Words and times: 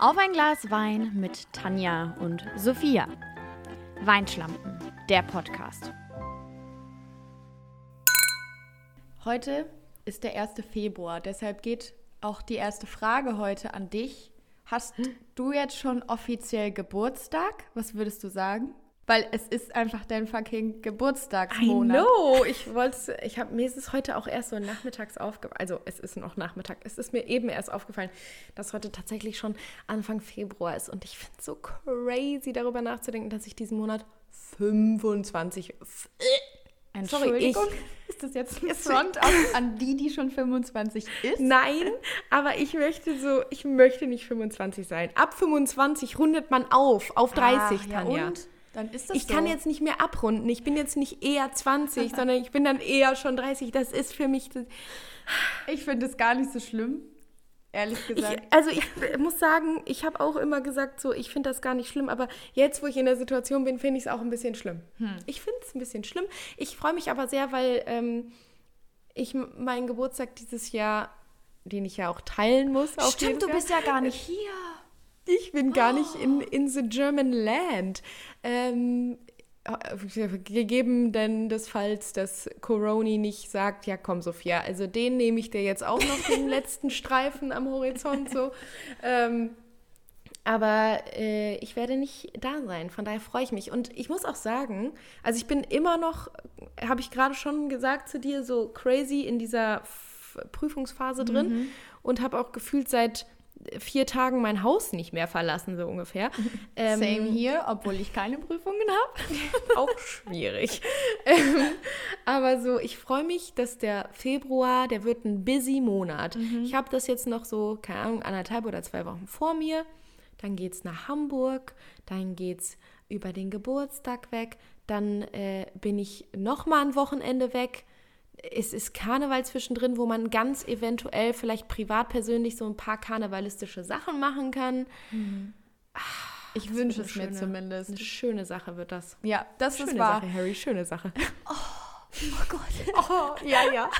Auf 0.00 0.16
ein 0.16 0.32
Glas 0.32 0.70
Wein 0.70 1.12
mit 1.14 1.52
Tanja 1.52 2.16
und 2.20 2.42
Sophia. 2.56 3.06
Weinschlampen, 4.00 4.78
der 5.10 5.22
Podcast. 5.22 5.92
Heute 9.26 9.68
ist 10.06 10.24
der 10.24 10.40
1. 10.40 10.52
Februar, 10.72 11.20
deshalb 11.20 11.60
geht 11.60 11.92
auch 12.22 12.40
die 12.40 12.54
erste 12.54 12.86
Frage 12.86 13.36
heute 13.36 13.74
an 13.74 13.90
dich. 13.90 14.32
Hast 14.64 14.94
du 15.34 15.52
jetzt 15.52 15.76
schon 15.76 16.02
offiziell 16.04 16.72
Geburtstag? 16.72 17.64
Was 17.74 17.94
würdest 17.94 18.24
du 18.24 18.30
sagen? 18.30 18.74
Weil 19.06 19.26
es 19.32 19.48
ist 19.48 19.74
einfach 19.74 20.04
dein 20.04 20.28
fucking 20.28 20.82
Geburtstagsmonat. 20.82 21.96
I 21.96 22.00
know. 22.00 22.44
Ich 22.46 22.72
wollte, 22.74 23.16
ich 23.22 23.38
habe 23.38 23.54
mir 23.54 23.66
ist 23.66 23.76
es 23.76 23.92
heute 23.92 24.16
auch 24.16 24.26
erst 24.26 24.50
so 24.50 24.58
nachmittags 24.58 25.18
aufgefallen. 25.18 25.58
Also 25.58 25.80
es 25.84 25.98
ist 25.98 26.16
noch 26.16 26.36
Nachmittag. 26.36 26.78
Es 26.84 26.96
ist 26.98 27.12
mir 27.12 27.26
eben 27.26 27.48
erst 27.48 27.72
aufgefallen, 27.72 28.10
dass 28.54 28.72
heute 28.72 28.92
tatsächlich 28.92 29.38
schon 29.38 29.56
Anfang 29.86 30.20
Februar 30.20 30.76
ist. 30.76 30.88
Und 30.88 31.04
ich 31.04 31.18
finde 31.18 31.34
es 31.38 31.44
so 31.44 31.56
crazy, 31.56 32.52
darüber 32.52 32.82
nachzudenken, 32.82 33.30
dass 33.30 33.46
ich 33.46 33.56
diesen 33.56 33.78
Monat 33.78 34.04
25. 34.58 35.74
Entschuldigung, 36.92 37.54
Sorry, 37.54 37.72
ich, 38.08 38.08
ist 38.08 38.22
das 38.22 38.34
jetzt 38.34 38.62
ein 38.62 38.74
Front 38.74 39.22
an, 39.22 39.32
an 39.54 39.78
die, 39.78 39.96
die 39.96 40.10
schon 40.10 40.30
25 40.30 41.06
ist? 41.22 41.40
Nein, 41.40 41.92
aber 42.30 42.58
ich 42.58 42.74
möchte 42.74 43.18
so, 43.18 43.44
ich 43.50 43.64
möchte 43.64 44.06
nicht 44.08 44.26
25 44.26 44.88
sein. 44.88 45.10
Ab 45.14 45.34
25 45.34 46.18
rundet 46.18 46.50
man 46.50 46.64
auf, 46.72 47.16
auf 47.16 47.32
30, 47.32 47.80
Ach, 47.80 47.92
Tanja. 47.92 48.16
Ja 48.16 48.26
und? 48.26 48.48
Dann 48.72 48.90
ist 48.90 49.10
das 49.10 49.16
ich 49.16 49.26
so. 49.26 49.34
kann 49.34 49.46
jetzt 49.46 49.66
nicht 49.66 49.80
mehr 49.80 50.00
abrunden. 50.00 50.48
Ich 50.48 50.62
bin 50.62 50.76
jetzt 50.76 50.96
nicht 50.96 51.24
eher 51.24 51.52
20, 51.52 52.10
sondern 52.16 52.36
ich 52.36 52.50
bin 52.50 52.64
dann 52.64 52.80
eher 52.80 53.16
schon 53.16 53.36
30. 53.36 53.72
Das 53.72 53.92
ist 53.92 54.14
für 54.14 54.28
mich. 54.28 54.50
Ich 55.66 55.84
finde 55.84 56.06
es 56.06 56.16
gar 56.16 56.34
nicht 56.34 56.52
so 56.52 56.60
schlimm. 56.60 57.02
Ehrlich 57.72 58.04
gesagt. 58.08 58.42
Ich, 58.44 58.52
also 58.52 58.70
ich 58.70 59.18
muss 59.18 59.38
sagen, 59.38 59.82
ich 59.84 60.04
habe 60.04 60.18
auch 60.18 60.34
immer 60.34 60.60
gesagt, 60.60 61.00
so 61.00 61.12
ich 61.12 61.30
finde 61.30 61.50
das 61.50 61.62
gar 61.62 61.74
nicht 61.74 61.88
schlimm, 61.88 62.08
aber 62.08 62.26
jetzt, 62.52 62.82
wo 62.82 62.88
ich 62.88 62.96
in 62.96 63.06
der 63.06 63.16
Situation 63.16 63.64
bin, 63.64 63.78
finde 63.78 63.98
ich 63.98 64.06
es 64.06 64.12
auch 64.12 64.20
ein 64.20 64.30
bisschen 64.30 64.56
schlimm. 64.56 64.80
Hm. 64.96 65.16
Ich 65.26 65.40
finde 65.40 65.60
es 65.62 65.74
ein 65.74 65.78
bisschen 65.78 66.02
schlimm. 66.02 66.24
Ich 66.56 66.76
freue 66.76 66.94
mich 66.94 67.10
aber 67.10 67.28
sehr, 67.28 67.52
weil 67.52 67.84
ähm, 67.86 68.32
ich 69.14 69.34
meinen 69.34 69.86
Geburtstag 69.86 70.34
dieses 70.36 70.72
Jahr, 70.72 71.14
den 71.64 71.84
ich 71.84 71.96
ja 71.96 72.08
auch 72.08 72.20
teilen 72.22 72.72
muss. 72.72 72.90
Stimmt, 73.12 73.42
du 73.42 73.48
bist 73.48 73.70
ja 73.70 73.80
gar 73.82 74.00
nicht 74.00 74.16
hier. 74.16 74.50
Ich 75.26 75.52
bin 75.52 75.72
gar 75.72 75.92
nicht 75.92 76.14
in, 76.16 76.40
in 76.40 76.68
the 76.68 76.82
German 76.82 77.32
land. 77.32 78.02
Ähm, 78.42 79.18
gegeben 80.44 81.12
denn 81.12 81.48
des 81.48 81.68
Falls, 81.68 82.12
dass 82.12 82.48
Coroni 82.60 83.18
nicht 83.18 83.50
sagt, 83.50 83.86
ja 83.86 83.96
komm 83.96 84.22
Sophia, 84.22 84.62
also 84.62 84.86
den 84.86 85.18
nehme 85.18 85.38
ich 85.38 85.50
dir 85.50 85.62
jetzt 85.62 85.84
auch 85.84 86.00
noch 86.00 86.20
den 86.28 86.48
letzten 86.48 86.90
Streifen 86.90 87.52
am 87.52 87.68
Horizont 87.68 88.30
so. 88.30 88.52
Ähm, 89.02 89.50
aber 90.44 91.00
äh, 91.14 91.56
ich 91.56 91.76
werde 91.76 91.96
nicht 91.96 92.32
da 92.40 92.62
sein, 92.62 92.88
von 92.88 93.04
daher 93.04 93.20
freue 93.20 93.42
ich 93.42 93.52
mich. 93.52 93.70
Und 93.70 93.96
ich 93.96 94.08
muss 94.08 94.24
auch 94.24 94.34
sagen, 94.34 94.92
also 95.22 95.36
ich 95.36 95.46
bin 95.46 95.62
immer 95.62 95.98
noch, 95.98 96.28
habe 96.82 97.00
ich 97.00 97.10
gerade 97.10 97.34
schon 97.34 97.68
gesagt 97.68 98.08
zu 98.08 98.18
dir, 98.18 98.42
so 98.42 98.68
crazy 98.68 99.20
in 99.20 99.38
dieser 99.38 99.82
Prüfungsphase 100.52 101.24
drin 101.26 101.48
mhm. 101.48 101.68
und 102.02 102.22
habe 102.22 102.40
auch 102.40 102.52
gefühlt 102.52 102.88
seit 102.88 103.26
vier 103.78 104.06
Tagen 104.06 104.40
mein 104.40 104.62
Haus 104.62 104.92
nicht 104.92 105.12
mehr 105.12 105.28
verlassen, 105.28 105.76
so 105.76 105.86
ungefähr. 105.86 106.30
Ähm, 106.76 107.00
Same 107.00 107.30
hier, 107.30 107.64
obwohl 107.68 107.94
ich 107.94 108.12
keine 108.12 108.38
Prüfungen 108.38 108.86
habe. 108.88 109.76
auch 109.76 109.98
schwierig. 109.98 110.80
ähm, 111.26 111.72
aber 112.24 112.60
so, 112.60 112.78
ich 112.78 112.96
freue 112.96 113.24
mich, 113.24 113.52
dass 113.54 113.76
der 113.76 114.08
Februar, 114.12 114.88
der 114.88 115.04
wird 115.04 115.24
ein 115.24 115.44
busy 115.44 115.80
Monat. 115.80 116.36
Mhm. 116.36 116.62
Ich 116.64 116.74
habe 116.74 116.88
das 116.90 117.06
jetzt 117.06 117.26
noch 117.26 117.44
so, 117.44 117.78
keine 117.82 118.00
Ahnung, 118.00 118.22
anderthalb 118.22 118.64
oder 118.64 118.82
zwei 118.82 119.04
Wochen 119.04 119.26
vor 119.26 119.52
mir. 119.52 119.84
Dann 120.38 120.56
geht 120.56 120.72
es 120.72 120.84
nach 120.84 121.08
Hamburg, 121.08 121.74
dann 122.06 122.34
geht 122.34 122.60
es 122.60 122.78
über 123.10 123.32
den 123.32 123.50
Geburtstag 123.50 124.32
weg, 124.32 124.56
dann 124.86 125.22
äh, 125.22 125.66
bin 125.78 125.98
ich 125.98 126.26
noch 126.34 126.64
mal 126.64 126.80
ein 126.80 126.94
Wochenende 126.94 127.52
weg 127.52 127.84
es 128.52 128.72
ist 128.72 128.94
Karneval 128.94 129.44
zwischendrin, 129.44 129.96
wo 129.96 130.06
man 130.06 130.30
ganz 130.30 130.66
eventuell 130.66 131.32
vielleicht 131.32 131.68
privat 131.68 132.08
persönlich 132.08 132.56
so 132.56 132.66
ein 132.66 132.76
paar 132.76 132.98
karnevalistische 132.98 133.84
Sachen 133.84 134.20
machen 134.20 134.50
kann. 134.50 134.86
Mhm. 135.10 135.54
Ach, 135.94 136.52
ich 136.54 136.74
wünsche 136.74 137.02
es 137.02 137.14
mir 137.16 137.32
zumindest. 137.32 137.90
Eine 137.90 137.98
schöne 137.98 138.44
Sache 138.44 138.76
wird 138.76 138.92
das. 138.92 139.16
Ja, 139.22 139.46
das 139.58 139.76
schöne 139.78 139.92
ist 139.92 139.98
wahr. 139.98 140.20
Sache, 140.20 140.32
Harry, 140.32 140.54
schöne 140.54 140.84
Sache. 140.84 141.12
Oh. 141.48 141.54
Oh 142.12 142.44
Gott. 142.48 142.60
Oh, 143.08 143.46
ja, 143.46 143.72
ja. 143.72 143.90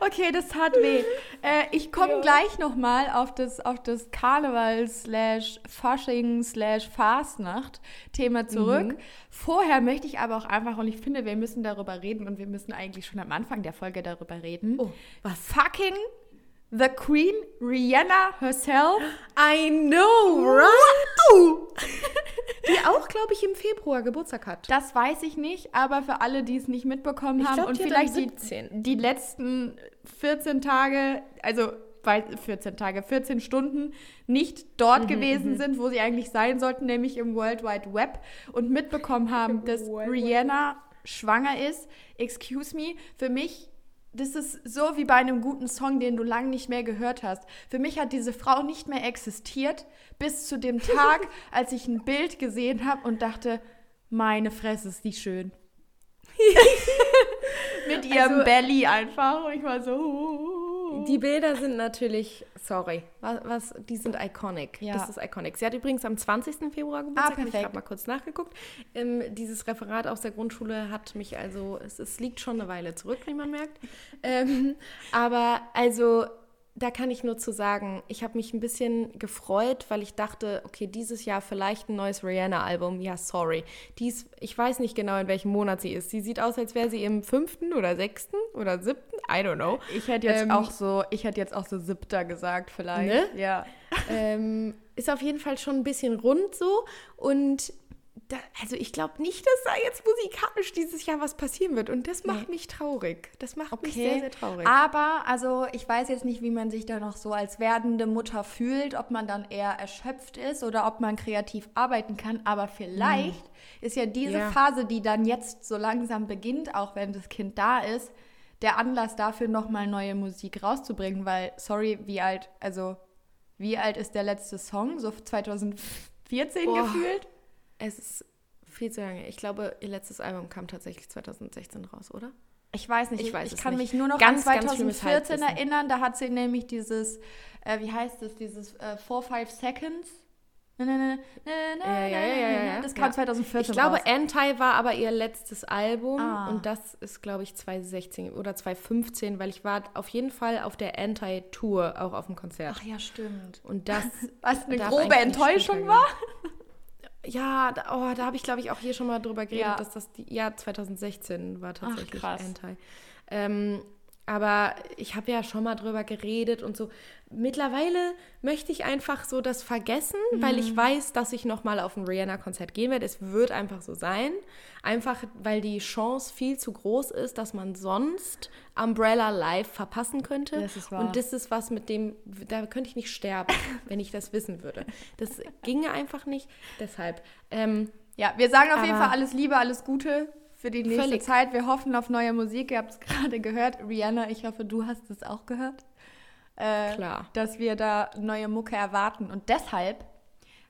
Okay, 0.00 0.30
das 0.32 0.48
tat 0.48 0.74
weh. 0.76 1.04
Äh, 1.42 1.64
ich 1.72 1.90
komme 1.90 2.12
ja. 2.12 2.20
gleich 2.20 2.58
nochmal 2.58 3.10
auf 3.10 3.34
das, 3.34 3.60
auf 3.60 3.82
das 3.82 4.10
Karneval 4.10 4.88
slash 4.88 5.60
Fasching 5.68 6.42
slash 6.42 6.88
Fastnacht 6.88 7.80
Thema 8.12 8.46
zurück. 8.46 8.92
Mhm. 8.92 8.98
Vorher 9.30 9.80
möchte 9.80 10.06
ich 10.06 10.18
aber 10.18 10.36
auch 10.36 10.44
einfach, 10.44 10.78
und 10.78 10.88
ich 10.88 10.98
finde, 10.98 11.24
wir 11.24 11.36
müssen 11.36 11.62
darüber 11.62 12.02
reden 12.02 12.26
und 12.26 12.38
wir 12.38 12.46
müssen 12.46 12.72
eigentlich 12.72 13.06
schon 13.06 13.20
am 13.20 13.32
Anfang 13.32 13.62
der 13.62 13.72
Folge 13.72 14.02
darüber 14.02 14.42
reden. 14.42 14.76
Oh, 14.78 14.92
was? 15.22 15.38
Fucking 15.38 15.96
The 16.70 16.88
Queen, 16.88 17.34
Rihanna 17.60 18.38
herself. 18.40 19.00
I 19.38 19.70
know, 19.70 20.44
right? 20.44 20.86
Die 22.68 22.86
auch, 22.86 23.06
glaube 23.06 23.32
ich, 23.32 23.44
im 23.44 23.54
Februar 23.54 24.02
Geburtstag 24.02 24.46
hat. 24.46 24.68
Das 24.68 24.94
weiß 24.94 25.22
ich 25.22 25.36
nicht, 25.36 25.74
aber 25.74 26.02
für 26.02 26.20
alle, 26.20 26.42
die 26.42 26.56
es 26.56 26.66
nicht 26.66 26.84
mitbekommen 26.84 27.40
ich 27.40 27.46
haben 27.46 27.56
glaub, 27.56 27.68
und 27.68 27.78
vielleicht 27.78 28.16
die, 28.16 28.30
die 28.70 28.94
letzten 28.96 29.76
14 30.18 30.60
Tage, 30.60 31.22
also 31.42 31.72
14 32.02 32.76
Tage, 32.76 33.02
14 33.02 33.40
Stunden 33.40 33.92
nicht 34.26 34.80
dort 34.80 35.04
mhm, 35.04 35.08
gewesen 35.08 35.52
mhm. 35.52 35.56
sind, 35.56 35.78
wo 35.78 35.88
sie 35.88 36.00
eigentlich 36.00 36.30
sein 36.30 36.58
sollten, 36.58 36.86
nämlich 36.86 37.16
im 37.16 37.34
World 37.34 37.62
Wide 37.62 37.92
Web 37.94 38.20
und 38.52 38.70
mitbekommen 38.70 39.30
haben, 39.30 39.64
dass 39.64 39.82
Rihanna 39.82 40.82
schwanger 41.04 41.68
ist. 41.68 41.88
Excuse 42.18 42.74
me, 42.76 42.94
für 43.16 43.28
mich 43.28 43.70
das 44.16 44.34
ist 44.34 44.60
so 44.64 44.96
wie 44.96 45.04
bei 45.04 45.14
einem 45.14 45.40
guten 45.40 45.68
Song, 45.68 46.00
den 46.00 46.16
du 46.16 46.22
lange 46.22 46.48
nicht 46.48 46.68
mehr 46.68 46.82
gehört 46.82 47.22
hast. 47.22 47.44
Für 47.68 47.78
mich 47.78 47.98
hat 47.98 48.12
diese 48.12 48.32
Frau 48.32 48.62
nicht 48.62 48.88
mehr 48.88 49.04
existiert, 49.04 49.86
bis 50.18 50.46
zu 50.48 50.58
dem 50.58 50.80
Tag, 50.80 51.28
als 51.52 51.72
ich 51.72 51.86
ein 51.86 52.04
Bild 52.04 52.38
gesehen 52.38 52.84
habe 52.84 53.06
und 53.06 53.22
dachte, 53.22 53.60
meine 54.10 54.50
Fresse 54.50 54.88
ist 54.88 55.04
die 55.04 55.12
schön. 55.12 55.52
Mit 57.88 58.04
ihrem 58.04 58.32
also, 58.32 58.44
Belly 58.44 58.86
einfach. 58.86 59.44
Und 59.44 59.52
ich 59.52 59.62
war 59.62 59.80
so. 59.80 60.65
Die 61.04 61.18
Bilder 61.18 61.56
sind 61.56 61.76
natürlich, 61.76 62.44
sorry, 62.62 63.02
was, 63.20 63.40
was 63.44 63.74
die 63.88 63.96
sind 63.96 64.16
iconic. 64.20 64.80
Ja. 64.80 64.94
Das 64.94 65.08
ist 65.08 65.18
iconic. 65.22 65.56
Sie 65.56 65.66
hat 65.66 65.74
übrigens 65.74 66.04
am 66.04 66.16
20. 66.16 66.72
Februar 66.72 67.02
Geburtstag. 67.02 67.32
Ah, 67.32 67.34
perfekt. 67.34 67.54
Ich 67.54 67.64
habe 67.64 67.74
mal 67.74 67.82
kurz 67.82 68.06
nachgeguckt. 68.06 68.56
Ähm, 68.94 69.22
dieses 69.34 69.66
Referat 69.66 70.06
aus 70.06 70.20
der 70.20 70.30
Grundschule 70.30 70.90
hat 70.90 71.14
mich 71.14 71.36
also, 71.38 71.78
es, 71.84 71.98
es 71.98 72.20
liegt 72.20 72.40
schon 72.40 72.60
eine 72.60 72.68
Weile 72.68 72.94
zurück, 72.94 73.18
wie 73.26 73.34
man 73.34 73.50
merkt. 73.50 73.78
ähm, 74.22 74.76
aber 75.12 75.60
also 75.74 76.26
da 76.78 76.90
kann 76.90 77.10
ich 77.10 77.24
nur 77.24 77.38
zu 77.38 77.52
sagen, 77.52 78.02
ich 78.06 78.22
habe 78.22 78.36
mich 78.36 78.52
ein 78.52 78.60
bisschen 78.60 79.18
gefreut, 79.18 79.86
weil 79.88 80.02
ich 80.02 80.14
dachte, 80.14 80.62
okay, 80.66 80.86
dieses 80.86 81.24
Jahr 81.24 81.40
vielleicht 81.40 81.88
ein 81.88 81.96
neues 81.96 82.22
Rihanna-Album. 82.22 83.00
Ja, 83.00 83.16
sorry. 83.16 83.64
Dies, 83.98 84.26
ich 84.40 84.56
weiß 84.56 84.78
nicht 84.80 84.94
genau, 84.94 85.18
in 85.18 85.26
welchem 85.26 85.50
Monat 85.50 85.80
sie 85.80 85.94
ist. 85.94 86.10
Sie 86.10 86.20
sieht 86.20 86.38
aus, 86.38 86.58
als 86.58 86.74
wäre 86.74 86.90
sie 86.90 87.02
im 87.02 87.22
fünften 87.22 87.72
oder 87.72 87.96
sechsten 87.96 88.36
oder 88.52 88.78
siebten. 88.78 89.16
I 89.26 89.38
don't 89.38 89.54
know. 89.54 89.78
Ich 89.96 90.06
hätte 90.08 90.26
jetzt 90.26 90.42
ähm, 90.42 90.50
auch 90.50 90.70
so, 90.70 91.02
ich 91.10 91.24
hätte 91.24 91.40
jetzt 91.40 91.56
auch 91.56 91.66
so 91.66 91.78
siebter 91.78 92.26
gesagt, 92.26 92.70
vielleicht. 92.70 93.08
Ne? 93.08 93.40
Ja. 93.40 93.64
ähm, 94.10 94.74
ist 94.96 95.08
auf 95.08 95.22
jeden 95.22 95.38
Fall 95.38 95.56
schon 95.56 95.76
ein 95.76 95.84
bisschen 95.84 96.20
rund 96.20 96.54
so 96.54 96.84
und 97.16 97.72
da, 98.28 98.36
also 98.60 98.74
ich 98.74 98.92
glaube 98.92 99.22
nicht, 99.22 99.46
dass 99.46 99.64
da 99.64 99.70
jetzt 99.84 100.02
musikalisch 100.04 100.72
dieses 100.72 101.06
Jahr 101.06 101.20
was 101.20 101.36
passieren 101.36 101.76
wird. 101.76 101.90
Und 101.90 102.08
das 102.08 102.24
macht 102.24 102.48
nee. 102.48 102.54
mich 102.54 102.66
traurig. 102.66 103.30
Das 103.38 103.56
macht 103.56 103.72
okay. 103.72 103.86
mich 103.86 103.94
sehr, 103.94 104.20
sehr 104.20 104.30
traurig. 104.30 104.66
Aber, 104.66 105.22
also 105.26 105.66
ich 105.72 105.88
weiß 105.88 106.08
jetzt 106.08 106.24
nicht, 106.24 106.42
wie 106.42 106.50
man 106.50 106.70
sich 106.70 106.86
da 106.86 106.98
noch 106.98 107.16
so 107.16 107.32
als 107.32 107.60
werdende 107.60 108.06
Mutter 108.06 108.42
fühlt, 108.42 108.94
ob 108.94 109.10
man 109.10 109.26
dann 109.26 109.46
eher 109.48 109.70
erschöpft 109.70 110.36
ist 110.36 110.64
oder 110.64 110.86
ob 110.86 111.00
man 111.00 111.16
kreativ 111.16 111.68
arbeiten 111.74 112.16
kann. 112.16 112.40
Aber 112.44 112.66
vielleicht 112.66 113.44
hm. 113.44 113.52
ist 113.80 113.96
ja 113.96 114.06
diese 114.06 114.38
ja. 114.38 114.50
Phase, 114.50 114.84
die 114.84 115.02
dann 115.02 115.24
jetzt 115.24 115.64
so 115.64 115.76
langsam 115.76 116.26
beginnt, 116.26 116.74
auch 116.74 116.96
wenn 116.96 117.12
das 117.12 117.28
Kind 117.28 117.58
da 117.58 117.78
ist, 117.78 118.10
der 118.62 118.78
Anlass 118.78 119.14
dafür, 119.14 119.48
nochmal 119.48 119.86
neue 119.86 120.14
Musik 120.16 120.62
rauszubringen. 120.62 121.24
Weil, 121.24 121.52
sorry, 121.58 122.00
wie 122.06 122.20
alt, 122.20 122.50
also 122.58 122.96
wie 123.56 123.78
alt 123.78 123.96
ist 123.96 124.16
der 124.16 124.24
letzte 124.24 124.58
Song? 124.58 124.98
So 124.98 125.12
2014 125.12 126.64
Boah. 126.64 126.82
gefühlt? 126.82 127.28
Es 127.78 127.98
ist 127.98 128.24
viel 128.66 128.90
zu 128.90 129.00
lange. 129.00 129.26
Ich 129.28 129.36
glaube, 129.36 129.76
ihr 129.80 129.88
letztes 129.88 130.20
Album 130.20 130.48
kam 130.48 130.68
tatsächlich 130.68 131.08
2016 131.08 131.84
raus, 131.86 132.12
oder? 132.12 132.32
Ich 132.72 132.88
weiß 132.88 133.10
nicht. 133.10 133.26
Ich, 133.26 133.32
weiß 133.32 133.52
ich 133.52 133.58
kann 133.60 133.76
nicht. 133.76 133.92
mich 133.92 133.98
nur 133.98 134.08
noch 134.08 134.18
ganz, 134.18 134.46
an 134.46 134.60
2014 134.60 135.40
erinnern. 135.40 135.88
Da 135.88 136.00
hat 136.00 136.16
sie 136.16 136.28
nämlich 136.28 136.66
dieses, 136.66 137.18
äh, 137.64 137.80
wie 137.80 137.90
heißt 137.90 138.20
das, 138.20 138.34
dieses 138.36 138.74
äh, 138.74 138.96
4-5 139.08 139.46
Seconds. 139.48 140.08
Na, 140.78 140.84
na, 140.84 141.18
na, 141.46 142.06
ja, 142.06 142.18
ja, 142.18 142.64
ja, 142.64 142.80
Das 142.82 142.94
kam 142.94 143.06
ja. 143.06 143.12
2014 143.12 143.72
Ich 143.72 143.72
glaube, 143.72 143.96
raus. 143.96 144.04
Anti 144.04 144.58
war 144.58 144.74
aber 144.74 144.92
ihr 144.92 145.10
letztes 145.10 145.64
Album 145.64 146.20
ah. 146.20 146.50
und 146.50 146.66
das 146.66 146.92
ist, 147.00 147.22
glaube 147.22 147.44
ich, 147.44 147.54
2016 147.54 148.30
oder 148.30 148.54
2015, 148.54 149.38
weil 149.38 149.48
ich 149.48 149.64
war 149.64 149.84
auf 149.94 150.08
jeden 150.08 150.30
Fall 150.30 150.58
auf 150.58 150.76
der 150.76 150.98
Anti-Tour, 150.98 151.94
auch 151.98 152.12
auf 152.12 152.26
dem 152.26 152.36
Konzert. 152.36 152.76
Ach 152.78 152.84
ja, 152.84 152.98
stimmt. 152.98 153.62
Und 153.64 153.88
das... 153.88 154.04
Was 154.42 154.66
eine 154.66 154.76
grobe 154.76 155.16
Enttäuschung 155.16 155.86
war? 155.86 156.04
Ja, 157.26 157.72
da, 157.72 157.94
oh, 157.94 158.14
da 158.14 158.26
habe 158.26 158.36
ich, 158.36 158.42
glaube 158.42 158.60
ich, 158.60 158.70
auch 158.70 158.78
hier 158.78 158.94
schon 158.94 159.06
mal 159.06 159.18
drüber 159.18 159.46
geredet, 159.46 159.66
ja. 159.66 159.76
dass 159.76 159.90
das 159.90 160.12
die, 160.12 160.32
ja 160.32 160.54
2016 160.54 161.60
war 161.60 161.74
tatsächlich 161.74 162.22
Ach, 162.24 162.38
Anti. 162.38 162.76
Ähm, 163.28 163.82
aber 164.26 164.74
ich 164.96 165.14
habe 165.14 165.30
ja 165.30 165.44
schon 165.44 165.62
mal 165.62 165.76
drüber 165.76 166.02
geredet 166.02 166.62
und 166.62 166.76
so. 166.76 166.90
Mittlerweile 167.30 168.12
möchte 168.42 168.72
ich 168.72 168.84
einfach 168.84 169.24
so 169.24 169.40
das 169.40 169.62
vergessen, 169.62 170.18
mhm. 170.32 170.42
weil 170.42 170.58
ich 170.58 170.76
weiß, 170.76 171.12
dass 171.12 171.32
ich 171.32 171.44
noch 171.44 171.62
mal 171.62 171.78
auf 171.78 171.96
ein 171.96 172.04
Rihanna-Konzert 172.04 172.74
gehen 172.74 172.90
werde. 172.90 173.06
Es 173.06 173.18
wird 173.20 173.52
einfach 173.52 173.82
so 173.82 173.94
sein. 173.94 174.32
Einfach, 174.82 175.22
weil 175.42 175.60
die 175.60 175.78
Chance 175.78 176.32
viel 176.34 176.58
zu 176.58 176.72
groß 176.72 177.12
ist, 177.12 177.38
dass 177.38 177.54
man 177.54 177.76
sonst 177.76 178.50
Umbrella 178.80 179.30
Live 179.30 179.68
verpassen 179.68 180.22
könnte. 180.22 180.60
Das 180.60 180.76
ist 180.76 180.90
wahr. 180.90 181.00
Und 181.00 181.16
das 181.16 181.32
ist 181.32 181.50
was, 181.52 181.70
mit 181.70 181.88
dem, 181.88 182.16
da 182.48 182.66
könnte 182.66 182.90
ich 182.90 182.96
nicht 182.96 183.10
sterben, 183.10 183.54
wenn 183.86 184.00
ich 184.00 184.10
das 184.10 184.32
wissen 184.32 184.62
würde. 184.62 184.84
Das 185.18 185.40
ginge 185.62 185.92
einfach 185.92 186.26
nicht. 186.26 186.48
Deshalb. 186.80 187.22
Ähm, 187.52 187.90
ja, 188.16 188.34
wir 188.36 188.50
sagen 188.50 188.72
auf 188.72 188.84
jeden 188.84 188.96
Fall 188.96 189.10
alles 189.10 189.32
Liebe, 189.32 189.56
alles 189.56 189.84
Gute 189.84 190.28
für 190.56 190.70
die 190.70 190.82
nächste 190.82 191.02
Völlig. 191.02 191.22
Zeit. 191.22 191.52
Wir 191.52 191.66
hoffen 191.66 191.94
auf 191.94 192.08
neue 192.08 192.32
Musik. 192.32 192.70
Ihr 192.70 192.78
habt 192.78 192.92
es 192.92 193.00
gerade 193.00 193.40
gehört. 193.40 193.78
Rihanna, 193.86 194.30
ich 194.30 194.44
hoffe, 194.44 194.64
du 194.64 194.86
hast 194.86 195.10
es 195.10 195.22
auch 195.22 195.46
gehört. 195.46 195.84
Äh, 196.56 196.94
Klar. 196.94 197.26
Dass 197.34 197.58
wir 197.58 197.76
da 197.76 198.10
neue 198.18 198.48
Mucke 198.48 198.76
erwarten. 198.76 199.30
Und 199.30 199.48
deshalb 199.48 200.04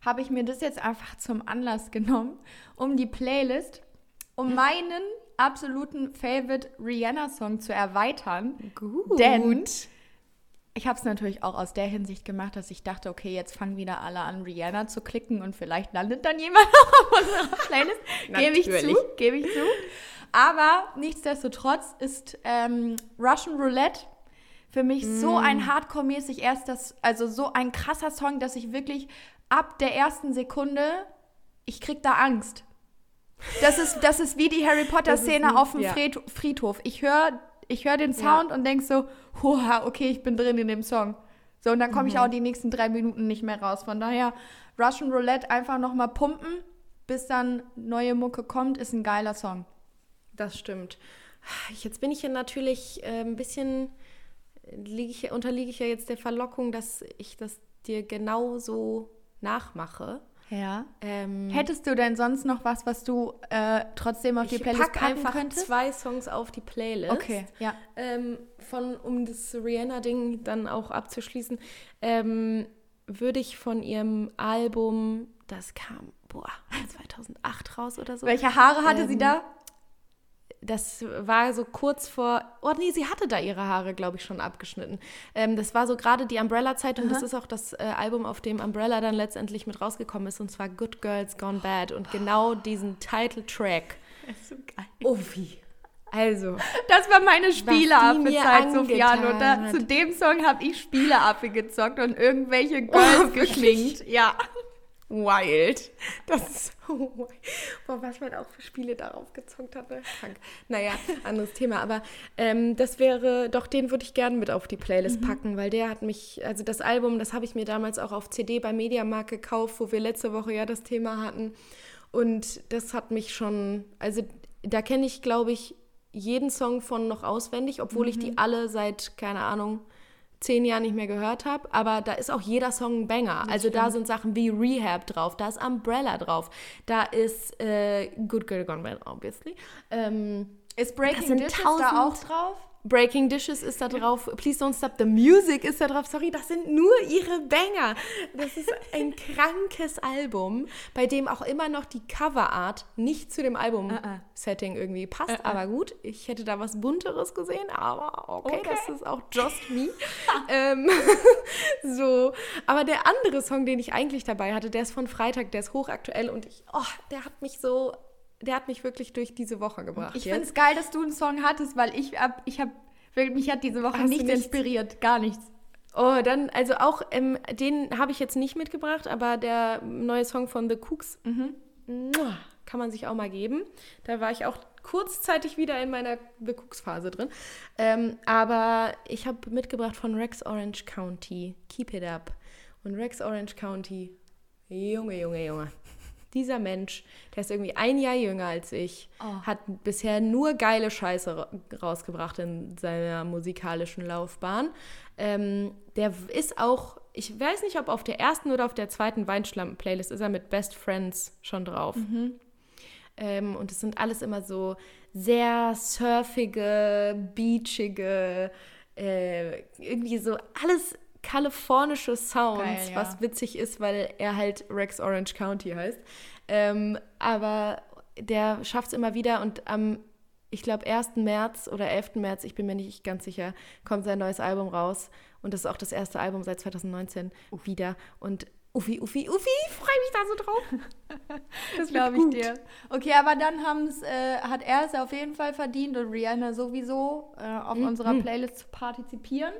habe 0.04 0.20
ich 0.20 0.30
mir 0.30 0.44
das 0.44 0.60
jetzt 0.60 0.84
einfach 0.84 1.16
zum 1.18 1.46
Anlass 1.46 1.90
genommen, 1.90 2.38
um 2.76 2.96
die 2.96 3.06
Playlist, 3.06 3.82
um 4.34 4.54
meinen 4.54 5.02
absoluten 5.36 6.14
Favorite 6.14 6.68
Rihanna-Song 6.78 7.60
zu 7.60 7.72
erweitern. 7.72 8.54
Gut. 8.74 9.18
Denn 9.18 9.64
ich 10.76 10.86
habe 10.86 10.98
es 10.98 11.04
natürlich 11.04 11.42
auch 11.42 11.54
aus 11.54 11.72
der 11.72 11.86
Hinsicht 11.86 12.24
gemacht, 12.26 12.54
dass 12.54 12.70
ich 12.70 12.82
dachte, 12.82 13.08
okay, 13.08 13.34
jetzt 13.34 13.56
fangen 13.56 13.78
wieder 13.78 14.02
alle 14.02 14.20
an, 14.20 14.42
Rihanna 14.42 14.86
zu 14.88 15.00
klicken 15.00 15.40
und 15.40 15.56
vielleicht 15.56 15.94
landet 15.94 16.24
dann 16.26 16.38
jemand 16.38 16.66
auf 17.00 17.20
unserer 17.20 17.56
Playlist. 17.56 18.00
gebe 18.28 18.58
ich 18.58 18.66
zu, 18.66 18.96
gebe 19.16 19.36
ich 19.38 19.46
zu. 19.46 19.64
Aber 20.32 20.88
nichtsdestotrotz 20.96 21.94
ist 21.98 22.38
ähm, 22.44 22.96
Russian 23.18 23.56
Roulette 23.56 24.00
für 24.70 24.82
mich 24.82 25.04
mm. 25.04 25.20
so 25.20 25.38
ein 25.38 25.66
Hardcore-mäßig 25.66 26.42
erst 26.42 26.68
das, 26.68 26.94
also 27.00 27.26
so 27.26 27.54
ein 27.54 27.72
krasser 27.72 28.10
Song, 28.10 28.38
dass 28.38 28.54
ich 28.54 28.72
wirklich 28.72 29.08
ab 29.48 29.78
der 29.78 29.94
ersten 29.94 30.34
Sekunde, 30.34 30.82
ich 31.64 31.80
krieg 31.80 32.02
da 32.02 32.12
Angst. 32.12 32.64
Das 33.62 33.78
ist, 33.78 34.00
das 34.00 34.20
ist 34.20 34.36
wie 34.36 34.50
die 34.50 34.66
Harry 34.66 34.84
Potter-Szene 34.84 35.58
auf 35.58 35.72
dem 35.72 35.80
ja. 35.80 35.94
Friedhof. 36.26 36.80
Ich 36.84 37.00
höre 37.00 37.40
ich 37.68 37.84
höre 37.84 37.96
den 37.96 38.12
Sound 38.12 38.50
ja. 38.50 38.56
und 38.56 38.64
denke 38.64 38.84
so, 38.84 39.06
Huha, 39.42 39.86
okay, 39.86 40.08
ich 40.08 40.22
bin 40.22 40.36
drin 40.36 40.58
in 40.58 40.68
dem 40.68 40.82
Song. 40.82 41.16
So, 41.60 41.72
und 41.72 41.80
dann 41.80 41.90
komme 41.90 42.04
mhm. 42.04 42.08
ich 42.08 42.18
auch 42.18 42.28
die 42.28 42.40
nächsten 42.40 42.70
drei 42.70 42.88
Minuten 42.88 43.26
nicht 43.26 43.42
mehr 43.42 43.60
raus. 43.60 43.84
Von 43.84 44.00
daher, 44.00 44.32
Russian 44.78 45.10
Roulette 45.10 45.50
einfach 45.50 45.78
nochmal 45.78 46.08
pumpen, 46.08 46.62
bis 47.06 47.26
dann 47.26 47.62
neue 47.74 48.14
Mucke 48.14 48.42
kommt, 48.42 48.78
ist 48.78 48.92
ein 48.92 49.02
geiler 49.02 49.34
Song. 49.34 49.64
Das 50.32 50.58
stimmt. 50.58 50.98
Jetzt 51.82 52.00
bin 52.00 52.10
ich 52.10 52.22
ja 52.22 52.28
natürlich 52.28 53.02
äh, 53.02 53.20
ein 53.20 53.36
bisschen, 53.36 53.90
ich, 54.84 55.30
unterliege 55.30 55.70
ich 55.70 55.78
ja 55.78 55.86
jetzt 55.86 56.08
der 56.08 56.16
Verlockung, 56.16 56.72
dass 56.72 57.04
ich 57.18 57.36
das 57.36 57.58
dir 57.86 58.02
genauso 58.02 59.10
nachmache. 59.40 60.20
Ja. 60.50 60.84
Ähm, 61.00 61.50
Hättest 61.50 61.86
du 61.86 61.94
denn 61.94 62.14
sonst 62.14 62.44
noch 62.44 62.64
was, 62.64 62.86
was 62.86 63.02
du 63.02 63.34
äh, 63.50 63.84
trotzdem 63.96 64.38
auf 64.38 64.46
die 64.46 64.58
Playlist 64.58 64.82
pack 64.82 64.92
packen 64.92 65.18
einfach 65.18 65.32
könntest? 65.32 65.66
zwei 65.66 65.90
Songs 65.92 66.28
auf 66.28 66.50
die 66.52 66.60
Playlist. 66.60 67.12
Okay, 67.12 67.46
ja. 67.58 67.74
Ähm, 67.96 68.38
von, 68.58 68.96
um 68.96 69.26
das 69.26 69.54
Rihanna-Ding 69.54 70.44
dann 70.44 70.68
auch 70.68 70.90
abzuschließen, 70.90 71.58
ähm, 72.00 72.66
würde 73.06 73.40
ich 73.40 73.56
von 73.56 73.82
ihrem 73.82 74.30
Album, 74.36 75.28
das 75.46 75.74
kam, 75.74 76.12
boah, 76.28 76.50
2008 76.96 77.78
raus 77.78 77.98
oder 77.98 78.16
so. 78.16 78.26
Welche 78.26 78.54
Haare 78.54 78.84
hatte 78.84 79.06
sie 79.06 79.14
ähm, 79.14 79.18
da? 79.18 79.42
Das 80.60 81.04
war 81.20 81.52
so 81.52 81.64
kurz 81.64 82.08
vor, 82.08 82.42
oh 82.62 82.72
nee, 82.78 82.90
sie 82.90 83.06
hatte 83.06 83.28
da 83.28 83.38
ihre 83.38 83.62
Haare, 83.62 83.94
glaube 83.94 84.16
ich, 84.16 84.24
schon 84.24 84.40
abgeschnitten. 84.40 84.98
Ähm, 85.34 85.56
das 85.56 85.74
war 85.74 85.86
so 85.86 85.96
gerade 85.96 86.26
die 86.26 86.38
Umbrella-Zeit 86.38 86.98
und 86.98 87.10
das 87.10 87.22
ist 87.22 87.34
auch 87.34 87.46
das 87.46 87.72
äh, 87.74 87.92
Album, 87.96 88.26
auf 88.26 88.40
dem 88.40 88.60
Umbrella 88.60 89.00
dann 89.00 89.14
letztendlich 89.14 89.66
mit 89.66 89.80
rausgekommen 89.80 90.28
ist 90.28 90.40
und 90.40 90.50
zwar 90.50 90.68
Good 90.68 91.02
Girls 91.02 91.38
Gone 91.38 91.60
Bad 91.60 91.92
und 91.92 92.10
genau 92.10 92.54
diesen 92.54 92.98
Title-Track. 92.98 93.96
So 94.48 94.56
geil. 94.56 94.86
Oh 95.04 95.18
wie. 95.34 95.58
Also. 96.10 96.56
Das 96.88 97.10
war 97.10 97.20
meine 97.20 97.52
Spieleaffe-Zeit, 97.52 98.72
Sofian. 98.72 99.24
Und 99.24 99.38
da, 99.40 99.70
zu 99.70 99.84
dem 99.84 100.12
Song 100.12 100.44
habe 100.44 100.64
ich 100.64 100.80
Spieleaffe 100.80 101.48
gezockt 101.48 101.98
und 101.98 102.16
irgendwelche 102.16 102.88
oh, 102.88 102.92
Girls 102.92 103.24
oh, 103.26 103.30
geschminkt. 103.30 104.06
Ja 104.08 104.34
wild. 105.08 105.90
Das 106.26 106.48
ist 106.48 106.72
so 106.86 106.98
wild. 107.16 107.30
Boah, 107.86 108.02
was 108.02 108.20
man 108.20 108.34
auch 108.34 108.48
für 108.48 108.62
Spiele 108.62 108.96
darauf 108.96 109.32
gezockt 109.32 109.76
hatte. 109.76 110.02
Krank. 110.20 110.36
Naja, 110.68 110.92
anderes 111.24 111.52
Thema. 111.52 111.80
Aber 111.80 112.02
ähm, 112.36 112.76
das 112.76 112.98
wäre, 112.98 113.48
doch, 113.48 113.66
den 113.66 113.90
würde 113.90 114.04
ich 114.04 114.14
gerne 114.14 114.36
mit 114.36 114.50
auf 114.50 114.66
die 114.66 114.76
Playlist 114.76 115.20
mhm. 115.20 115.26
packen, 115.26 115.56
weil 115.56 115.70
der 115.70 115.88
hat 115.88 116.02
mich, 116.02 116.44
also 116.44 116.64
das 116.64 116.80
Album, 116.80 117.18
das 117.18 117.32
habe 117.32 117.44
ich 117.44 117.54
mir 117.54 117.64
damals 117.64 117.98
auch 117.98 118.12
auf 118.12 118.30
CD 118.30 118.58
bei 118.58 118.72
Mediamarkt 118.72 119.30
gekauft, 119.30 119.78
wo 119.78 119.92
wir 119.92 120.00
letzte 120.00 120.32
Woche 120.32 120.52
ja 120.52 120.66
das 120.66 120.82
Thema 120.82 121.22
hatten. 121.22 121.54
Und 122.10 122.60
das 122.72 122.94
hat 122.94 123.10
mich 123.10 123.34
schon, 123.34 123.84
also 123.98 124.22
da 124.62 124.82
kenne 124.82 125.06
ich, 125.06 125.22
glaube 125.22 125.52
ich, 125.52 125.74
jeden 126.12 126.50
Song 126.50 126.80
von 126.80 127.08
noch 127.08 127.22
auswendig, 127.22 127.82
obwohl 127.82 128.06
mhm. 128.06 128.10
ich 128.10 128.18
die 128.18 128.30
mhm. 128.32 128.38
alle 128.38 128.68
seit, 128.68 129.16
keine 129.16 129.40
Ahnung, 129.40 129.80
zehn 130.40 130.64
Jahren 130.64 130.82
nicht 130.82 130.94
mehr 130.94 131.06
gehört 131.06 131.44
habe, 131.44 131.72
aber 131.72 132.02
da 132.02 132.12
ist 132.12 132.30
auch 132.30 132.40
jeder 132.40 132.72
Song 132.72 133.02
ein 133.02 133.08
Banger. 133.08 133.42
Das 133.44 133.52
also 133.52 133.68
stimmt. 133.68 133.74
da 133.76 133.90
sind 133.90 134.06
Sachen 134.06 134.36
wie 134.36 134.48
Rehab 134.48 135.06
drauf, 135.06 135.36
da 135.36 135.48
ist 135.48 135.62
Umbrella 135.64 136.18
drauf, 136.18 136.50
da 136.86 137.02
ist 137.02 137.58
äh, 137.60 138.08
Good 138.28 138.46
Girl 138.46 138.64
Gone 138.64 138.82
Bad, 138.82 139.06
obviously. 139.06 139.56
Ähm, 139.90 140.58
ist 140.76 140.94
Breaking 140.94 141.36
Dishes 141.38 141.62
da 141.62 142.06
auch 142.06 142.16
drauf? 142.18 142.56
Breaking 142.88 143.28
Dishes 143.28 143.62
ist 143.62 143.80
da 143.80 143.88
drauf, 143.88 144.30
Please 144.36 144.64
Don't 144.64 144.76
Stop 144.76 144.92
the 144.98 145.04
Music 145.04 145.64
ist 145.64 145.80
da 145.80 145.88
drauf. 145.88 146.06
Sorry, 146.06 146.30
das 146.30 146.48
sind 146.48 146.68
nur 146.68 146.92
ihre 147.08 147.40
Banger. 147.40 147.96
Das 148.34 148.56
ist 148.56 148.70
ein 148.92 149.14
krankes 149.34 149.98
Album, 149.98 150.66
bei 150.94 151.06
dem 151.06 151.26
auch 151.26 151.42
immer 151.42 151.68
noch 151.68 151.84
die 151.84 152.06
Coverart 152.06 152.84
nicht 152.96 153.32
zu 153.32 153.42
dem 153.42 153.56
Album-Setting 153.56 154.72
uh 154.72 154.76
-uh. 154.76 154.80
irgendwie 154.80 155.06
passt. 155.06 155.30
Uh 155.30 155.44
aber 155.44 155.66
gut, 155.66 155.94
ich 156.02 156.28
hätte 156.28 156.44
da 156.44 156.60
was 156.60 156.80
Bunteres 156.80 157.34
gesehen, 157.34 157.68
aber 157.70 158.28
okay, 158.28 158.58
okay. 158.60 158.70
das 158.70 158.94
ist 158.94 159.06
auch 159.06 159.22
just 159.32 159.68
me. 159.70 159.88
ähm, 160.48 160.88
so, 161.82 162.32
aber 162.66 162.84
der 162.84 163.06
andere 163.06 163.42
Song, 163.42 163.66
den 163.66 163.78
ich 163.78 163.92
eigentlich 163.92 164.24
dabei 164.24 164.54
hatte, 164.54 164.70
der 164.70 164.82
ist 164.82 164.92
von 164.92 165.08
Freitag, 165.08 165.50
der 165.50 165.60
ist 165.60 165.72
hochaktuell 165.72 166.30
und 166.30 166.46
ich, 166.46 166.62
oh, 166.72 166.82
der 167.10 167.24
hat 167.24 167.42
mich 167.42 167.58
so 167.58 167.92
der 168.40 168.54
hat 168.54 168.68
mich 168.68 168.84
wirklich 168.84 169.12
durch 169.12 169.34
diese 169.34 169.60
Woche 169.60 169.84
gebracht. 169.84 170.16
Ich 170.16 170.24
finde 170.24 170.42
es 170.42 170.54
geil, 170.54 170.74
dass 170.74 170.90
du 170.90 171.02
einen 171.02 171.12
Song 171.12 171.42
hattest, 171.42 171.76
weil 171.76 171.98
ich 171.98 172.18
hab, 172.18 172.42
ich 172.44 172.60
habe, 172.60 172.70
mich 173.14 173.50
hat 173.50 173.64
diese 173.64 173.82
Woche 173.82 174.04
nichts 174.04 174.28
inspiriert, 174.28 175.00
gar 175.00 175.18
nichts. 175.18 175.50
Oh, 175.94 176.20
dann, 176.22 176.50
also 176.50 176.74
auch, 176.74 177.02
ähm, 177.10 177.38
den 177.52 177.98
habe 177.98 178.12
ich 178.12 178.18
jetzt 178.18 178.36
nicht 178.36 178.54
mitgebracht, 178.54 179.08
aber 179.08 179.38
der 179.38 179.80
neue 179.82 180.26
Song 180.26 180.46
von 180.46 180.68
The 180.68 180.76
Cooks, 180.76 181.18
mhm. 181.24 181.54
kann 182.66 182.78
man 182.78 182.90
sich 182.90 183.06
auch 183.06 183.14
mal 183.14 183.30
geben. 183.30 183.64
Da 184.04 184.20
war 184.20 184.30
ich 184.30 184.44
auch 184.44 184.58
kurzzeitig 184.82 185.56
wieder 185.56 185.80
in 185.82 185.88
meiner 185.88 186.18
The 186.44 186.52
Cooks-Phase 186.52 187.10
drin. 187.10 187.30
Ähm, 187.78 188.18
aber 188.26 188.92
ich 189.08 189.26
habe 189.26 189.48
mitgebracht 189.48 189.96
von 189.96 190.14
Rex 190.14 190.44
Orange 190.44 190.84
County, 190.84 191.54
Keep 191.70 191.94
It 191.94 192.04
Up. 192.04 192.32
Und 192.84 192.94
Rex 192.94 193.22
Orange 193.22 193.56
County, 193.56 194.14
Junge, 194.68 195.18
Junge, 195.18 195.46
Junge 195.46 195.72
dieser 196.34 196.58
Mensch, 196.58 197.04
der 197.34 197.42
ist 197.42 197.50
irgendwie 197.50 197.76
ein 197.76 197.98
Jahr 197.98 198.14
jünger 198.14 198.46
als 198.46 198.72
ich, 198.72 199.08
oh. 199.20 199.42
hat 199.46 199.58
bisher 199.84 200.20
nur 200.20 200.54
geile 200.54 200.90
Scheiße 200.90 201.48
rausgebracht 201.82 202.38
in 202.38 202.76
seiner 202.78 203.24
musikalischen 203.24 204.04
Laufbahn. 204.04 204.70
Ähm, 205.18 205.72
der 205.96 206.12
ist 206.28 206.58
auch, 206.58 207.00
ich 207.12 207.38
weiß 207.38 207.62
nicht, 207.62 207.78
ob 207.78 207.88
auf 207.88 208.04
der 208.04 208.20
ersten 208.20 208.50
oder 208.52 208.66
auf 208.66 208.74
der 208.74 208.88
zweiten 208.88 209.26
Weinschlampen-Playlist 209.26 210.12
ist 210.12 210.20
er 210.20 210.28
mit 210.28 210.50
Best 210.50 210.74
Friends 210.74 211.36
schon 211.42 211.64
drauf. 211.64 211.96
Mhm. 211.96 212.32
Ähm, 213.16 213.56
und 213.56 213.70
es 213.72 213.80
sind 213.80 213.98
alles 213.98 214.20
immer 214.20 214.42
so 214.42 214.76
sehr 215.14 215.74
surfige, 215.74 217.30
beachige, 217.34 218.50
äh, 218.96 219.60
irgendwie 219.78 220.18
so 220.18 220.36
alles 220.62 220.98
kalifornische 221.26 222.16
Sounds, 222.16 222.62
Geil, 222.62 222.90
ja. 222.90 222.96
was 222.96 223.20
witzig 223.20 223.58
ist, 223.58 223.80
weil 223.80 224.14
er 224.18 224.36
halt 224.36 224.64
Rex 224.70 225.00
Orange 225.00 225.34
County 225.34 225.70
heißt. 225.70 225.98
Ähm, 226.46 226.98
aber 227.18 227.82
der 228.18 228.64
schafft 228.64 228.88
es 228.88 228.92
immer 228.92 229.14
wieder 229.14 229.42
und 229.42 229.66
am, 229.66 229.98
ich 230.50 230.62
glaube, 230.62 230.86
1. 230.86 231.16
März 231.16 231.68
oder 231.68 231.90
11. 231.90 232.14
März, 232.14 232.44
ich 232.44 232.54
bin 232.54 232.66
mir 232.66 232.76
nicht 232.76 233.02
ganz 233.02 233.24
sicher, 233.24 233.54
kommt 233.84 234.04
sein 234.04 234.20
neues 234.20 234.38
Album 234.38 234.68
raus. 234.68 235.10
Und 235.42 235.52
das 235.52 235.60
ist 235.60 235.66
auch 235.66 235.76
das 235.76 235.92
erste 235.92 236.20
Album 236.20 236.44
seit 236.44 236.60
2019 236.60 237.32
uh. 237.50 237.58
wieder. 237.64 237.96
Und 238.20 238.46
Uffi, 238.72 239.00
Uffi, 239.00 239.28
Uffi, 239.28 239.50
freue 239.70 239.96
mich 240.02 240.12
da 240.12 240.18
so 240.28 240.44
drauf. 240.44 241.40
das 241.78 241.88
glaube 241.88 242.18
ich 242.18 242.28
dir. 242.30 242.54
Okay, 242.90 243.14
aber 243.18 243.34
dann 243.34 243.66
haben's, 243.66 244.02
äh, 244.02 244.38
hat 244.38 244.62
er 244.62 244.84
es 244.84 244.94
auf 244.94 245.12
jeden 245.12 245.34
Fall 245.34 245.54
verdient 245.54 245.96
und 245.96 246.10
Rihanna 246.10 246.52
sowieso 246.52 247.32
äh, 247.38 247.58
auf 247.58 247.78
mhm. 247.78 247.88
unserer 247.88 248.14
Playlist 248.14 248.58
zu 248.58 248.66
partizipieren. 248.68 249.54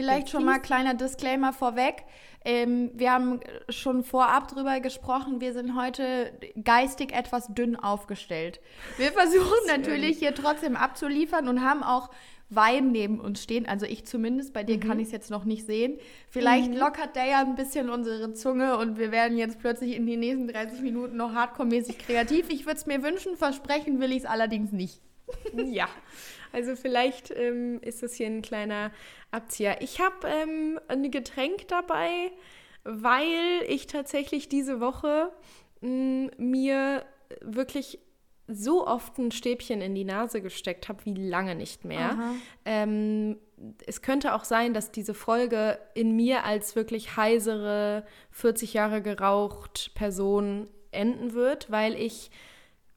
Vielleicht 0.00 0.30
schon 0.30 0.44
mal 0.44 0.58
kleiner 0.58 0.94
Disclaimer 0.94 1.52
vorweg. 1.52 2.04
Ähm, 2.44 2.90
wir 2.94 3.12
haben 3.12 3.40
schon 3.68 4.02
vorab 4.02 4.48
drüber 4.48 4.80
gesprochen, 4.80 5.40
wir 5.40 5.52
sind 5.52 5.76
heute 5.76 6.32
geistig 6.64 7.12
etwas 7.12 7.48
dünn 7.48 7.76
aufgestellt. 7.76 8.60
Wir 8.96 9.12
versuchen 9.12 9.58
natürlich 9.66 10.18
hier 10.18 10.34
trotzdem 10.34 10.74
abzuliefern 10.74 11.48
und 11.48 11.62
haben 11.62 11.82
auch 11.82 12.08
Wein 12.48 12.90
neben 12.90 13.20
uns 13.20 13.42
stehen. 13.42 13.66
Also 13.66 13.86
ich 13.86 14.06
zumindest, 14.06 14.52
bei 14.52 14.64
dir 14.64 14.76
mhm. 14.76 14.80
kann 14.80 14.98
ich 14.98 15.06
es 15.06 15.12
jetzt 15.12 15.30
noch 15.30 15.44
nicht 15.44 15.66
sehen. 15.66 15.98
Vielleicht 16.30 16.70
mhm. 16.70 16.78
lockert 16.78 17.14
der 17.14 17.26
ja 17.26 17.40
ein 17.40 17.54
bisschen 17.54 17.90
unsere 17.90 18.32
Zunge 18.32 18.76
und 18.76 18.98
wir 18.98 19.12
werden 19.12 19.38
jetzt 19.38 19.60
plötzlich 19.60 19.94
in 19.94 20.06
den 20.06 20.20
nächsten 20.20 20.48
30 20.48 20.80
Minuten 20.80 21.16
noch 21.16 21.32
hardcore-mäßig 21.32 21.98
kreativ. 21.98 22.50
Ich 22.50 22.66
würde 22.66 22.78
es 22.78 22.86
mir 22.86 23.02
wünschen, 23.02 23.36
versprechen 23.36 24.00
will 24.00 24.10
ich 24.10 24.18
es 24.18 24.24
allerdings 24.24 24.72
nicht. 24.72 25.00
ja, 25.52 25.88
also 26.52 26.76
vielleicht 26.76 27.30
ähm, 27.30 27.80
ist 27.82 28.02
das 28.02 28.14
hier 28.14 28.26
ein 28.26 28.42
kleiner 28.42 28.90
Abzieher. 29.30 29.80
Ich 29.82 30.00
habe 30.00 30.26
ähm, 30.26 30.80
ein 30.88 31.10
Getränk 31.10 31.68
dabei, 31.68 32.32
weil 32.84 33.62
ich 33.68 33.86
tatsächlich 33.86 34.48
diese 34.48 34.80
Woche 34.80 35.32
mh, 35.80 35.88
mm, 35.88 36.30
mir 36.38 37.04
wirklich 37.40 38.00
so 38.52 38.86
oft 38.86 39.16
ein 39.18 39.30
Stäbchen 39.30 39.80
in 39.80 39.94
die 39.94 40.04
Nase 40.04 40.40
gesteckt 40.40 40.88
habe 40.88 41.04
wie 41.04 41.14
lange 41.14 41.54
nicht 41.54 41.84
mehr. 41.84 42.18
Ähm, 42.64 43.38
es 43.86 44.02
könnte 44.02 44.34
auch 44.34 44.44
sein, 44.44 44.74
dass 44.74 44.90
diese 44.90 45.14
Folge 45.14 45.78
in 45.94 46.16
mir 46.16 46.44
als 46.44 46.74
wirklich 46.74 47.16
heisere, 47.16 48.04
40 48.32 48.74
Jahre 48.74 49.02
geraucht 49.02 49.92
Person 49.94 50.68
enden 50.90 51.34
wird, 51.34 51.70
weil 51.70 51.94
ich 51.94 52.30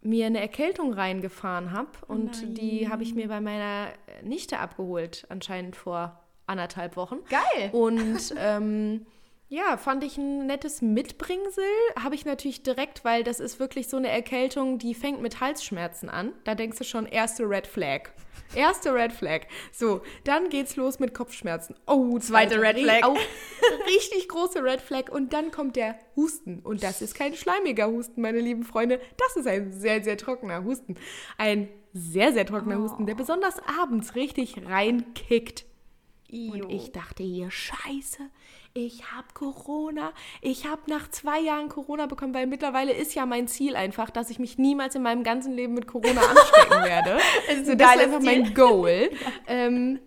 mir 0.04 0.26
eine 0.26 0.40
Erkältung 0.40 0.94
reingefahren 0.94 1.72
habe 1.72 1.90
und 2.08 2.42
Nein. 2.42 2.54
die 2.54 2.90
habe 2.90 3.04
ich 3.04 3.16
mir 3.16 3.28
bei 3.28 3.42
meiner 3.42 3.88
Nichte 4.24 4.60
abgeholt, 4.60 5.26
anscheinend 5.30 5.76
vor 5.76 6.20
anderthalb 6.46 6.96
Wochen. 6.96 7.18
Geil! 7.30 7.70
Und 7.72 8.34
ähm, 8.38 9.06
ja, 9.54 9.78
fand 9.78 10.04
ich 10.04 10.18
ein 10.18 10.48
nettes 10.48 10.82
Mitbringsel. 10.82 11.64
Habe 12.02 12.16
ich 12.16 12.26
natürlich 12.26 12.64
direkt, 12.64 13.06
weil 13.06 13.24
das 13.24 13.40
ist 13.40 13.60
wirklich 13.60 13.88
so 13.88 13.98
eine 13.98 14.10
Erkältung, 14.10 14.80
die 14.80 14.96
fängt 14.96 15.22
mit 15.22 15.42
Halsschmerzen 15.42 16.10
an. 16.10 16.34
Da 16.44 16.56
denkst 16.56 16.80
du 16.80 16.84
schon, 16.84 17.06
erste 17.06 17.44
Red 17.48 17.68
Flag. 17.68 18.10
Erste 18.56 18.94
Red 18.94 19.14
Flag. 19.14 19.42
So, 19.72 20.02
dann 20.24 20.50
geht's 20.50 20.76
los 20.76 21.00
mit 21.00 21.14
Kopfschmerzen. 21.14 21.76
Oh, 21.86 22.18
zweite 22.18 22.60
Red 22.60 22.80
Flag. 22.80 23.04
Auch 23.04 23.18
richtig 23.86 24.28
große 24.28 24.64
Red 24.64 24.82
Flag. 24.82 25.12
Und 25.12 25.34
dann 25.34 25.52
kommt 25.52 25.76
der 25.76 26.00
Husten. 26.16 26.60
Und 26.60 26.82
das 26.82 27.04
ist 27.04 27.14
kein 27.14 27.36
schleimiger 27.36 27.88
Husten, 27.88 28.22
meine 28.22 28.40
lieben 28.40 28.64
Freunde. 28.64 29.00
Das 29.18 29.36
ist 29.36 29.48
ein 29.48 29.72
sehr, 29.72 30.04
sehr 30.04 30.18
trockener 30.18 30.64
Husten. 30.64 30.96
Ein 31.38 31.70
sehr, 31.94 32.34
sehr 32.34 32.48
trockener 32.48 32.80
oh. 32.80 32.84
Husten, 32.84 33.06
der 33.06 33.16
besonders 33.16 33.58
abends 33.80 34.16
richtig 34.16 34.66
reinkickt. 34.66 35.66
Und 36.32 36.72
ich 36.72 36.92
dachte 36.92 37.22
hier, 37.22 37.52
scheiße, 37.52 38.30
ich 38.74 39.04
habe 39.12 39.28
Corona. 39.34 40.14
Ich 40.42 40.66
habe 40.66 40.82
nach 40.88 41.10
zwei 41.10 41.40
Jahren 41.40 41.70
Corona 41.70 42.08
bekommen, 42.08 42.34
weil 42.34 42.48
mittlerweile 42.48 42.92
ist 42.92 43.14
ja 43.14 43.26
mein 43.26 43.48
Ziel 43.48 43.76
einfach, 43.76 44.10
dass 44.10 44.30
ich 44.30 44.40
mich 44.40 44.58
niemals 44.58 44.96
in 44.96 45.04
meinem 45.04 45.24
ganzen 45.24 45.54
Leben 45.54 45.74
mit 45.74 45.88
Corona 45.88 46.22
anstecken 46.30 46.84
werde. 46.84 47.18
also 47.50 47.76
das 47.76 47.96
ist 47.96 48.02
einfach 48.02 48.22
mein 48.22 48.54
Goal. 48.54 49.12
ähm, 49.48 50.00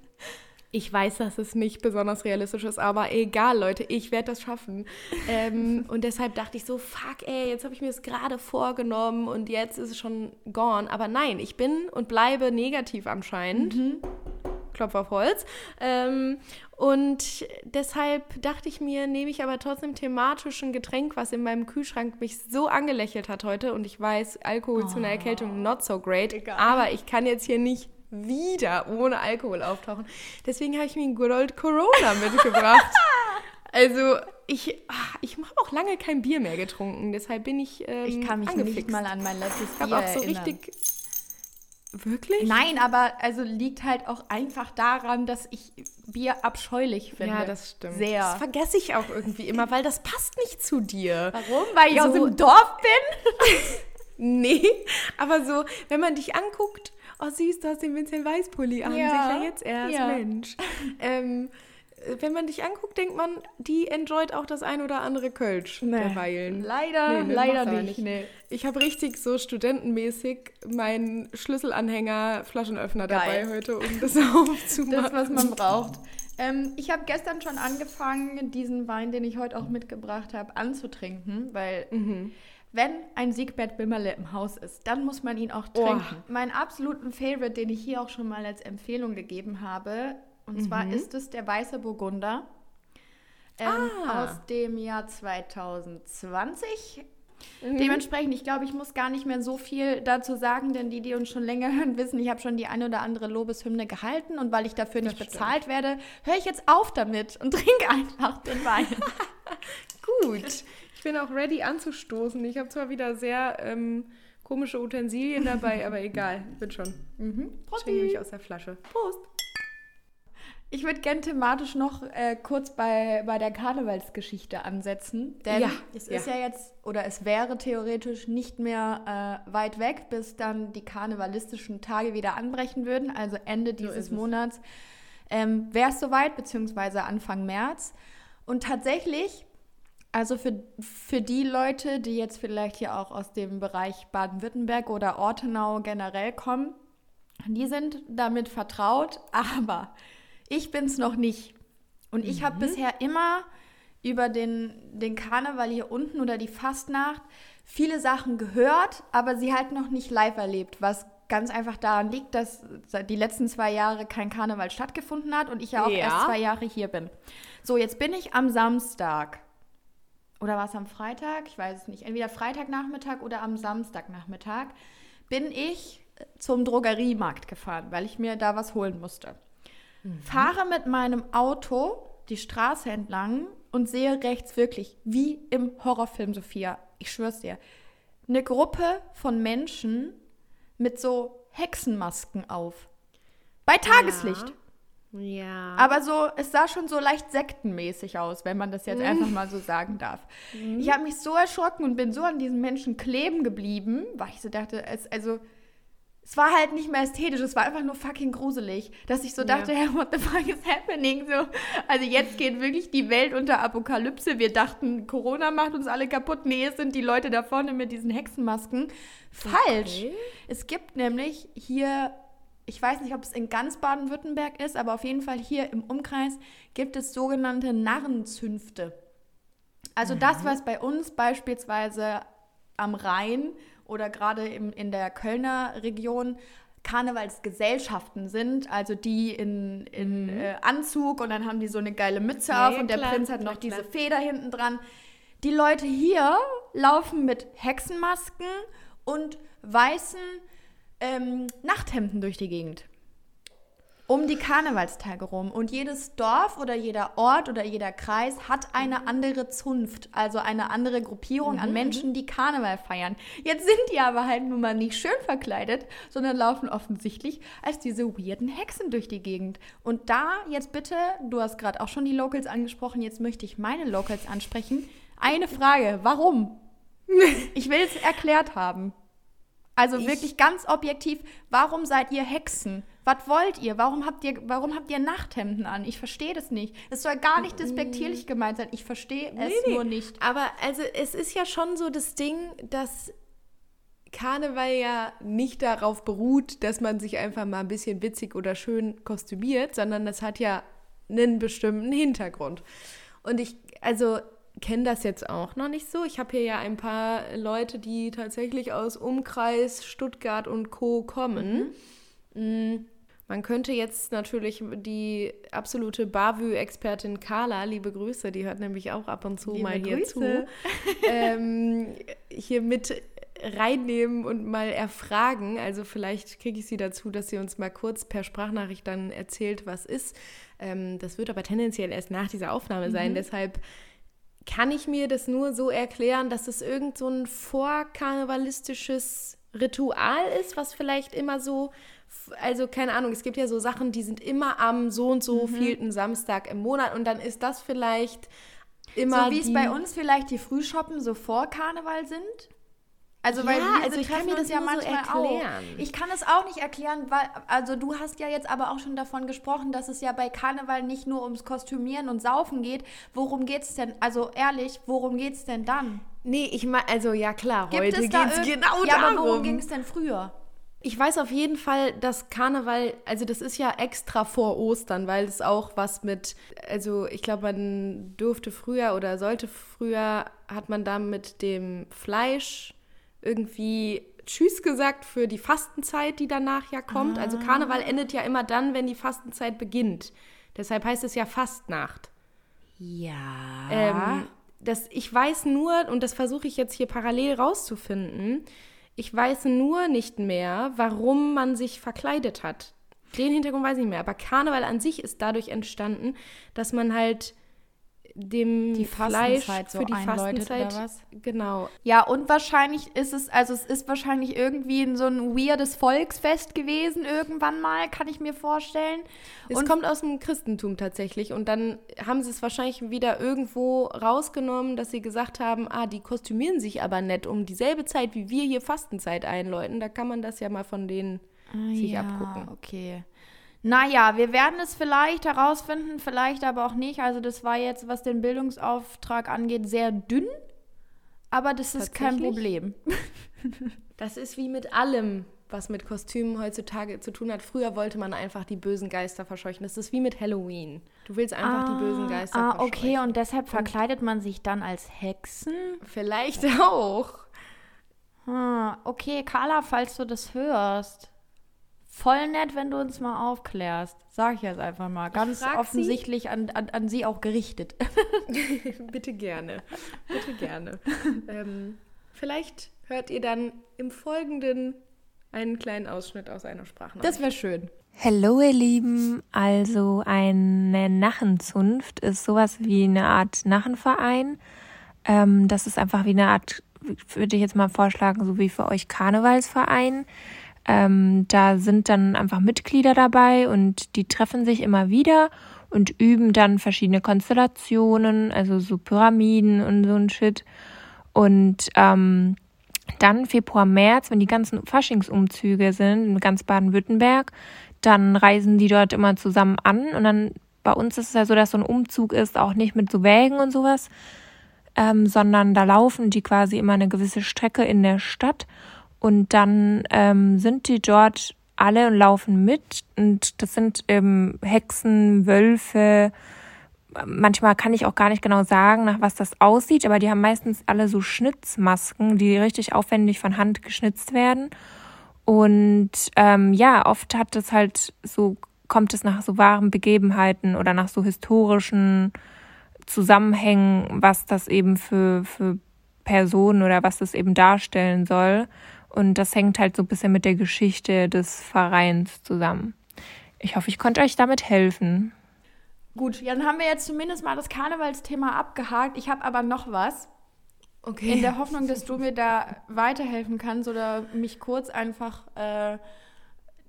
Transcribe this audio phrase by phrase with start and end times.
[0.72, 4.84] ich weiß, dass es nicht besonders realistisch ist, aber egal, Leute, ich werde das schaffen.
[5.28, 9.28] Ähm, und deshalb dachte ich so, fuck, ey, jetzt habe ich mir das gerade vorgenommen
[9.28, 10.90] und jetzt ist es schon gone.
[10.90, 13.76] Aber nein, ich bin und bleibe negativ anscheinend.
[13.76, 13.98] Mhm.
[14.76, 15.44] Klopf auf Holz.
[15.80, 16.38] Ähm,
[16.76, 21.66] und deshalb dachte ich mir, nehme ich aber trotzdem thematisch ein Getränk, was in meinem
[21.66, 23.72] Kühlschrank mich so angelächelt hat heute.
[23.72, 24.88] Und ich weiß, Alkohol oh.
[24.88, 26.32] zu einer Erkältung not so great.
[26.34, 26.58] Egal.
[26.58, 30.06] Aber ich kann jetzt hier nicht wieder ohne Alkohol auftauchen.
[30.44, 32.92] Deswegen habe ich mir ein Good Old Corona mitgebracht.
[33.72, 34.16] Also
[34.46, 38.26] ich, ah, ich habe auch lange kein Bier mehr getrunken, deshalb bin ich ähm, Ich
[38.26, 38.76] kann mich angefixt.
[38.76, 40.44] nicht mal an mein letztes Bier Ich habe auch so erinnern.
[40.44, 40.72] richtig
[41.92, 42.48] Wirklich?
[42.48, 45.72] Nein, aber also liegt halt auch einfach daran, dass ich
[46.06, 47.34] Bier abscheulich finde.
[47.34, 47.96] Ja, das stimmt.
[47.96, 48.20] Sehr.
[48.20, 51.32] Das vergesse ich auch irgendwie immer, weil das passt nicht zu dir.
[51.32, 51.64] Warum?
[51.74, 53.62] Weil ich so, aus dem Dorf bin?
[54.40, 54.68] nee,
[55.16, 59.10] aber so, wenn man dich anguckt, oh süß, du hast den Vincent Weißpulli an, ja.
[59.10, 60.06] sicher jetzt erst, ja.
[60.08, 60.56] Mensch.
[61.00, 61.50] Ähm,
[62.20, 65.98] wenn man dich anguckt, denkt man, die enjoyt auch das ein oder andere Kölsch nee.
[65.98, 66.62] derweilen.
[66.62, 67.86] Leider, nee, leider nicht.
[67.86, 67.98] nicht.
[67.98, 68.24] Nee.
[68.48, 73.42] Ich habe richtig so studentenmäßig meinen Schlüsselanhänger Flaschenöffner Geil.
[73.42, 75.02] dabei heute, um das aufzumachen.
[75.02, 75.98] Das, was man braucht.
[76.38, 81.48] Ähm, ich habe gestern schon angefangen, diesen Wein, den ich heute auch mitgebracht habe, anzutrinken,
[81.52, 82.32] weil mhm.
[82.72, 86.02] wenn ein Siegbert Bimmerle im Haus ist, dann muss man ihn auch trinken.
[86.12, 86.32] Oh.
[86.32, 90.62] Mein absoluten Favorite, den ich hier auch schon mal als Empfehlung gegeben habe, und mhm.
[90.62, 92.46] zwar ist es der Weiße Burgunder
[93.58, 94.24] ähm, ah.
[94.24, 97.04] aus dem Jahr 2020.
[97.62, 97.78] Mhm.
[97.78, 101.14] Dementsprechend, ich glaube, ich muss gar nicht mehr so viel dazu sagen, denn die, die
[101.14, 104.52] uns schon länger hören, wissen, ich habe schon die eine oder andere Lobeshymne gehalten und
[104.52, 105.68] weil ich dafür nicht das bezahlt stimmt.
[105.68, 108.86] werde, höre ich jetzt auf damit und trinke einfach den Wein.
[110.22, 110.64] Gut.
[110.94, 112.44] Ich bin auch ready anzustoßen.
[112.44, 114.06] Ich habe zwar wieder sehr ähm,
[114.42, 116.92] komische Utensilien dabei, aber egal, wird schon.
[117.18, 117.50] Mhm.
[117.66, 117.86] Prost.
[117.86, 118.76] Ich mich aus der Flasche.
[118.92, 119.20] Prost.
[120.68, 125.38] Ich würde gerne thematisch noch äh, kurz bei, bei der Karnevalsgeschichte ansetzen.
[125.44, 126.16] Denn ja, es ja.
[126.16, 130.84] ist ja jetzt, oder es wäre theoretisch nicht mehr äh, weit weg, bis dann die
[130.84, 133.10] karnevalistischen Tage wieder anbrechen würden.
[133.16, 134.60] Also Ende dieses so Monats
[135.30, 137.94] ähm, wäre es soweit, beziehungsweise Anfang März.
[138.44, 139.46] Und tatsächlich,
[140.10, 145.18] also für, für die Leute, die jetzt vielleicht hier auch aus dem Bereich Baden-Württemberg oder
[145.20, 146.74] Ortenau generell kommen,
[147.46, 149.94] die sind damit vertraut, aber
[150.48, 151.54] ich bin es noch nicht.
[152.10, 152.60] Und ich habe mhm.
[152.60, 153.44] bisher immer
[154.02, 157.22] über den, den Karneval hier unten oder die Fastnacht
[157.64, 162.34] viele Sachen gehört, aber sie halt noch nicht live erlebt, was ganz einfach daran liegt,
[162.34, 162.62] dass
[163.08, 165.98] die letzten zwei Jahre kein Karneval stattgefunden hat und ich ja auch ja.
[165.98, 167.10] erst zwei Jahre hier bin.
[167.64, 169.40] So, jetzt bin ich am Samstag.
[170.40, 171.48] Oder war es am Freitag?
[171.48, 172.02] Ich weiß es nicht.
[172.02, 174.66] Entweder Freitagnachmittag oder am Samstagnachmittag
[175.28, 176.00] bin ich
[176.38, 179.34] zum Drogeriemarkt gefahren, weil ich mir da was holen musste.
[180.06, 180.22] Mhm.
[180.22, 186.78] Fahre mit meinem Auto die Straße entlang und sehe rechts wirklich, wie im Horrorfilm, Sophia,
[186.98, 187.58] ich schwör's dir,
[188.28, 190.12] eine Gruppe von Menschen
[190.78, 192.88] mit so Hexenmasken auf.
[193.64, 194.52] Bei Tageslicht.
[195.12, 195.20] Ja.
[195.20, 195.76] ja.
[195.76, 199.06] Aber so, es sah schon so leicht sektenmäßig aus, wenn man das jetzt mhm.
[199.06, 200.20] einfach mal so sagen darf.
[200.52, 200.78] Mhm.
[200.78, 204.40] Ich habe mich so erschrocken und bin so an diesen Menschen kleben geblieben, weil ich
[204.40, 205.38] so dachte, es, also
[206.28, 209.44] es war halt nicht mehr ästhetisch, es war einfach nur fucking gruselig, dass ich so
[209.44, 209.78] dachte, ja.
[209.78, 211.24] hey, what the fuck is happening?
[211.24, 211.46] So,
[211.86, 214.40] also jetzt geht wirklich die Welt unter Apokalypse.
[214.40, 216.44] Wir dachten, Corona macht uns alle kaputt.
[216.44, 218.88] Nee, es sind die Leute da vorne mit diesen Hexenmasken.
[219.30, 220.02] Falsch.
[220.02, 220.14] Okay.
[220.48, 222.12] Es gibt nämlich hier,
[222.66, 225.84] ich weiß nicht, ob es in ganz Baden-Württemberg ist, aber auf jeden Fall hier im
[225.84, 226.36] Umkreis
[226.74, 228.98] gibt es sogenannte Narrenzünfte.
[229.94, 230.18] Also mhm.
[230.18, 232.22] das, was bei uns beispielsweise
[232.76, 233.52] am Rhein
[233.86, 236.38] oder gerade in der Kölner Region
[236.82, 240.40] Karnevalsgesellschaften sind, also die in, in mhm.
[240.40, 243.10] äh, Anzug und dann haben die so eine geile Mütze nee, auf und der klar,
[243.10, 244.78] Prinz hat noch diese Feder hinten dran.
[245.42, 246.36] Die Leute hier
[246.74, 248.46] laufen mit Hexenmasken
[249.04, 250.20] und weißen
[251.00, 252.84] ähm, Nachthemden durch die Gegend
[254.06, 255.50] um die Karnevalstage rum.
[255.50, 259.08] Und jedes Dorf oder jeder Ort oder jeder Kreis hat eine mhm.
[259.08, 261.60] andere Zunft, also eine andere Gruppierung mhm.
[261.60, 263.16] an Menschen, die Karneval feiern.
[263.44, 268.04] Jetzt sind die aber halt nun mal nicht schön verkleidet, sondern laufen offensichtlich als diese
[268.06, 269.58] weirden Hexen durch die Gegend.
[269.82, 270.94] Und da jetzt bitte,
[271.28, 274.88] du hast gerade auch schon die Locals angesprochen, jetzt möchte ich meine Locals ansprechen.
[275.18, 276.60] Eine Frage, warum?
[277.54, 278.92] Ich will es erklärt haben.
[279.76, 281.20] Also ich wirklich ganz objektiv,
[281.50, 282.82] warum seid ihr Hexen?
[283.06, 283.78] Was wollt ihr?
[283.78, 285.84] Warum habt ihr, warum habt ihr Nachthemden an?
[285.84, 286.74] Ich verstehe das nicht.
[286.90, 288.26] Es soll gar nicht despektierlich mm.
[288.26, 288.66] gemeint sein.
[288.72, 289.74] Ich verstehe nee, es nee.
[289.74, 290.20] nur nicht.
[290.20, 292.36] Aber also es ist ja schon so das Ding,
[292.68, 293.12] dass
[294.10, 299.04] Karneval ja nicht darauf beruht, dass man sich einfach mal ein bisschen witzig oder schön
[299.04, 300.64] kostümiert, sondern das hat ja
[301.08, 302.64] einen bestimmten Hintergrund.
[303.22, 304.18] Und ich, also
[304.60, 306.02] kenne das jetzt auch noch nicht so.
[306.02, 311.04] Ich habe hier ja ein paar Leute, die tatsächlich aus Umkreis Stuttgart und Co.
[311.04, 311.72] kommen.
[312.34, 312.86] Mhm.
[313.28, 319.24] Man könnte jetzt natürlich die absolute Bavü-Expertin Carla, liebe Grüße, die hört nämlich auch ab
[319.24, 320.12] und zu liebe mal hier Grüße.
[320.12, 320.46] zu,
[321.10, 321.96] ähm,
[322.30, 323.02] hier mit
[323.42, 325.58] reinnehmen und mal erfragen.
[325.58, 329.66] Also vielleicht kriege ich sie dazu, dass sie uns mal kurz per Sprachnachricht dann erzählt,
[329.66, 330.16] was ist.
[330.60, 333.10] Ähm, das wird aber tendenziell erst nach dieser Aufnahme sein.
[333.10, 333.16] Mhm.
[333.16, 333.58] Deshalb
[334.46, 340.56] kann ich mir das nur so erklären, dass es irgend so ein vorkarnevalistisches Ritual ist,
[340.56, 341.72] was vielleicht immer so,
[342.40, 345.46] also keine Ahnung, es gibt ja so Sachen, die sind immer am so und so
[345.46, 345.54] mhm.
[345.54, 348.28] vielten Samstag im Monat und dann ist das vielleicht
[348.94, 349.26] immer.
[349.26, 352.48] So wie es bei uns vielleicht die Frühshoppen so vor Karneval sind?
[353.26, 355.64] Also weil ja, also ich kann mir das ja manchmal so erklären.
[355.74, 355.78] Auch.
[355.78, 358.94] Ich kann es auch nicht erklären, weil also du hast ja jetzt aber auch schon
[358.94, 362.84] davon gesprochen, dass es ja bei Karneval nicht nur ums Kostümieren und Saufen geht.
[363.14, 363.94] Worum geht's denn?
[363.98, 366.00] Also ehrlich, worum geht's denn dann?
[366.22, 369.18] Nee, ich meine, also ja klar, Gibt heute geht's genau ja, darum.
[369.18, 370.32] Aber worum ging es denn früher?
[370.80, 375.24] Ich weiß auf jeden Fall, dass Karneval, also das ist ja extra vor Ostern, weil
[375.24, 376.36] es auch was mit,
[376.68, 382.74] also ich glaube, man durfte früher oder sollte früher, hat man da mit dem Fleisch
[383.20, 387.18] irgendwie Tschüss gesagt für die Fastenzeit, die danach ja kommt.
[387.18, 387.22] Ah.
[387.22, 390.12] Also Karneval endet ja immer dann, wenn die Fastenzeit beginnt.
[390.56, 392.10] Deshalb heißt es ja Fastnacht.
[392.78, 393.68] Ja.
[393.70, 394.26] Ähm,
[394.60, 398.44] das, ich weiß nur, und das versuche ich jetzt hier parallel rauszufinden,
[398.96, 402.74] ich weiß nur nicht mehr, warum man sich verkleidet hat.
[403.18, 404.00] Den Hintergrund weiß ich nicht mehr.
[404.00, 406.14] Aber Karneval an sich ist dadurch entstanden,
[406.54, 407.34] dass man halt
[408.18, 410.72] dem die Fleisch so für die Fastenzeit.
[410.72, 411.00] Oder was?
[411.10, 411.68] Genau.
[411.82, 417.04] Ja, und wahrscheinlich ist es, also es ist wahrscheinlich irgendwie so ein weirdes Volksfest gewesen
[417.04, 419.00] irgendwann mal, kann ich mir vorstellen.
[419.48, 423.84] Es und kommt aus dem Christentum tatsächlich und dann haben sie es wahrscheinlich wieder irgendwo
[423.86, 428.30] rausgenommen, dass sie gesagt haben, ah, die kostümieren sich aber nett um dieselbe Zeit, wie
[428.30, 429.78] wir hier Fastenzeit einläuten.
[429.78, 431.20] Da kann man das ja mal von denen
[431.52, 432.48] ah, sich ja, abgucken.
[432.48, 433.04] Okay.
[433.66, 437.00] Naja, wir werden es vielleicht herausfinden, vielleicht aber auch nicht.
[437.00, 440.28] Also das war jetzt, was den Bildungsauftrag angeht, sehr dünn.
[441.30, 442.74] Aber das ist kein Problem.
[443.96, 447.42] das ist wie mit allem, was mit Kostümen heutzutage zu tun hat.
[447.42, 449.64] Früher wollte man einfach die bösen Geister verscheuchen.
[449.64, 450.80] Das ist wie mit Halloween.
[451.04, 452.72] Du willst einfach ah, die bösen Geister ah, verscheuchen.
[452.72, 455.54] Ah, okay, und deshalb verkleidet man sich dann als Hexen?
[455.82, 457.14] Vielleicht auch.
[458.26, 461.10] Hm, okay, Carla, falls du das hörst
[461.96, 463.96] voll nett, wenn du uns mal aufklärst.
[464.10, 465.08] Sag ich jetzt einfach mal.
[465.08, 466.28] Ganz offensichtlich sie.
[466.28, 467.74] An, an, an sie auch gerichtet.
[468.92, 469.62] Bitte gerne.
[470.06, 470.78] Bitte gerne.
[471.28, 471.78] ähm,
[472.12, 474.74] vielleicht hört ihr dann im Folgenden
[475.32, 476.98] einen kleinen Ausschnitt aus einer Sprache.
[477.00, 477.70] Das wäre schön.
[477.98, 484.38] Hallo ihr Lieben, also eine Nachenzunft ist sowas wie eine Art Nachenverein.
[485.06, 486.62] Ähm, das ist einfach wie eine Art,
[487.14, 490.04] würde ich jetzt mal vorschlagen, so wie für euch Karnevalsverein.
[490.66, 495.30] Ähm, da sind dann einfach Mitglieder dabei und die treffen sich immer wieder
[495.70, 500.44] und üben dann verschiedene Konstellationen, also so Pyramiden und so ein Shit.
[501.12, 502.36] Und ähm,
[502.98, 507.32] dann Februar, März, wenn die ganzen Faschingsumzüge sind in ganz Baden-Württemberg,
[507.80, 510.32] dann reisen die dort immer zusammen an und dann
[510.64, 513.04] bei uns ist es ja so, dass so ein Umzug ist, auch nicht mit so
[513.04, 513.88] Wägen und sowas,
[514.74, 518.48] ähm, sondern da laufen die quasi immer eine gewisse Strecke in der Stadt
[519.06, 525.28] und dann ähm, sind die dort alle und laufen mit und das sind ähm, Hexen,
[525.28, 526.10] Wölfe,
[527.04, 530.20] manchmal kann ich auch gar nicht genau sagen, nach was das aussieht, aber die haben
[530.20, 534.50] meistens alle so Schnitzmasken, die richtig aufwendig von Hand geschnitzt werden.
[535.24, 540.74] Und ähm, ja, oft hat es halt so, kommt es nach so wahren Begebenheiten oder
[540.74, 542.12] nach so historischen
[542.86, 545.58] Zusammenhängen, was das eben für, für
[546.02, 548.48] Personen oder was das eben darstellen soll.
[548.96, 552.72] Und das hängt halt so ein bisschen mit der Geschichte des Vereins zusammen.
[553.38, 555.12] Ich hoffe, ich konnte euch damit helfen.
[555.98, 558.96] Gut, dann haben wir jetzt zumindest mal das Karnevalsthema abgehakt.
[558.96, 560.08] Ich habe aber noch was.
[560.80, 561.12] Okay.
[561.12, 565.76] In der Hoffnung, dass du mir da weiterhelfen kannst oder mich kurz einfach äh,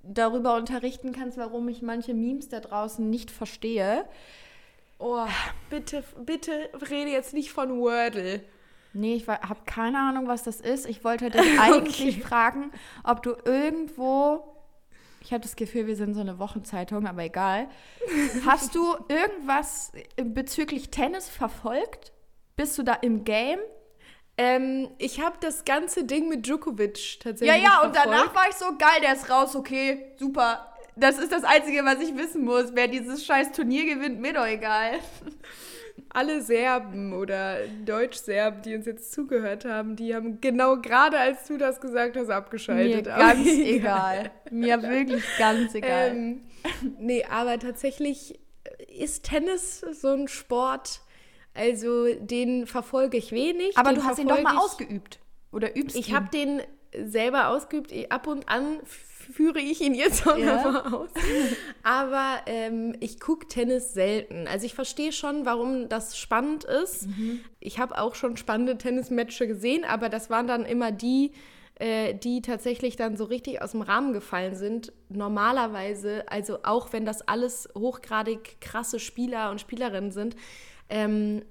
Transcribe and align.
darüber 0.02 0.56
unterrichten 0.56 1.12
kannst, 1.12 1.38
warum 1.38 1.66
ich 1.68 1.80
manche 1.80 2.12
Memes 2.12 2.50
da 2.50 2.60
draußen 2.60 3.08
nicht 3.08 3.30
verstehe. 3.30 4.04
Oh, 4.98 5.24
bitte, 5.70 6.04
bitte 6.26 6.68
rede 6.90 7.10
jetzt 7.10 7.32
nicht 7.32 7.52
von 7.52 7.80
Wordle. 7.80 8.42
Nee, 8.92 9.14
ich 9.14 9.28
habe 9.28 9.60
keine 9.66 9.98
Ahnung, 9.98 10.28
was 10.28 10.42
das 10.42 10.60
ist. 10.60 10.86
Ich 10.86 11.04
wollte 11.04 11.30
dich 11.30 11.60
eigentlich 11.60 12.16
okay. 12.16 12.20
fragen, 12.20 12.72
ob 13.04 13.22
du 13.22 13.34
irgendwo, 13.44 14.56
ich 15.20 15.32
habe 15.32 15.42
das 15.42 15.56
Gefühl, 15.56 15.86
wir 15.86 15.96
sind 15.96 16.14
so 16.14 16.20
eine 16.20 16.38
Wochenzeitung, 16.38 17.06
aber 17.06 17.22
egal. 17.24 17.68
Hast 18.46 18.74
du 18.74 18.96
irgendwas 19.08 19.92
bezüglich 20.16 20.90
Tennis 20.90 21.28
verfolgt? 21.28 22.12
Bist 22.56 22.76
du 22.78 22.82
da 22.82 22.94
im 22.94 23.24
Game? 23.24 23.60
Ähm, 24.40 24.88
ich 24.98 25.20
habe 25.20 25.36
das 25.40 25.64
ganze 25.64 26.04
Ding 26.04 26.28
mit 26.28 26.46
Djokovic 26.46 27.18
tatsächlich. 27.20 27.60
Ja, 27.60 27.70
ja, 27.70 27.82
und 27.82 27.94
danach 27.94 28.32
war 28.34 28.48
ich 28.48 28.54
so 28.54 28.66
geil, 28.78 29.00
der 29.02 29.14
ist 29.14 29.28
raus, 29.28 29.56
okay, 29.56 30.12
super. 30.16 30.72
Das 30.94 31.18
ist 31.18 31.32
das 31.32 31.44
Einzige, 31.44 31.84
was 31.84 32.00
ich 32.00 32.16
wissen 32.16 32.44
muss. 32.44 32.66
Wer 32.74 32.88
dieses 32.88 33.24
scheiß 33.24 33.52
Turnier 33.52 33.84
gewinnt, 33.84 34.20
mir 34.20 34.32
doch 34.32 34.46
egal. 34.46 34.92
Alle 36.08 36.42
Serben 36.42 37.12
oder 37.12 37.58
Deutsch-Serben, 37.84 38.62
die 38.62 38.74
uns 38.74 38.86
jetzt 38.86 39.12
zugehört 39.12 39.64
haben, 39.64 39.96
die 39.96 40.14
haben 40.14 40.40
genau 40.40 40.76
gerade, 40.76 41.18
als 41.18 41.46
du 41.46 41.56
das 41.58 41.80
gesagt 41.80 42.16
hast, 42.16 42.30
abgeschaltet. 42.30 43.06
Mir 43.06 43.12
ganz 43.12 43.46
egal. 43.46 44.30
Mir 44.50 44.82
wirklich 44.82 45.24
ganz 45.38 45.74
egal. 45.74 46.10
Ähm, 46.10 46.42
nee, 46.98 47.24
aber 47.24 47.58
tatsächlich 47.58 48.38
ist 48.98 49.24
Tennis 49.24 49.80
so 49.80 50.08
ein 50.08 50.28
Sport, 50.28 51.00
also 51.54 52.06
den 52.14 52.66
verfolge 52.66 53.16
ich 53.16 53.32
wenig. 53.32 53.76
Aber 53.76 53.92
du 53.92 54.04
hast 54.04 54.18
ihn 54.18 54.28
doch 54.28 54.42
mal 54.42 54.56
ausgeübt. 54.56 55.18
Oder 55.50 55.76
übst 55.76 55.96
Ich 55.96 56.14
habe 56.14 56.28
den 56.32 56.62
selber 56.92 57.48
ausgeübt. 57.48 57.92
Ab 58.10 58.26
und 58.26 58.48
an 58.48 58.80
führe 59.32 59.60
ich 59.60 59.80
ihn 59.80 59.94
jetzt 59.94 60.26
auch 60.26 60.36
ja. 60.36 60.62
noch 60.62 60.92
aus. 60.92 61.10
Aber 61.82 62.38
ähm, 62.46 62.96
ich 63.00 63.20
gucke 63.20 63.46
Tennis 63.48 63.94
selten. 63.94 64.46
Also 64.46 64.66
ich 64.66 64.74
verstehe 64.74 65.12
schon, 65.12 65.44
warum 65.44 65.88
das 65.88 66.18
spannend 66.18 66.64
ist. 66.64 67.06
Mhm. 67.06 67.40
Ich 67.60 67.78
habe 67.78 67.98
auch 67.98 68.14
schon 68.14 68.36
spannende 68.36 68.78
Tennismatches 68.78 69.48
gesehen, 69.48 69.84
aber 69.84 70.08
das 70.08 70.30
waren 70.30 70.46
dann 70.46 70.64
immer 70.64 70.92
die, 70.92 71.32
äh, 71.76 72.14
die 72.14 72.42
tatsächlich 72.42 72.96
dann 72.96 73.16
so 73.16 73.24
richtig 73.24 73.62
aus 73.62 73.72
dem 73.72 73.82
Rahmen 73.82 74.12
gefallen 74.12 74.56
sind. 74.56 74.92
Normalerweise, 75.08 76.24
also 76.28 76.58
auch 76.62 76.92
wenn 76.92 77.04
das 77.04 77.22
alles 77.26 77.68
hochgradig 77.74 78.60
krasse 78.60 78.98
Spieler 78.98 79.50
und 79.50 79.60
Spielerinnen 79.60 80.10
sind, 80.10 80.36
ähm, 80.88 81.42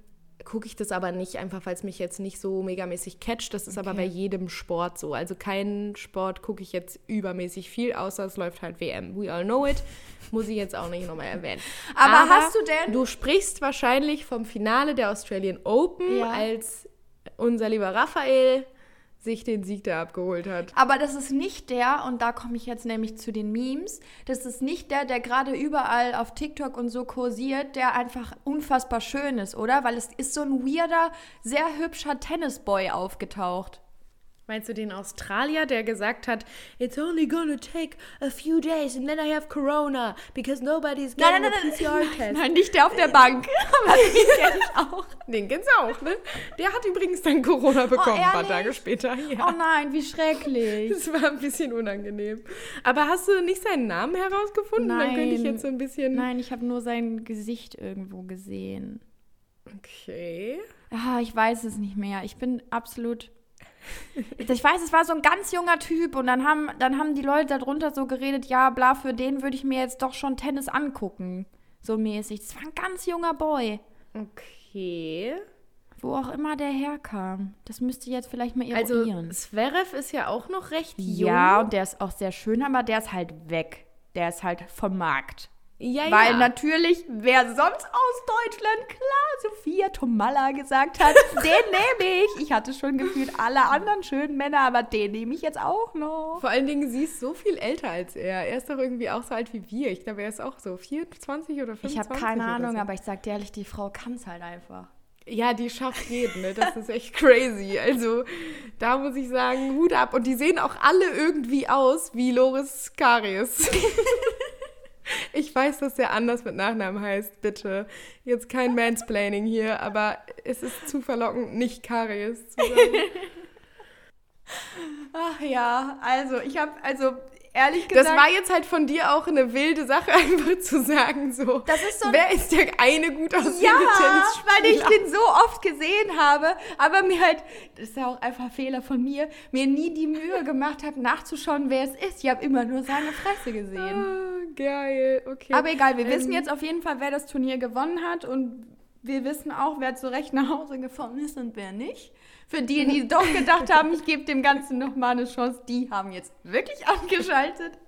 gucke 0.48 0.66
ich 0.66 0.76
das 0.76 0.92
aber 0.92 1.12
nicht, 1.12 1.36
einfach 1.36 1.66
weil 1.66 1.74
es 1.74 1.82
mich 1.82 1.98
jetzt 1.98 2.20
nicht 2.20 2.40
so 2.40 2.62
megamäßig 2.62 3.20
catcht. 3.20 3.52
Das 3.52 3.68
ist 3.68 3.76
okay. 3.76 3.86
aber 3.86 3.96
bei 3.98 4.04
jedem 4.04 4.48
Sport 4.48 4.98
so. 4.98 5.12
Also 5.12 5.34
keinen 5.34 5.94
Sport 5.94 6.40
gucke 6.40 6.62
ich 6.62 6.72
jetzt 6.72 6.98
übermäßig 7.06 7.68
viel, 7.68 7.92
außer 7.92 8.24
es 8.24 8.38
läuft 8.38 8.62
halt 8.62 8.80
WM. 8.80 9.14
We 9.20 9.30
all 9.30 9.44
know 9.44 9.66
it. 9.66 9.82
Muss 10.30 10.48
ich 10.48 10.56
jetzt 10.56 10.74
auch 10.74 10.88
nicht 10.88 11.06
nochmal 11.06 11.26
erwähnen. 11.26 11.60
Aber, 11.94 12.20
aber, 12.20 12.30
hast 12.30 12.54
du 12.54 12.60
denn. 12.64 12.92
Du 12.92 13.04
sprichst 13.04 13.60
wahrscheinlich 13.60 14.24
vom 14.24 14.46
Finale 14.46 14.94
der 14.94 15.10
Australian 15.10 15.58
Open, 15.64 16.18
ja. 16.18 16.30
als 16.30 16.88
unser 17.36 17.68
lieber 17.68 17.94
Raphael 17.94 18.64
sich 19.18 19.44
den 19.44 19.64
Sieg 19.64 19.84
da 19.84 20.00
abgeholt 20.02 20.46
hat. 20.46 20.72
Aber 20.76 20.98
das 20.98 21.14
ist 21.14 21.30
nicht 21.30 21.70
der, 21.70 22.04
und 22.06 22.22
da 22.22 22.32
komme 22.32 22.56
ich 22.56 22.66
jetzt 22.66 22.86
nämlich 22.86 23.18
zu 23.18 23.32
den 23.32 23.52
Memes, 23.52 24.00
das 24.26 24.46
ist 24.46 24.62
nicht 24.62 24.90
der, 24.90 25.04
der 25.04 25.20
gerade 25.20 25.52
überall 25.52 26.14
auf 26.14 26.34
TikTok 26.34 26.76
und 26.76 26.88
so 26.88 27.04
kursiert, 27.04 27.76
der 27.76 27.94
einfach 27.94 28.36
unfassbar 28.44 29.00
schön 29.00 29.38
ist, 29.38 29.56
oder? 29.56 29.84
Weil 29.84 29.96
es 29.96 30.08
ist 30.16 30.34
so 30.34 30.42
ein 30.42 30.64
weirder, 30.64 31.12
sehr 31.42 31.78
hübscher 31.78 32.20
Tennisboy 32.20 32.90
aufgetaucht. 32.90 33.80
Meinst 34.48 34.66
du 34.66 34.72
den 34.72 34.92
Australier, 34.92 35.66
der 35.66 35.82
gesagt 35.82 36.26
hat, 36.26 36.46
it's 36.78 36.96
only 36.96 37.26
gonna 37.26 37.56
take 37.58 37.98
a 38.22 38.30
few 38.30 38.62
days 38.62 38.96
and 38.96 39.06
then 39.06 39.18
I 39.18 39.30
have 39.34 39.48
Corona 39.50 40.16
because 40.32 40.64
nobody's 40.64 41.14
getting 41.14 41.42
nein, 41.42 41.52
nein, 41.52 41.52
a 41.52 41.76
PCR-Test. 41.76 42.18
Nein, 42.18 42.32
nein, 42.32 42.52
nicht 42.54 42.72
der 42.72 42.86
auf 42.86 42.96
der 42.96 43.08
Bank. 43.08 43.46
Aber 43.84 43.94
den 43.94 44.26
kenn 44.38 44.58
ich 44.58 44.76
auch. 44.76 45.06
Den 45.26 45.48
kennst 45.48 45.68
du 45.68 45.82
auch, 45.84 46.00
ne? 46.00 46.16
Der 46.58 46.72
hat 46.72 46.82
übrigens 46.86 47.20
dann 47.20 47.42
Corona 47.42 47.84
oh, 47.84 47.88
bekommen, 47.88 48.20
oh, 48.20 48.24
ein 48.24 48.32
paar 48.32 48.48
Tage 48.48 48.72
später. 48.72 49.14
Ja. 49.16 49.48
Oh 49.48 49.52
nein, 49.54 49.92
wie 49.92 50.02
schrecklich. 50.02 50.92
Das 50.92 51.12
war 51.12 51.30
ein 51.30 51.40
bisschen 51.40 51.74
unangenehm. 51.74 52.42
Aber 52.84 53.06
hast 53.06 53.28
du 53.28 53.42
nicht 53.42 53.62
seinen 53.62 53.86
Namen 53.86 54.14
herausgefunden? 54.14 54.86
Nein. 54.86 55.08
Dann 55.08 55.14
könnte 55.14 55.34
ich 55.34 55.42
jetzt 55.42 55.60
so 55.60 55.68
ein 55.68 55.76
bisschen... 55.76 56.14
Nein, 56.14 56.38
ich 56.38 56.52
habe 56.52 56.64
nur 56.64 56.80
sein 56.80 57.24
Gesicht 57.24 57.74
irgendwo 57.74 58.22
gesehen. 58.22 59.02
Okay. 59.76 60.58
Ah, 60.88 61.20
ich 61.20 61.36
weiß 61.36 61.64
es 61.64 61.76
nicht 61.76 61.98
mehr. 61.98 62.24
Ich 62.24 62.36
bin 62.36 62.62
absolut 62.70 63.30
ich 64.38 64.64
weiß, 64.64 64.82
es 64.82 64.92
war 64.92 65.04
so 65.04 65.12
ein 65.14 65.22
ganz 65.22 65.52
junger 65.52 65.78
Typ 65.78 66.16
und 66.16 66.26
dann 66.26 66.46
haben, 66.46 66.70
dann 66.78 66.98
haben 66.98 67.14
die 67.14 67.22
Leute 67.22 67.58
darunter 67.58 67.92
so 67.92 68.06
geredet, 68.06 68.46
ja, 68.46 68.70
bla, 68.70 68.94
für 68.94 69.14
den 69.14 69.42
würde 69.42 69.56
ich 69.56 69.64
mir 69.64 69.80
jetzt 69.80 70.02
doch 70.02 70.14
schon 70.14 70.36
Tennis 70.36 70.68
angucken. 70.68 71.46
So 71.82 71.96
mäßig. 71.96 72.40
Das 72.40 72.56
war 72.56 72.62
ein 72.62 72.74
ganz 72.74 73.06
junger 73.06 73.34
Boy. 73.34 73.80
Okay. 74.14 75.34
Wo 76.00 76.14
auch 76.14 76.28
immer 76.28 76.56
der 76.56 76.70
herkam. 76.70 77.54
Das 77.64 77.80
müsste 77.80 78.10
jetzt 78.10 78.28
vielleicht 78.28 78.56
mal 78.56 78.72
also, 78.72 78.94
eruieren. 78.94 79.28
Also, 79.28 79.40
Zverev 79.40 79.96
ist 79.96 80.12
ja 80.12 80.28
auch 80.28 80.48
noch 80.48 80.70
recht 80.70 80.94
jung. 80.98 81.28
Ja, 81.28 81.60
und 81.60 81.72
der 81.72 81.82
ist 81.82 82.00
auch 82.00 82.12
sehr 82.12 82.30
schön, 82.30 82.62
aber 82.62 82.82
der 82.82 82.98
ist 82.98 83.12
halt 83.12 83.32
weg. 83.48 83.86
Der 84.14 84.28
ist 84.28 84.42
halt 84.42 84.62
vom 84.70 84.96
Markt. 84.96 85.50
Ja, 85.80 86.10
Weil 86.10 86.32
ja. 86.32 86.36
natürlich, 86.38 87.04
wer 87.06 87.46
sonst 87.46 87.86
aus 87.86 88.26
Deutschland, 88.26 88.88
klar, 88.88 89.28
Sophia 89.42 89.88
Tomalla 89.90 90.50
gesagt 90.50 90.98
hat, 90.98 91.14
den 91.36 91.42
nehme 91.44 92.24
ich. 92.24 92.42
Ich 92.42 92.52
hatte 92.52 92.72
schon 92.74 92.98
gefühlt 92.98 93.30
alle 93.38 93.64
anderen 93.66 94.02
schönen 94.02 94.36
Männer, 94.36 94.60
aber 94.60 94.82
den 94.82 95.12
nehme 95.12 95.34
ich 95.34 95.42
jetzt 95.42 95.58
auch 95.60 95.94
noch. 95.94 96.38
Vor 96.40 96.50
allen 96.50 96.66
Dingen, 96.66 96.90
sie 96.90 97.04
ist 97.04 97.20
so 97.20 97.32
viel 97.32 97.56
älter 97.58 97.90
als 97.90 98.16
er. 98.16 98.48
Er 98.48 98.56
ist 98.56 98.68
doch 98.68 98.78
irgendwie 98.78 99.08
auch 99.08 99.22
so 99.22 99.36
alt 99.36 99.52
wie 99.52 99.70
wir. 99.70 99.92
Ich 99.92 100.02
glaube, 100.02 100.22
er 100.22 100.30
ist 100.30 100.40
auch 100.40 100.58
so 100.58 100.76
24 100.76 101.62
oder 101.62 101.76
25. 101.76 101.92
Ich 101.92 101.98
habe 101.98 102.18
keine 102.18 102.44
Ahnung, 102.44 102.72
so. 102.72 102.78
aber 102.78 102.94
ich 102.94 103.02
sag 103.02 103.22
dir 103.22 103.34
ehrlich, 103.34 103.52
die 103.52 103.64
Frau 103.64 103.88
kann 103.90 104.14
es 104.14 104.26
halt 104.26 104.42
einfach. 104.42 104.88
Ja, 105.28 105.52
die 105.52 105.70
schafft 105.70 106.08
jeden, 106.08 106.42
ne? 106.42 106.54
Das 106.54 106.74
ist 106.76 106.88
echt 106.88 107.14
crazy. 107.14 107.78
Also, 107.78 108.24
da 108.78 108.96
muss 108.98 109.14
ich 109.14 109.28
sagen, 109.28 109.76
Hut 109.76 109.92
ab. 109.92 110.14
Und 110.14 110.26
die 110.26 110.34
sehen 110.34 110.58
auch 110.58 110.74
alle 110.80 111.10
irgendwie 111.10 111.68
aus 111.68 112.14
wie 112.14 112.32
Loris 112.32 112.92
Karies. 112.96 113.70
Ich 115.32 115.54
weiß, 115.54 115.78
dass 115.78 115.94
der 115.94 116.12
anders 116.12 116.44
mit 116.44 116.54
Nachnamen 116.54 117.02
heißt, 117.02 117.40
bitte. 117.40 117.86
Jetzt 118.24 118.48
kein 118.48 118.74
Mansplaining 118.74 119.46
hier, 119.46 119.80
aber 119.80 120.18
es 120.44 120.62
ist 120.62 120.88
zu 120.88 121.00
verlockend, 121.00 121.54
nicht 121.54 121.82
Karies 121.82 122.48
zu 122.48 122.56
sagen. 122.56 122.74
Ach 125.12 125.40
ja, 125.40 125.98
also 126.02 126.40
ich 126.40 126.58
habe, 126.58 126.72
also 126.82 127.12
ehrlich 127.58 127.88
gesagt. 127.88 128.08
Das 128.08 128.16
war 128.16 128.30
jetzt 128.30 128.52
halt 128.52 128.64
von 128.64 128.86
dir 128.86 129.12
auch 129.12 129.26
eine 129.26 129.52
wilde 129.52 129.86
Sache, 129.86 130.12
einfach 130.14 130.58
zu 130.60 130.82
sagen, 130.82 131.32
so. 131.32 131.60
Das 131.60 131.82
ist 131.82 132.00
so. 132.00 132.08
Wer 132.12 132.30
ist 132.30 132.52
der 132.52 132.68
eine 132.78 133.12
gut 133.12 133.34
aussehende 133.34 133.64
ja, 133.64 134.24
weil 134.46 134.70
ich 134.70 134.82
den 134.82 135.10
so 135.10 135.20
oft 135.44 135.62
gesehen 135.62 136.18
habe, 136.18 136.46
aber 136.78 137.02
mir 137.02 137.20
halt, 137.20 137.42
das 137.76 137.90
ist 137.90 137.96
ja 137.96 138.06
auch 138.06 138.20
einfach 138.20 138.50
Fehler 138.52 138.82
von 138.82 139.02
mir, 139.02 139.28
mir 139.50 139.66
nie 139.66 139.92
die 139.92 140.06
Mühe 140.06 140.44
gemacht 140.44 140.82
habe, 140.84 141.00
nachzuschauen, 141.00 141.70
wer 141.70 141.84
es 141.84 141.94
ist. 142.08 142.24
Ich 142.24 142.30
habe 142.30 142.44
immer 142.44 142.64
nur 142.64 142.82
seine 142.82 143.12
Fresse 143.12 143.52
gesehen. 143.52 143.78
Ah, 143.78 144.52
geil, 144.54 145.22
okay. 145.26 145.52
Aber 145.52 145.70
egal, 145.70 145.96
wir 145.96 146.06
ähm, 146.06 146.12
wissen 146.12 146.32
jetzt 146.32 146.50
auf 146.50 146.62
jeden 146.62 146.82
Fall, 146.82 146.96
wer 147.00 147.10
das 147.10 147.26
Turnier 147.26 147.58
gewonnen 147.58 148.00
hat 148.02 148.24
und 148.24 148.66
wir 149.02 149.24
wissen 149.24 149.50
auch, 149.52 149.80
wer 149.80 149.94
zurecht 149.94 150.32
nach 150.32 150.48
Hause 150.48 150.78
gefahren 150.78 151.18
ist 151.18 151.36
und 151.36 151.56
wer 151.56 151.72
nicht. 151.72 152.12
Für 152.48 152.62
die, 152.62 152.86
die 152.86 153.06
doch 153.06 153.30
gedacht 153.32 153.72
haben, 153.72 153.92
ich 153.92 154.04
gebe 154.06 154.24
dem 154.24 154.42
Ganzen 154.42 154.78
nochmal 154.78 155.12
eine 155.12 155.26
Chance, 155.26 155.60
die 155.68 155.90
haben 155.90 156.12
jetzt 156.12 156.32
wirklich 156.42 156.86
angeschaltet. 156.86 157.78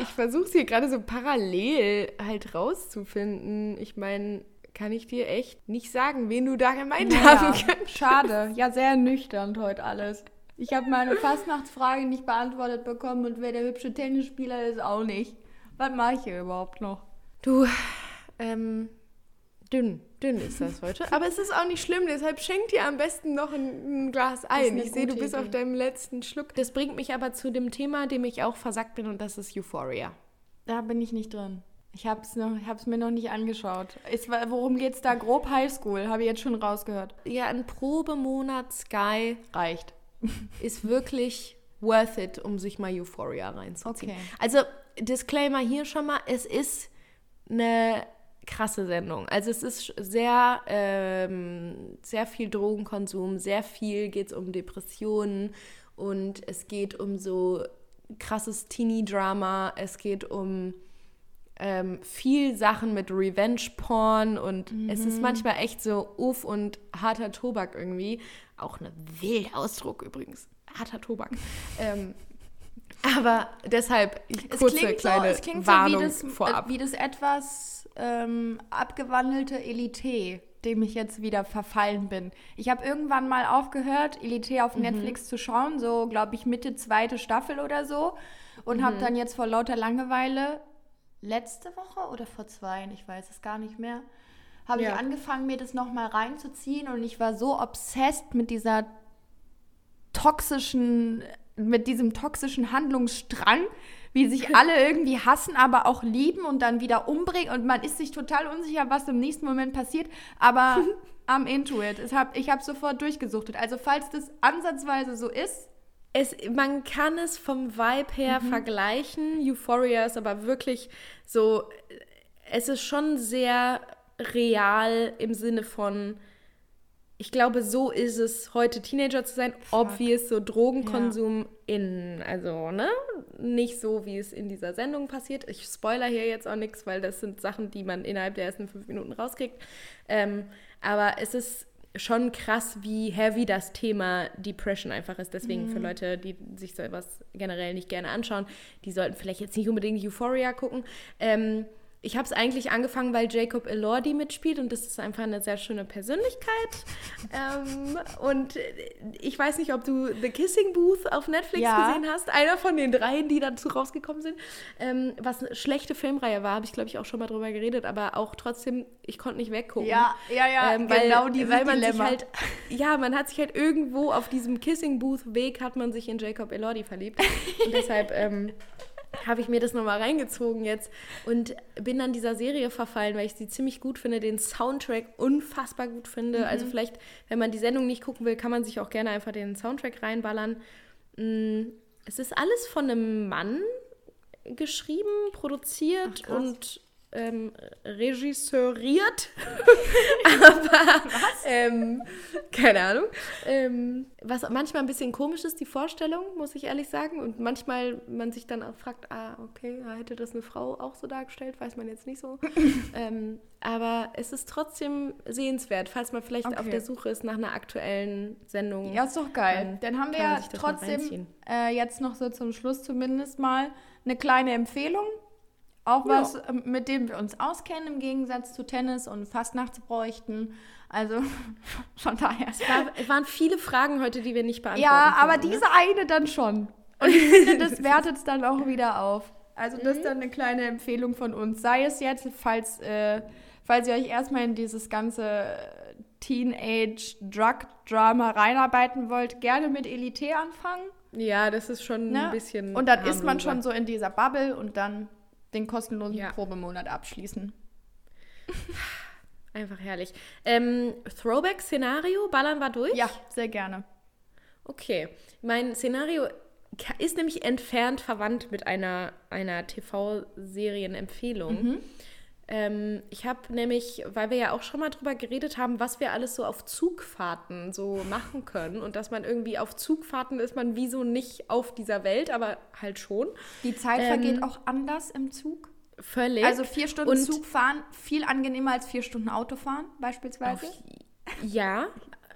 Ich 0.00 0.08
versuche 0.08 0.44
es 0.44 0.52
hier 0.52 0.64
gerade 0.64 0.88
so 0.88 1.00
parallel 1.00 2.10
halt 2.24 2.54
rauszufinden. 2.54 3.76
Ich 3.78 3.98
meine, 3.98 4.44
kann 4.72 4.92
ich 4.92 5.06
dir 5.06 5.28
echt 5.28 5.68
nicht 5.68 5.92
sagen, 5.92 6.30
wen 6.30 6.46
du 6.46 6.56
da 6.56 6.72
gemeint 6.72 7.12
ja, 7.12 7.20
haben 7.20 7.66
kannst. 7.66 7.98
Schade. 7.98 8.52
Ja, 8.54 8.70
sehr 8.70 8.96
nüchtern 8.96 9.60
heute 9.60 9.84
alles. 9.84 10.24
Ich 10.56 10.72
habe 10.72 10.88
meine 10.88 11.16
Fastnachtsfrage 11.16 12.06
nicht 12.06 12.24
beantwortet 12.24 12.84
bekommen 12.84 13.26
und 13.26 13.40
wer 13.40 13.52
der 13.52 13.64
hübsche 13.64 13.92
Tennisspieler 13.92 14.66
ist, 14.66 14.80
auch 14.80 15.04
nicht. 15.04 15.36
Was 15.76 15.90
mache 15.94 16.14
ich 16.14 16.20
hier 16.24 16.40
überhaupt 16.40 16.80
noch? 16.80 17.02
Du, 17.42 17.66
ähm, 18.38 18.88
dünn. 19.72 20.00
Dünn 20.22 20.38
ist 20.38 20.60
das 20.60 20.82
heute. 20.82 21.10
Aber 21.12 21.26
es 21.28 21.38
ist 21.38 21.54
auch 21.54 21.66
nicht 21.66 21.82
schlimm, 21.82 22.04
deshalb 22.06 22.40
schenk 22.40 22.68
dir 22.68 22.84
am 22.84 22.96
besten 22.96 23.34
noch 23.34 23.52
ein, 23.52 24.06
ein 24.08 24.12
Glas 24.12 24.44
ein. 24.44 24.76
Ich 24.78 24.92
sehe, 24.92 25.06
du 25.06 25.14
bist 25.14 25.34
Idee. 25.34 25.42
auf 25.42 25.50
deinem 25.50 25.74
letzten 25.74 26.22
Schluck. 26.22 26.54
Das 26.54 26.72
bringt 26.72 26.96
mich 26.96 27.14
aber 27.14 27.32
zu 27.32 27.52
dem 27.52 27.70
Thema, 27.70 28.06
dem 28.06 28.24
ich 28.24 28.42
auch 28.42 28.56
versagt 28.56 28.94
bin, 28.94 29.06
und 29.06 29.20
das 29.20 29.38
ist 29.38 29.56
Euphoria. 29.56 30.12
Da 30.66 30.80
bin 30.80 31.00
ich 31.00 31.12
nicht 31.12 31.32
drin. 31.32 31.62
Ich 31.94 32.06
habe 32.06 32.20
es 32.22 32.86
mir 32.86 32.98
noch 32.98 33.10
nicht 33.10 33.30
angeschaut. 33.30 33.98
Ist, 34.12 34.28
worum 34.28 34.76
geht 34.76 34.94
es 34.94 35.00
da? 35.00 35.14
Grob 35.14 35.48
Highschool, 35.48 36.08
habe 36.08 36.22
ich 36.22 36.28
jetzt 36.28 36.40
schon 36.40 36.54
rausgehört. 36.54 37.14
Ja, 37.24 37.46
ein 37.46 37.66
Probemonat 37.66 38.72
Sky 38.72 39.36
reicht. 39.52 39.94
ist 40.60 40.86
wirklich 40.86 41.56
worth 41.80 42.18
it, 42.18 42.38
um 42.38 42.58
sich 42.58 42.78
mal 42.78 42.92
Euphoria 42.92 43.50
reinzuziehen. 43.50 44.12
Okay. 44.12 44.20
Also, 44.38 44.58
Disclaimer 45.00 45.60
hier 45.60 45.84
schon 45.84 46.06
mal, 46.06 46.20
es 46.26 46.44
ist 46.44 46.90
eine 47.48 48.04
krasse 48.48 48.86
Sendung. 48.86 49.28
Also 49.28 49.50
es 49.50 49.62
ist 49.62 49.92
sehr, 50.00 50.60
ähm, 50.66 51.98
sehr 52.02 52.26
viel 52.26 52.48
Drogenkonsum, 52.48 53.38
sehr 53.38 53.62
viel 53.62 54.08
geht 54.08 54.28
es 54.28 54.32
um 54.32 54.52
Depressionen 54.52 55.54
und 55.96 56.48
es 56.48 56.66
geht 56.66 56.98
um 56.98 57.18
so 57.18 57.62
krasses 58.18 58.66
Teenie-Drama, 58.66 59.74
es 59.76 59.98
geht 59.98 60.24
um 60.24 60.72
ähm, 61.60 61.98
viel 62.02 62.56
Sachen 62.56 62.94
mit 62.94 63.10
Revenge-Porn 63.10 64.38
und 64.38 64.72
mhm. 64.72 64.88
es 64.88 65.00
ist 65.00 65.16
mhm. 65.16 65.22
manchmal 65.22 65.56
echt 65.58 65.82
so 65.82 66.08
uff 66.16 66.44
und 66.44 66.78
harter 66.96 67.30
Tobak 67.30 67.74
irgendwie. 67.74 68.20
Auch 68.56 68.80
ein 68.80 68.90
wilder 69.20 69.56
Ausdruck 69.56 70.02
übrigens. 70.02 70.48
Harter 70.72 71.00
Tobak. 71.00 71.30
ähm, 71.78 72.14
aber 73.02 73.48
deshalb 73.66 74.22
kurze 74.58 74.66
es 74.66 74.74
klingt 74.76 74.98
kleine 74.98 75.28
so, 75.28 75.34
es 75.34 75.40
klingt 75.40 75.66
Warnung 75.66 76.08
so 76.10 76.22
wie 76.22 76.26
das, 76.26 76.34
vorab. 76.36 76.68
wie 76.68 76.78
das 76.78 76.92
etwas 76.92 77.77
ähm, 77.98 78.60
abgewandelte 78.70 79.62
Elite, 79.62 80.40
dem 80.64 80.82
ich 80.82 80.94
jetzt 80.94 81.22
wieder 81.22 81.44
verfallen 81.44 82.08
bin. 82.08 82.32
Ich 82.56 82.68
habe 82.68 82.84
irgendwann 82.84 83.28
mal 83.28 83.46
aufgehört, 83.46 84.22
Elite 84.22 84.64
auf 84.64 84.76
mhm. 84.76 84.82
Netflix 84.82 85.26
zu 85.26 85.38
schauen, 85.38 85.78
so 85.78 86.08
glaube 86.08 86.34
ich 86.34 86.46
Mitte 86.46 86.74
zweite 86.74 87.18
Staffel 87.18 87.60
oder 87.60 87.84
so. 87.84 88.16
Und 88.64 88.78
mhm. 88.78 88.84
habe 88.84 88.98
dann 88.98 89.16
jetzt 89.16 89.36
vor 89.36 89.46
lauter 89.46 89.76
Langeweile 89.76 90.60
letzte 91.20 91.70
Woche 91.76 92.10
oder 92.10 92.26
vor 92.26 92.46
zwei, 92.46 92.88
ich 92.92 93.06
weiß 93.06 93.30
es 93.30 93.42
gar 93.42 93.58
nicht 93.58 93.78
mehr, 93.78 94.02
habe 94.66 94.82
ja. 94.82 94.92
ich 94.92 94.98
angefangen, 94.98 95.46
mir 95.46 95.56
das 95.56 95.74
nochmal 95.74 96.06
reinzuziehen 96.06 96.88
und 96.88 97.02
ich 97.02 97.18
war 97.18 97.34
so 97.34 97.58
obsessed 97.58 98.34
mit 98.34 98.50
dieser 98.50 98.86
toxischen, 100.12 101.22
mit 101.56 101.86
diesem 101.86 102.12
toxischen 102.12 102.70
Handlungsstrang, 102.70 103.60
wie 104.12 104.28
sich 104.28 104.54
alle 104.54 104.86
irgendwie 104.86 105.18
hassen, 105.18 105.56
aber 105.56 105.86
auch 105.86 106.02
lieben 106.02 106.44
und 106.44 106.60
dann 106.60 106.80
wieder 106.80 107.08
umbringen 107.08 107.52
und 107.52 107.64
man 107.64 107.82
ist 107.82 107.98
sich 107.98 108.10
total 108.10 108.46
unsicher, 108.46 108.88
was 108.88 109.08
im 109.08 109.18
nächsten 109.18 109.46
Moment 109.46 109.72
passiert, 109.72 110.08
aber 110.38 110.84
I'm 111.28 111.46
into 111.46 111.82
it. 111.82 111.98
Ich 111.98 112.14
habe 112.14 112.38
ich 112.38 112.48
hab 112.48 112.62
sofort 112.62 113.02
durchgesuchtet. 113.02 113.54
Also 113.56 113.76
falls 113.76 114.08
das 114.10 114.30
ansatzweise 114.40 115.14
so 115.14 115.28
ist, 115.28 115.68
es, 116.14 116.34
man 116.50 116.84
kann 116.84 117.18
es 117.18 117.36
vom 117.36 117.76
Vibe 117.76 118.12
her 118.14 118.40
mhm. 118.40 118.48
vergleichen. 118.48 119.38
Euphoria 119.40 120.06
ist 120.06 120.16
aber 120.16 120.44
wirklich 120.44 120.88
so, 121.26 121.68
es 122.50 122.68
ist 122.68 122.82
schon 122.82 123.18
sehr 123.18 123.80
real 124.18 125.12
im 125.18 125.34
Sinne 125.34 125.62
von, 125.62 126.18
ich 127.20 127.32
glaube, 127.32 127.62
so 127.62 127.90
ist 127.90 128.18
es, 128.18 128.54
heute 128.54 128.80
Teenager 128.80 129.24
zu 129.24 129.34
sein. 129.34 129.52
Fuck. 129.58 129.80
Obvious, 129.80 130.28
so 130.28 130.38
Drogenkonsum 130.38 131.40
ja. 131.40 131.74
in, 131.74 132.22
also, 132.24 132.70
ne? 132.70 132.88
Nicht 133.38 133.80
so, 133.80 134.06
wie 134.06 134.18
es 134.18 134.32
in 134.32 134.48
dieser 134.48 134.72
Sendung 134.72 135.08
passiert. 135.08 135.48
Ich 135.50 135.64
spoiler 135.64 136.06
hier 136.06 136.26
jetzt 136.28 136.46
auch 136.46 136.54
nichts, 136.54 136.86
weil 136.86 137.00
das 137.00 137.18
sind 137.18 137.40
Sachen, 137.40 137.72
die 137.72 137.82
man 137.82 138.04
innerhalb 138.04 138.36
der 138.36 138.44
ersten 138.44 138.68
fünf 138.68 138.86
Minuten 138.86 139.12
rauskriegt. 139.12 139.60
Ähm, 140.08 140.44
aber 140.80 141.16
es 141.20 141.34
ist 141.34 141.66
schon 141.96 142.30
krass, 142.30 142.78
wie 142.82 143.10
heavy 143.10 143.46
das 143.46 143.72
Thema 143.72 144.28
Depression 144.36 144.92
einfach 144.92 145.18
ist. 145.18 145.34
Deswegen 145.34 145.66
mhm. 145.66 145.70
für 145.70 145.78
Leute, 145.80 146.18
die 146.18 146.36
sich 146.54 146.76
so 146.76 146.82
etwas 146.82 147.18
generell 147.34 147.74
nicht 147.74 147.88
gerne 147.88 148.10
anschauen, 148.10 148.46
die 148.84 148.92
sollten 148.92 149.16
vielleicht 149.16 149.40
jetzt 149.40 149.56
nicht 149.56 149.68
unbedingt 149.68 150.04
Euphoria 150.04 150.52
gucken. 150.52 150.84
Ähm, 151.18 151.64
ich 152.00 152.16
habe 152.16 152.24
es 152.24 152.32
eigentlich 152.32 152.70
angefangen, 152.70 153.12
weil 153.12 153.28
Jacob 153.30 153.66
Elordi 153.66 154.14
mitspielt 154.14 154.60
und 154.60 154.70
das 154.70 154.82
ist 154.82 155.00
einfach 155.00 155.24
eine 155.24 155.40
sehr 155.40 155.56
schöne 155.56 155.84
Persönlichkeit. 155.84 156.84
ähm, 157.32 157.98
und 158.20 158.54
ich 159.20 159.36
weiß 159.36 159.58
nicht, 159.58 159.74
ob 159.74 159.82
du 159.82 160.06
The 160.06 160.30
Kissing 160.30 160.72
Booth 160.72 161.10
auf 161.12 161.26
Netflix 161.26 161.64
ja. 161.64 161.88
gesehen 161.88 162.08
hast. 162.08 162.32
Einer 162.32 162.56
von 162.56 162.76
den 162.76 162.92
dreien, 162.92 163.28
die 163.28 163.40
dazu 163.40 163.68
rausgekommen 163.68 164.22
sind. 164.22 164.36
Ähm, 164.78 165.14
was 165.20 165.42
eine 165.42 165.56
schlechte 165.56 165.96
Filmreihe 165.96 166.44
war, 166.44 166.54
habe 166.54 166.64
ich 166.64 166.72
glaube 166.72 166.88
ich 166.88 166.98
auch 166.98 167.04
schon 167.04 167.18
mal 167.18 167.26
drüber 167.26 167.50
geredet, 167.50 167.84
aber 167.84 168.16
auch 168.16 168.36
trotzdem, 168.36 168.86
ich 169.02 169.18
konnte 169.18 169.38
nicht 169.38 169.50
weggucken. 169.50 169.88
Ja, 169.88 170.14
ja, 170.28 170.46
ja, 170.46 170.74
ähm, 170.74 170.88
weil, 170.88 171.08
genau 171.08 171.28
die 171.28 171.48
weil 171.48 171.64
man 171.64 171.80
sich 171.82 171.98
halt, 171.98 172.26
ja, 172.68 172.96
man 172.96 173.16
hat 173.16 173.28
sich 173.28 173.40
halt 173.40 173.56
irgendwo 173.56 174.12
auf 174.12 174.28
diesem 174.28 174.60
Kissing 174.60 175.00
Booth 175.00 175.34
Weg 175.34 175.60
hat 175.60 175.74
man 175.74 175.92
sich 175.92 176.08
in 176.08 176.18
Jacob 176.18 176.52
Elordi 176.52 176.84
verliebt 176.84 177.20
und 177.64 177.74
deshalb 177.74 178.12
ähm, 178.12 178.52
habe 179.26 179.40
ich 179.40 179.48
mir 179.48 179.60
das 179.60 179.72
nochmal 179.72 180.00
reingezogen 180.00 180.64
jetzt 180.64 180.90
und 181.24 181.56
bin 181.80 181.98
dann 181.98 182.12
dieser 182.12 182.34
Serie 182.34 182.70
verfallen, 182.70 183.16
weil 183.16 183.26
ich 183.26 183.34
sie 183.34 183.48
ziemlich 183.48 183.80
gut 183.80 183.98
finde, 183.98 184.20
den 184.20 184.38
Soundtrack 184.38 185.06
unfassbar 185.16 185.88
gut 185.88 186.08
finde. 186.08 186.46
Also 186.46 186.48
mhm. 186.48 186.58
Also 186.58 186.66
vielleicht, 186.66 186.98
wenn 187.28 187.38
man 187.38 187.52
die 187.52 187.58
Sendung 187.58 187.86
nicht 187.86 188.02
gucken 188.02 188.26
will, 188.26 188.34
kann 188.34 188.50
man 188.50 188.64
sich 188.64 188.80
auch 188.80 188.90
gerne 188.90 189.10
einfach 189.10 189.30
den 189.30 189.54
Soundtrack 189.54 190.02
reinballern. 190.02 190.56
Mm, 191.16 191.66
es 192.04 192.18
ist 192.18 192.36
alles 192.36 192.66
von 192.66 192.90
einem 192.90 193.28
Mann 193.28 193.60
geschrieben, 194.44 195.30
produziert 195.32 196.22
Ach, 196.26 196.36
und 196.36 196.80
ähm, 197.12 197.52
regisseuriert. 197.84 199.30
Aber 200.24 200.64
was? 200.64 201.44
Ähm, 201.44 202.02
keine 202.52 202.80
Ahnung. 202.80 203.04
Ähm, 203.46 204.06
was 204.22 204.48
manchmal 204.50 204.82
ein 204.82 204.86
bisschen 204.86 205.12
komisch 205.12 205.44
ist, 205.44 205.58
die 205.60 205.64
Vorstellung, 205.64 206.24
muss 206.36 206.54
ich 206.54 206.64
ehrlich 206.64 206.88
sagen. 206.88 207.18
Und 207.20 207.40
manchmal 207.40 208.00
man 208.08 208.32
sich 208.32 208.46
dann 208.46 208.62
auch 208.62 208.74
fragt, 208.74 209.10
ah, 209.10 209.36
okay, 209.42 209.82
hätte 209.96 210.16
das 210.16 210.32
eine 210.32 210.42
Frau 210.42 210.78
auch 210.78 210.94
so 210.94 211.06
dargestellt, 211.06 211.58
weiß 211.60 211.76
man 211.76 211.88
jetzt 211.88 212.06
nicht 212.06 212.20
so. 212.20 212.38
Ähm, 212.94 213.38
aber 213.60 214.10
es 214.14 214.32
ist 214.32 214.48
trotzdem 214.48 215.14
sehenswert, 215.26 215.88
falls 215.88 216.12
man 216.12 216.22
vielleicht 216.22 216.46
okay. 216.46 216.56
auf 216.56 216.68
der 216.68 216.80
Suche 216.80 217.10
ist 217.10 217.22
nach 217.22 217.34
einer 217.34 217.52
aktuellen 217.52 218.36
Sendung. 218.46 218.92
Ja, 218.92 219.04
ist 219.04 219.16
doch 219.16 219.32
geil. 219.32 219.78
Dann, 219.80 219.94
dann 219.94 220.00
haben 220.00 220.12
wir 220.12 220.18
ja 220.18 220.40
trotzdem 220.52 221.26
äh, 221.48 221.74
jetzt 221.74 222.00
noch 222.00 222.14
so 222.14 222.28
zum 222.30 222.52
Schluss 222.52 222.82
zumindest 222.82 223.38
mal 223.38 223.70
eine 224.04 224.16
kleine 224.16 224.52
Empfehlung 224.52 225.04
auch 225.88 226.06
ja. 226.06 226.20
was, 226.20 226.36
ähm, 226.48 226.62
mit 226.64 226.86
dem 226.88 227.08
wir 227.08 227.18
uns 227.18 227.38
auskennen, 227.40 227.86
im 227.86 227.98
Gegensatz 227.98 228.52
zu 228.52 228.64
Tennis 228.64 229.08
und 229.08 229.26
Fastnachtsbräuchten. 229.26 230.54
Also 230.88 231.22
von 231.96 232.16
daher. 232.16 232.48
Es, 232.48 232.60
war, 232.60 232.92
es, 232.96 233.08
waren 233.08 233.24
viele 233.24 233.58
Fragen 233.58 234.00
heute, 234.02 234.22
die 234.22 234.34
wir 234.34 234.44
nicht 234.44 234.62
beantworten 234.62 234.84
Ja, 234.84 235.16
aber 235.18 235.32
konnten, 235.32 235.48
ne? 235.48 235.54
diese 235.54 235.66
eine 235.72 236.06
dann 236.06 236.26
schon. 236.26 236.68
Und 237.00 237.08
ich 237.14 237.28
finde, 237.28 237.58
das 237.58 237.82
wertet 237.82 238.16
es 238.16 238.24
dann 238.24 238.44
auch 238.44 238.66
wieder 238.66 239.02
auf. 239.02 239.30
Also 239.54 239.76
das 239.76 239.96
ist 239.96 240.00
mhm. 240.00 240.04
dann 240.04 240.16
eine 240.18 240.30
kleine 240.30 240.66
Empfehlung 240.66 241.14
von 241.14 241.34
uns. 241.34 241.60
Sei 241.62 241.84
es 241.84 242.00
jetzt, 242.00 242.26
falls, 242.36 242.80
äh, 242.80 243.22
falls 243.64 243.88
ihr 243.88 243.94
euch 243.94 244.08
erstmal 244.08 244.44
in 244.44 244.54
dieses 244.54 244.88
ganze 244.88 245.46
Teenage-Drug-Drama 246.20 248.30
reinarbeiten 248.30 249.10
wollt, 249.10 249.40
gerne 249.40 249.68
mit 249.68 249.86
Elite 249.86 250.36
anfangen. 250.36 250.84
Ja, 251.12 251.50
das 251.50 251.70
ist 251.70 251.82
schon 251.82 252.10
ne? 252.10 252.26
ein 252.26 252.32
bisschen. 252.32 252.76
Und 252.76 252.86
dann 252.86 253.06
ist 253.06 253.24
man 253.24 253.40
schon 253.40 253.62
so 253.62 253.70
in 253.70 253.86
dieser 253.86 254.10
Bubble 254.10 254.54
und 254.56 254.76
dann 254.76 255.08
den 255.54 255.66
kostenlosen 255.66 256.16
ja. 256.16 256.32
Probemonat 256.32 256.88
abschließen. 256.88 257.52
Einfach 259.52 259.80
herrlich. 259.80 260.12
Ähm, 260.44 260.94
Throwback-Szenario, 261.20 262.28
ballern 262.28 262.58
wir 262.58 262.70
durch? 262.70 262.94
Ja, 262.94 263.10
sehr 263.30 263.48
gerne. 263.48 263.84
Okay. 264.64 265.08
Mein 265.42 265.74
Szenario 265.74 266.28
ist 266.98 267.16
nämlich 267.16 267.44
entfernt 267.44 268.00
verwandt 268.00 268.52
mit 268.52 268.66
einer, 268.66 269.12
einer 269.30 269.66
TV-Serienempfehlung. 269.66 271.62
Mhm. 271.62 271.80
Ähm, 272.50 273.02
ich 273.10 273.26
habe 273.26 273.52
nämlich, 273.52 274.02
weil 274.06 274.30
wir 274.30 274.38
ja 274.38 274.52
auch 274.52 274.62
schon 274.62 274.80
mal 274.80 274.88
drüber 274.88 275.14
geredet 275.14 275.58
haben, 275.58 275.80
was 275.80 276.00
wir 276.00 276.12
alles 276.12 276.34
so 276.34 276.46
auf 276.46 276.64
Zugfahrten 276.64 277.74
so 277.74 278.00
machen 278.08 278.46
können 278.46 278.80
und 278.80 278.96
dass 278.96 279.10
man 279.10 279.24
irgendwie 279.24 279.58
auf 279.58 279.76
Zugfahrten 279.76 280.40
ist 280.40 280.56
man 280.56 280.74
wie 280.74 280.88
so 280.88 281.04
nicht 281.04 281.50
auf 281.50 281.74
dieser 281.74 282.04
Welt, 282.04 282.30
aber 282.30 282.56
halt 282.80 282.98
schon. 282.98 283.28
Die 283.64 283.76
Zeit 283.76 284.00
ähm, 284.00 284.06
vergeht 284.06 284.42
auch 284.42 284.60
anders 284.64 285.10
im 285.10 285.30
Zug. 285.30 285.68
Völlig. 286.00 286.44
Also 286.44 286.64
vier 286.64 286.88
Stunden 286.88 287.10
und 287.10 287.18
Zug 287.18 287.44
fahren, 287.44 287.82
viel 287.90 288.24
angenehmer 288.24 288.72
als 288.72 288.86
vier 288.86 289.02
Stunden 289.02 289.28
Auto 289.28 289.56
fahren, 289.56 289.84
beispielsweise. 290.00 290.66
Auf, 290.66 290.82
ja, 291.42 291.88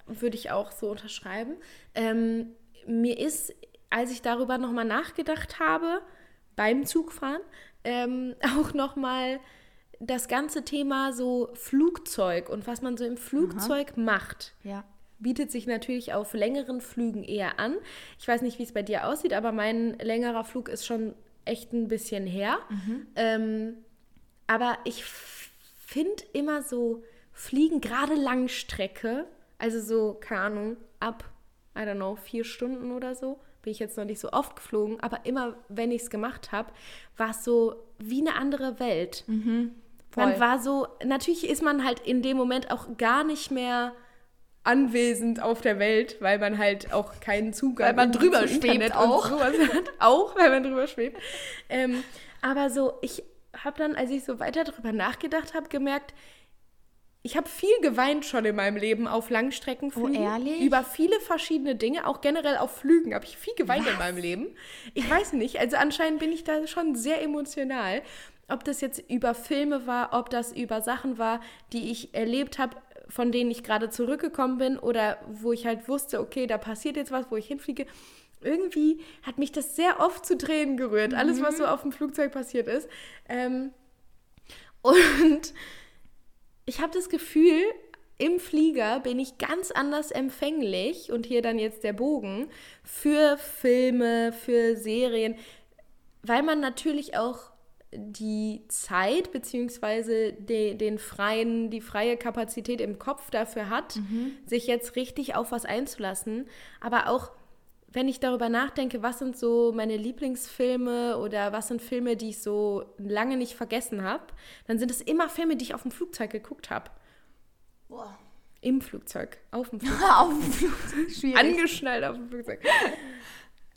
würde 0.05 0.35
ich 0.35 0.51
auch 0.51 0.71
so 0.71 0.91
unterschreiben. 0.91 1.55
Ähm, 1.95 2.51
mir 2.85 3.17
ist, 3.17 3.53
als 3.89 4.11
ich 4.11 4.21
darüber 4.21 4.59
nochmal 4.59 4.85
nachgedacht 4.85 5.59
habe, 5.59 6.01
beim 6.55 6.85
Zugfahren, 6.85 7.41
ähm, 7.83 8.35
auch 8.59 8.73
nochmal 8.73 9.39
das 9.99 10.27
ganze 10.27 10.65
Thema 10.65 11.13
so 11.13 11.49
Flugzeug 11.53 12.49
und 12.49 12.67
was 12.67 12.81
man 12.81 12.97
so 12.97 13.05
im 13.05 13.17
Flugzeug 13.17 13.93
Aha. 13.93 14.01
macht. 14.01 14.53
Ja. 14.63 14.83
Bietet 15.19 15.51
sich 15.51 15.67
natürlich 15.67 16.13
auf 16.13 16.33
längeren 16.33 16.81
Flügen 16.81 17.23
eher 17.23 17.59
an. 17.59 17.75
Ich 18.19 18.27
weiß 18.27 18.41
nicht, 18.41 18.59
wie 18.59 18.63
es 18.63 18.73
bei 18.73 18.83
dir 18.83 19.07
aussieht, 19.07 19.33
aber 19.33 19.51
mein 19.51 19.97
längerer 19.99 20.43
Flug 20.43 20.67
ist 20.67 20.85
schon 20.85 21.13
echt 21.45 21.71
ein 21.73 21.87
bisschen 21.87 22.25
her. 22.25 22.59
Mhm. 22.69 23.07
Ähm, 23.15 23.77
aber 24.47 24.77
ich 24.83 25.05
finde 25.05 26.23
immer 26.33 26.61
so 26.61 27.03
Fliegen, 27.31 27.81
gerade 27.81 28.15
Langstrecke, 28.15 29.25
also 29.57 29.79
so, 29.79 30.17
keine 30.19 30.41
Ahnung, 30.41 30.77
ab, 30.99 31.23
I 31.75 31.79
don't 31.79 31.95
know, 31.95 32.15
vier 32.15 32.43
Stunden 32.43 32.91
oder 32.91 33.15
so, 33.15 33.39
bin 33.61 33.71
ich 33.71 33.79
jetzt 33.79 33.97
noch 33.97 34.05
nicht 34.05 34.19
so 34.19 34.31
oft 34.31 34.55
geflogen, 34.55 34.99
aber 34.99 35.25
immer, 35.25 35.55
wenn 35.69 35.91
ich 35.91 36.03
es 36.03 36.09
gemacht 36.09 36.51
habe, 36.51 36.71
war 37.17 37.31
es 37.31 37.43
so 37.43 37.75
wie 37.97 38.21
eine 38.21 38.35
andere 38.35 38.79
Welt. 38.79 39.23
Mhm. 39.27 39.71
Man 40.15 40.39
war 40.39 40.59
so, 40.59 40.87
natürlich 41.03 41.49
ist 41.49 41.61
man 41.61 41.83
halt 41.83 41.99
in 41.99 42.21
dem 42.21 42.37
Moment 42.37 42.71
auch 42.71 42.97
gar 42.97 43.23
nicht 43.23 43.51
mehr 43.51 43.93
anwesend 44.63 45.41
auf 45.41 45.61
der 45.61 45.79
Welt, 45.79 46.17
weil 46.21 46.39
man 46.39 46.57
halt 46.57 46.93
auch 46.93 47.19
keinen 47.19 47.53
Zugang 47.53 47.87
weil 47.87 47.95
man 47.95 48.11
drüber 48.11 48.47
schwebt 48.47 48.95
auch. 48.95 49.29
hat. 49.29 49.53
auch, 49.99 50.35
weil 50.37 50.49
man 50.49 50.63
drüber 50.63 50.87
schwebt. 50.87 51.17
Ähm, 51.69 52.03
aber 52.41 52.69
so, 52.69 52.93
ich 53.01 53.23
habe 53.63 53.77
dann, 53.77 53.95
als 53.95 54.09
ich 54.09 54.23
so 54.23 54.39
weiter 54.39 54.63
drüber 54.63 54.91
nachgedacht 54.91 55.53
habe, 55.53 55.67
gemerkt, 55.67 56.13
ich 57.25 57.37
habe 57.37 57.47
viel 57.47 57.79
geweint 57.81 58.25
schon 58.25 58.43
in 58.43 58.55
meinem 58.55 58.75
Leben 58.75 59.07
auf 59.07 59.29
Langstreckenflügen. 59.29 60.17
Oh, 60.17 60.23
ehrlich? 60.23 60.59
Über 60.59 60.83
viele 60.83 61.21
verschiedene 61.21 61.75
Dinge, 61.75 62.05
auch 62.05 62.19
generell 62.19 62.57
auf 62.57 62.79
Flügen 62.79 63.15
habe 63.15 63.23
ich 63.23 63.37
viel 63.37 63.53
geweint 63.55 63.85
Was? 63.85 63.93
in 63.93 63.97
meinem 63.97 64.17
Leben. 64.17 64.57
Ich 64.93 65.09
weiß 65.09 65.31
nicht, 65.33 65.57
also 65.57 65.77
anscheinend 65.77 66.19
bin 66.19 66.33
ich 66.33 66.43
da 66.43 66.67
schon 66.67 66.95
sehr 66.95 67.21
emotional. 67.21 68.01
Ob 68.49 68.63
das 68.63 68.81
jetzt 68.81 69.03
über 69.09 69.33
Filme 69.33 69.87
war, 69.87 70.13
ob 70.13 70.29
das 70.29 70.51
über 70.51 70.81
Sachen 70.81 71.17
war, 71.17 71.39
die 71.71 71.91
ich 71.91 72.13
erlebt 72.13 72.59
habe, 72.59 72.75
von 73.07 73.31
denen 73.31 73.51
ich 73.51 73.63
gerade 73.63 73.89
zurückgekommen 73.89 74.57
bin 74.57 74.79
oder 74.79 75.17
wo 75.27 75.53
ich 75.53 75.65
halt 75.65 75.87
wusste, 75.87 76.19
okay, 76.19 76.47
da 76.47 76.57
passiert 76.57 76.97
jetzt 76.97 77.11
was, 77.11 77.29
wo 77.29 77.37
ich 77.37 77.47
hinfliege. 77.47 77.85
Irgendwie 78.41 78.99
hat 79.23 79.37
mich 79.37 79.51
das 79.51 79.75
sehr 79.75 79.99
oft 79.99 80.25
zu 80.25 80.37
Tränen 80.37 80.75
gerührt, 80.75 81.11
mhm. 81.11 81.17
alles, 81.17 81.41
was 81.41 81.57
so 81.57 81.65
auf 81.65 81.81
dem 81.81 81.91
Flugzeug 81.91 82.31
passiert 82.31 82.67
ist. 82.67 82.89
Ähm, 83.29 83.71
und 84.81 85.53
ich 86.65 86.81
habe 86.81 86.93
das 86.93 87.07
Gefühl, 87.07 87.61
im 88.17 88.39
Flieger 88.39 88.99
bin 88.99 89.19
ich 89.19 89.37
ganz 89.37 89.71
anders 89.71 90.11
empfänglich 90.11 91.11
und 91.11 91.25
hier 91.25 91.41
dann 91.41 91.57
jetzt 91.57 91.83
der 91.83 91.93
Bogen 91.93 92.49
für 92.83 93.37
Filme, 93.37 94.33
für 94.33 94.75
Serien, 94.75 95.35
weil 96.21 96.43
man 96.43 96.59
natürlich 96.59 97.17
auch 97.17 97.52
die 97.97 98.63
Zeit 98.67 99.31
bzw. 99.31 100.31
De, 100.33 100.75
den 100.75 100.99
freien, 100.99 101.69
die 101.69 101.81
freie 101.81 102.17
Kapazität 102.17 102.81
im 102.81 102.99
Kopf 102.99 103.29
dafür 103.29 103.69
hat, 103.69 103.95
mhm. 103.97 104.33
sich 104.45 104.67
jetzt 104.67 104.95
richtig 104.95 105.35
auf 105.35 105.51
was 105.51 105.65
einzulassen. 105.65 106.47
Aber 106.81 107.07
auch 107.07 107.31
wenn 107.93 108.07
ich 108.07 108.19
darüber 108.19 108.49
nachdenke, 108.49 109.03
was 109.03 109.19
sind 109.19 109.37
so 109.37 109.71
meine 109.73 109.97
Lieblingsfilme 109.97 111.17
oder 111.19 111.51
was 111.53 111.67
sind 111.67 111.81
Filme, 111.81 112.15
die 112.17 112.29
ich 112.29 112.41
so 112.41 112.85
lange 112.97 113.37
nicht 113.37 113.53
vergessen 113.53 114.03
habe, 114.03 114.25
dann 114.65 114.79
sind 114.79 114.89
es 114.89 114.99
immer 114.99 115.29
Filme, 115.29 115.55
die 115.55 115.65
ich 115.65 115.75
auf 115.75 115.83
dem 115.83 115.91
Flugzeug 115.91 116.31
geguckt 116.31 116.69
habe. 116.71 116.89
Boah. 117.87 118.17
Im 118.61 118.81
Flugzeug, 118.81 119.37
auf 119.51 119.69
dem 119.69 119.79
Flugzeug. 119.81 120.09
auf 120.09 120.29
dem 120.29 120.51
Flugzeug, 120.51 121.11
schwierig. 121.11 121.37
Angeschnallt 121.37 122.03
auf 122.03 122.15
dem 122.15 122.29
Flugzeug. 122.29 122.61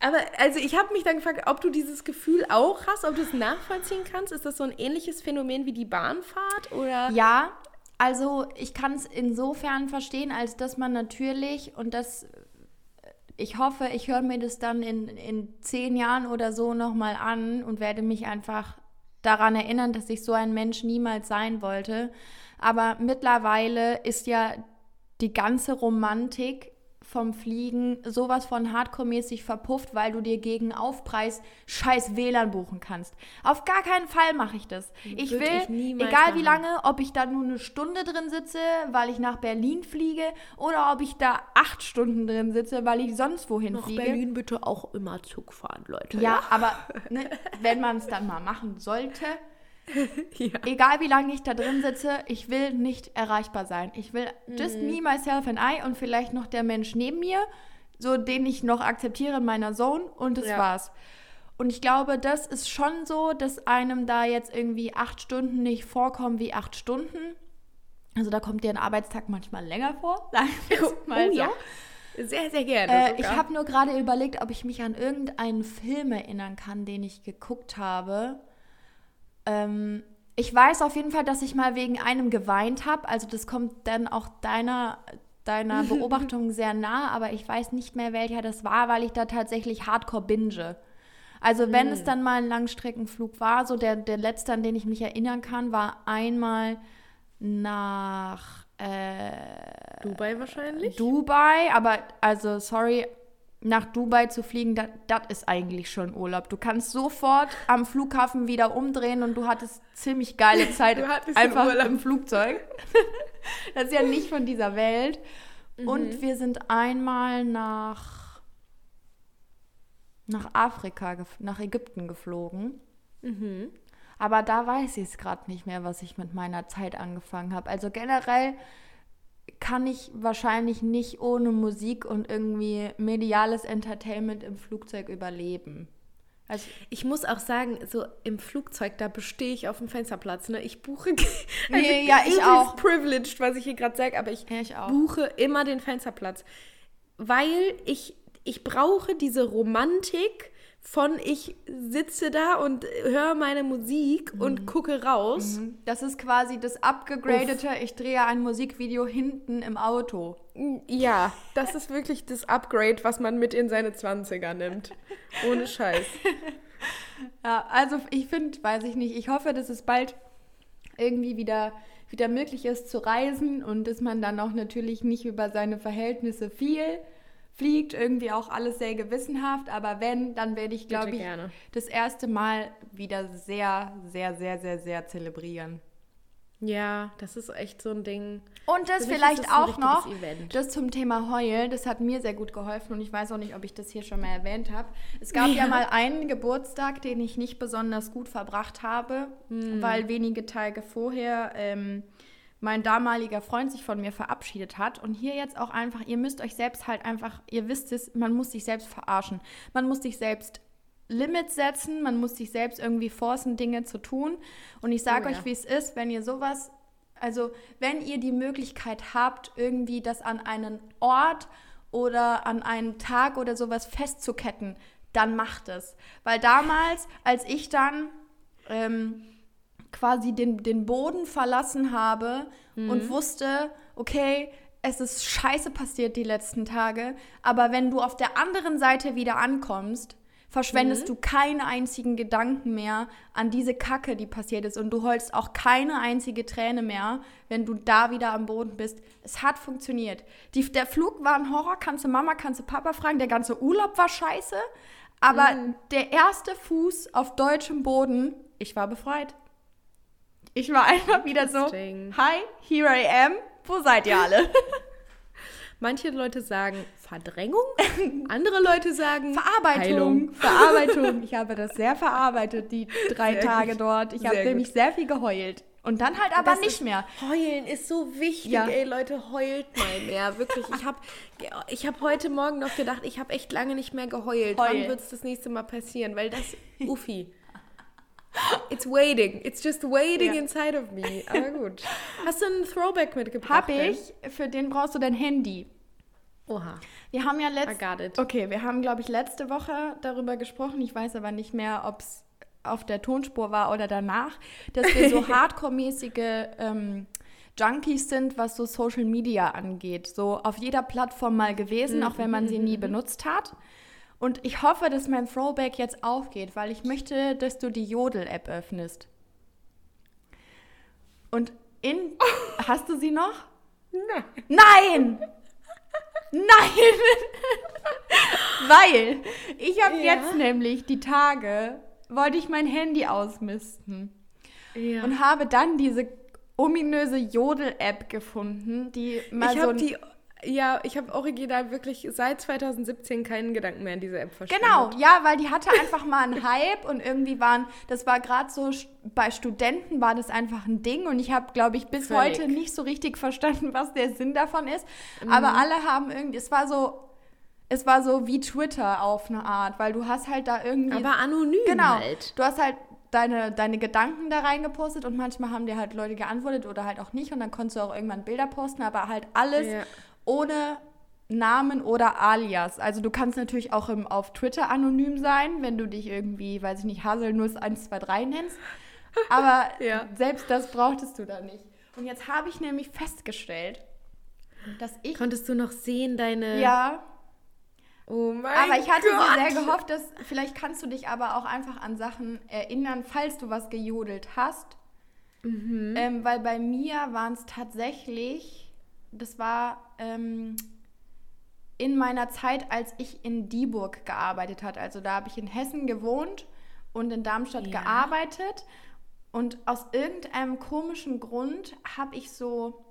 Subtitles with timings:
[0.00, 3.22] Aber also ich habe mich dann gefragt, ob du dieses Gefühl auch hast, ob du
[3.22, 4.32] es nachvollziehen kannst.
[4.32, 7.10] Ist das so ein ähnliches Phänomen wie die Bahnfahrt oder?
[7.10, 7.50] Ja,
[7.98, 12.26] also ich kann es insofern verstehen, als dass man natürlich und das
[13.38, 17.62] ich hoffe, ich höre mir das dann in, in zehn Jahren oder so nochmal an
[17.62, 18.78] und werde mich einfach
[19.22, 22.12] daran erinnern, dass ich so ein Mensch niemals sein wollte.
[22.58, 24.54] Aber mittlerweile ist ja
[25.20, 26.72] die ganze Romantik
[27.06, 33.14] vom Fliegen sowas von hardcore-mäßig verpufft, weil du dir gegen Aufpreis scheiß WLAN buchen kannst.
[33.44, 34.92] Auf gar keinen Fall mache ich das.
[35.04, 38.58] Ich Würde will, ich egal wie lange, ob ich da nur eine Stunde drin sitze,
[38.90, 40.24] weil ich nach Berlin fliege,
[40.56, 44.00] oder ob ich da acht Stunden drin sitze, weil ich sonst wohin nach fliege.
[44.00, 46.16] Nach Berlin bitte auch immer Zug fahren, Leute.
[46.16, 46.42] Ja, ja.
[46.50, 46.72] aber
[47.08, 47.30] ne,
[47.62, 49.24] wenn man es dann mal machen sollte,
[50.38, 50.58] ja.
[50.66, 53.92] Egal wie lange ich da drin sitze, ich will nicht erreichbar sein.
[53.94, 54.26] Ich will
[54.58, 54.86] just mhm.
[54.86, 57.40] me, myself and I und vielleicht noch der Mensch neben mir,
[57.98, 60.58] so den ich noch akzeptiere in meiner Zone und das ja.
[60.58, 60.90] war's.
[61.58, 65.84] Und ich glaube, das ist schon so, dass einem da jetzt irgendwie acht Stunden nicht
[65.84, 67.36] vorkommen wie acht Stunden.
[68.14, 70.28] Also da kommt dir ein Arbeitstag manchmal länger vor.
[70.32, 71.38] Sagen wir mal oh, so.
[71.38, 71.48] ja.
[72.18, 73.14] Sehr, sehr gerne.
[73.14, 77.02] Äh, ich habe nur gerade überlegt, ob ich mich an irgendeinen Film erinnern kann, den
[77.02, 78.40] ich geguckt habe.
[79.46, 80.02] Ähm,
[80.36, 83.08] ich weiß auf jeden Fall, dass ich mal wegen einem geweint habe.
[83.08, 84.98] Also das kommt dann auch deiner,
[85.44, 89.24] deiner Beobachtung sehr nah, aber ich weiß nicht mehr, welcher das war, weil ich da
[89.24, 90.76] tatsächlich hardcore binge.
[91.40, 91.92] Also wenn mm.
[91.92, 95.42] es dann mal ein Langstreckenflug war, so der, der letzte, an den ich mich erinnern
[95.42, 96.78] kann, war einmal
[97.38, 99.32] nach äh,
[100.02, 100.96] Dubai wahrscheinlich.
[100.96, 103.06] Dubai, aber also sorry,
[103.66, 104.76] nach Dubai zu fliegen,
[105.06, 106.48] das ist eigentlich schon Urlaub.
[106.48, 111.02] Du kannst sofort am Flughafen wieder umdrehen und du hattest ziemlich geile Zeit
[111.34, 112.60] einfach im Flugzeug.
[113.74, 115.18] das ist ja nicht von dieser Welt.
[115.76, 115.88] Mhm.
[115.88, 118.40] Und wir sind einmal nach,
[120.26, 122.80] nach Afrika, nach Ägypten geflogen.
[123.22, 123.70] Mhm.
[124.18, 127.68] Aber da weiß ich es gerade nicht mehr, was ich mit meiner Zeit angefangen habe.
[127.68, 128.54] Also generell
[129.60, 135.88] kann ich wahrscheinlich nicht ohne Musik und irgendwie mediales Entertainment im Flugzeug überleben.
[136.48, 140.48] Also ich muss auch sagen, so im Flugzeug, da bestehe ich auf dem Fensterplatz.
[140.48, 140.62] Ne?
[140.62, 141.10] Ich buche.
[141.68, 142.76] Also nee, ja, ich auch.
[142.76, 146.44] privileged, was ich hier gerade sage, aber ich, ja, ich buche immer den Fensterplatz.
[147.16, 148.14] Weil ich
[148.46, 150.52] ich brauche diese Romantik
[150.86, 154.40] von ich sitze da und höre meine Musik mhm.
[154.40, 155.58] und gucke raus.
[155.58, 155.78] Mhm.
[155.84, 157.82] Das ist quasi das abgegradete, Uff.
[157.82, 160.36] ich drehe ein Musikvideo hinten im Auto.
[160.86, 164.92] Ja, das ist wirklich das Upgrade, was man mit in seine 20er nimmt.
[165.50, 166.06] Ohne Scheiß.
[167.42, 170.14] Ja, also ich finde, weiß ich nicht, ich hoffe, dass es bald
[170.98, 171.72] irgendwie wieder,
[172.10, 176.50] wieder möglich ist zu reisen und dass man dann auch natürlich nicht über seine Verhältnisse
[176.50, 176.98] viel
[177.56, 181.50] fliegt, irgendwie auch alles sehr gewissenhaft, aber wenn, dann werde ich, glaube ich, gerne.
[181.72, 185.80] das erste Mal wieder sehr, sehr, sehr, sehr, sehr zelebrieren.
[186.60, 188.40] Ja, das ist echt so ein Ding.
[188.64, 190.54] Und das vielleicht das auch noch, Event.
[190.54, 193.54] das zum Thema Heul, das hat mir sehr gut geholfen und ich weiß auch nicht,
[193.54, 194.88] ob ich das hier schon mal erwähnt habe.
[195.20, 199.82] Es gab ja, ja mal einen Geburtstag, den ich nicht besonders gut verbracht habe, hm.
[199.82, 202.02] weil wenige Tage vorher ähm,
[202.60, 205.02] mein damaliger Freund sich von mir verabschiedet hat.
[205.02, 208.32] Und hier jetzt auch einfach, ihr müsst euch selbst halt einfach, ihr wisst es, man
[208.32, 209.40] muss sich selbst verarschen.
[209.72, 210.60] Man muss sich selbst
[211.08, 214.38] Limits setzen, man muss sich selbst irgendwie forcen, Dinge zu tun.
[214.80, 215.44] Und ich sage oh, euch, ja.
[215.44, 216.70] wie es ist, wenn ihr sowas,
[217.20, 221.48] also wenn ihr die Möglichkeit habt, irgendwie das an einen Ort
[221.90, 224.76] oder an einen Tag oder sowas festzuketten,
[225.12, 225.96] dann macht es.
[226.24, 228.08] Weil damals, als ich dann
[228.68, 229.22] ähm,
[229.98, 232.90] quasi den, den Boden verlassen habe mhm.
[232.90, 234.50] und wusste, okay,
[234.82, 239.36] es ist scheiße passiert die letzten Tage, aber wenn du auf der anderen Seite wieder
[239.36, 240.16] ankommst,
[240.48, 241.06] verschwendest mhm.
[241.06, 244.78] du keinen einzigen Gedanken mehr an diese Kacke, die passiert ist.
[244.78, 249.02] Und du heulst auch keine einzige Träne mehr, wenn du da wieder am Boden bist.
[249.22, 250.24] Es hat funktioniert.
[250.54, 253.18] Die, der Flug war ein Horror, kannst du Mama, kannst du Papa fragen.
[253.18, 254.56] Der ganze Urlaub war scheiße.
[255.20, 255.74] Aber mhm.
[255.90, 259.34] der erste Fuß auf deutschem Boden, ich war befreit.
[260.58, 263.32] Ich war einfach wieder so, hi, here I am.
[263.66, 264.48] Wo seid ihr alle?
[265.80, 267.60] Manche Leute sagen Verdrängung,
[268.30, 269.82] andere Leute sagen Verarbeitung.
[269.82, 270.32] Heilung.
[270.32, 271.22] Verarbeitung.
[271.22, 273.80] Ich habe das sehr verarbeitet, die drei sehr Tage gut.
[273.82, 274.12] dort.
[274.14, 275.62] Ich habe nämlich sehr viel geheult.
[275.82, 277.06] Und dann halt aber das nicht mehr.
[277.20, 278.66] Heulen ist so wichtig, ja.
[278.66, 280.38] ey Leute, heult mal mehr.
[280.38, 280.98] Wirklich, ich habe
[281.68, 284.58] ich hab heute Morgen noch gedacht, ich habe echt lange nicht mehr geheult.
[284.58, 284.68] Heul.
[284.68, 286.16] Wann wird es das nächste Mal passieren?
[286.16, 287.30] Weil das, Uffi.
[288.70, 289.40] It's waiting.
[289.44, 290.40] It's just waiting ja.
[290.40, 291.22] inside of me.
[291.28, 291.82] Aber gut.
[292.24, 293.50] Hast du einen Throwback mitgebracht?
[293.50, 294.14] Hab ich.
[294.30, 295.66] Für den brauchst du dein Handy.
[296.48, 296.78] Oha.
[297.10, 300.80] Wir haben ja letzte Okay, wir haben glaube ich letzte Woche darüber gesprochen.
[300.80, 302.24] Ich weiß aber nicht mehr, ob es
[302.62, 304.38] auf der Tonspur war oder danach,
[304.72, 307.06] dass wir so hardcore-mäßige ähm,
[307.58, 310.06] Junkies sind, was so Social Media angeht.
[310.06, 313.54] So auf jeder Plattform mal gewesen, auch wenn man sie nie benutzt hat.
[314.18, 318.48] Und ich hoffe, dass mein Throwback jetzt aufgeht, weil ich möchte, dass du die Jodel-App
[318.48, 319.08] öffnest.
[321.30, 321.52] Und
[321.82, 322.12] in.
[322.66, 323.44] Hast du sie noch?
[323.92, 324.24] Nein!
[324.48, 325.18] Nein!
[326.32, 326.32] Nein!
[328.68, 329.20] weil
[329.58, 330.14] ich habe ja.
[330.14, 334.12] jetzt nämlich die Tage, wollte ich mein Handy ausmisten.
[334.74, 335.04] Ja.
[335.04, 336.08] Und habe dann diese
[336.56, 339.68] ominöse Jodel-App gefunden, die mal ich so.
[339.68, 339.96] Ein, die
[340.46, 344.66] ja, ich habe original wirklich seit 2017 keinen Gedanken mehr an diese App verschwendet.
[344.66, 348.50] Genau, ja, weil die hatte einfach mal einen Hype und irgendwie waren, das war gerade
[348.50, 348.70] so,
[349.14, 352.38] bei Studenten war das einfach ein Ding und ich habe, glaube ich, bis Völlig.
[352.38, 354.86] heute nicht so richtig verstanden, was der Sinn davon ist.
[355.24, 355.32] Mhm.
[355.32, 357.00] Aber alle haben irgendwie, es war so,
[357.68, 361.04] es war so wie Twitter auf eine Art, weil du hast halt da irgendwie...
[361.04, 362.38] Aber anonym genau, halt.
[362.38, 362.76] Du hast halt
[363.10, 367.12] deine, deine Gedanken da reingepostet und manchmal haben dir halt Leute geantwortet oder halt auch
[367.12, 369.82] nicht und dann konntest du auch irgendwann Bilder posten, aber halt alles ja
[370.26, 370.76] ohne
[371.28, 372.78] Namen oder Alias.
[372.78, 376.80] Also du kannst natürlich auch im, auf Twitter anonym sein, wenn du dich irgendwie, weiß
[376.80, 378.58] ich nicht, Haselnuss 123 nennst.
[379.30, 380.06] Aber ja.
[380.14, 381.64] selbst das brauchtest du da nicht.
[381.96, 383.80] Und jetzt habe ich nämlich festgestellt,
[384.78, 385.16] dass ich.
[385.16, 386.60] Konntest du noch sehen, deine.
[386.60, 387.02] Ja.
[388.08, 389.26] Oh mein Aber ich hatte Gott.
[389.26, 393.36] so sehr gehofft, dass vielleicht kannst du dich aber auch einfach an Sachen erinnern, falls
[393.38, 394.76] du was gejodelt hast.
[395.42, 395.94] Mhm.
[395.96, 398.65] Ähm, weil bei mir waren es tatsächlich
[399.12, 400.56] das war ähm,
[401.78, 404.80] in meiner Zeit, als ich in Dieburg gearbeitet habe.
[404.80, 406.46] Also da habe ich in Hessen gewohnt
[406.92, 407.82] und in Darmstadt ja.
[407.82, 408.64] gearbeitet.
[409.32, 412.84] Und aus irgendeinem komischen Grund habe ich so,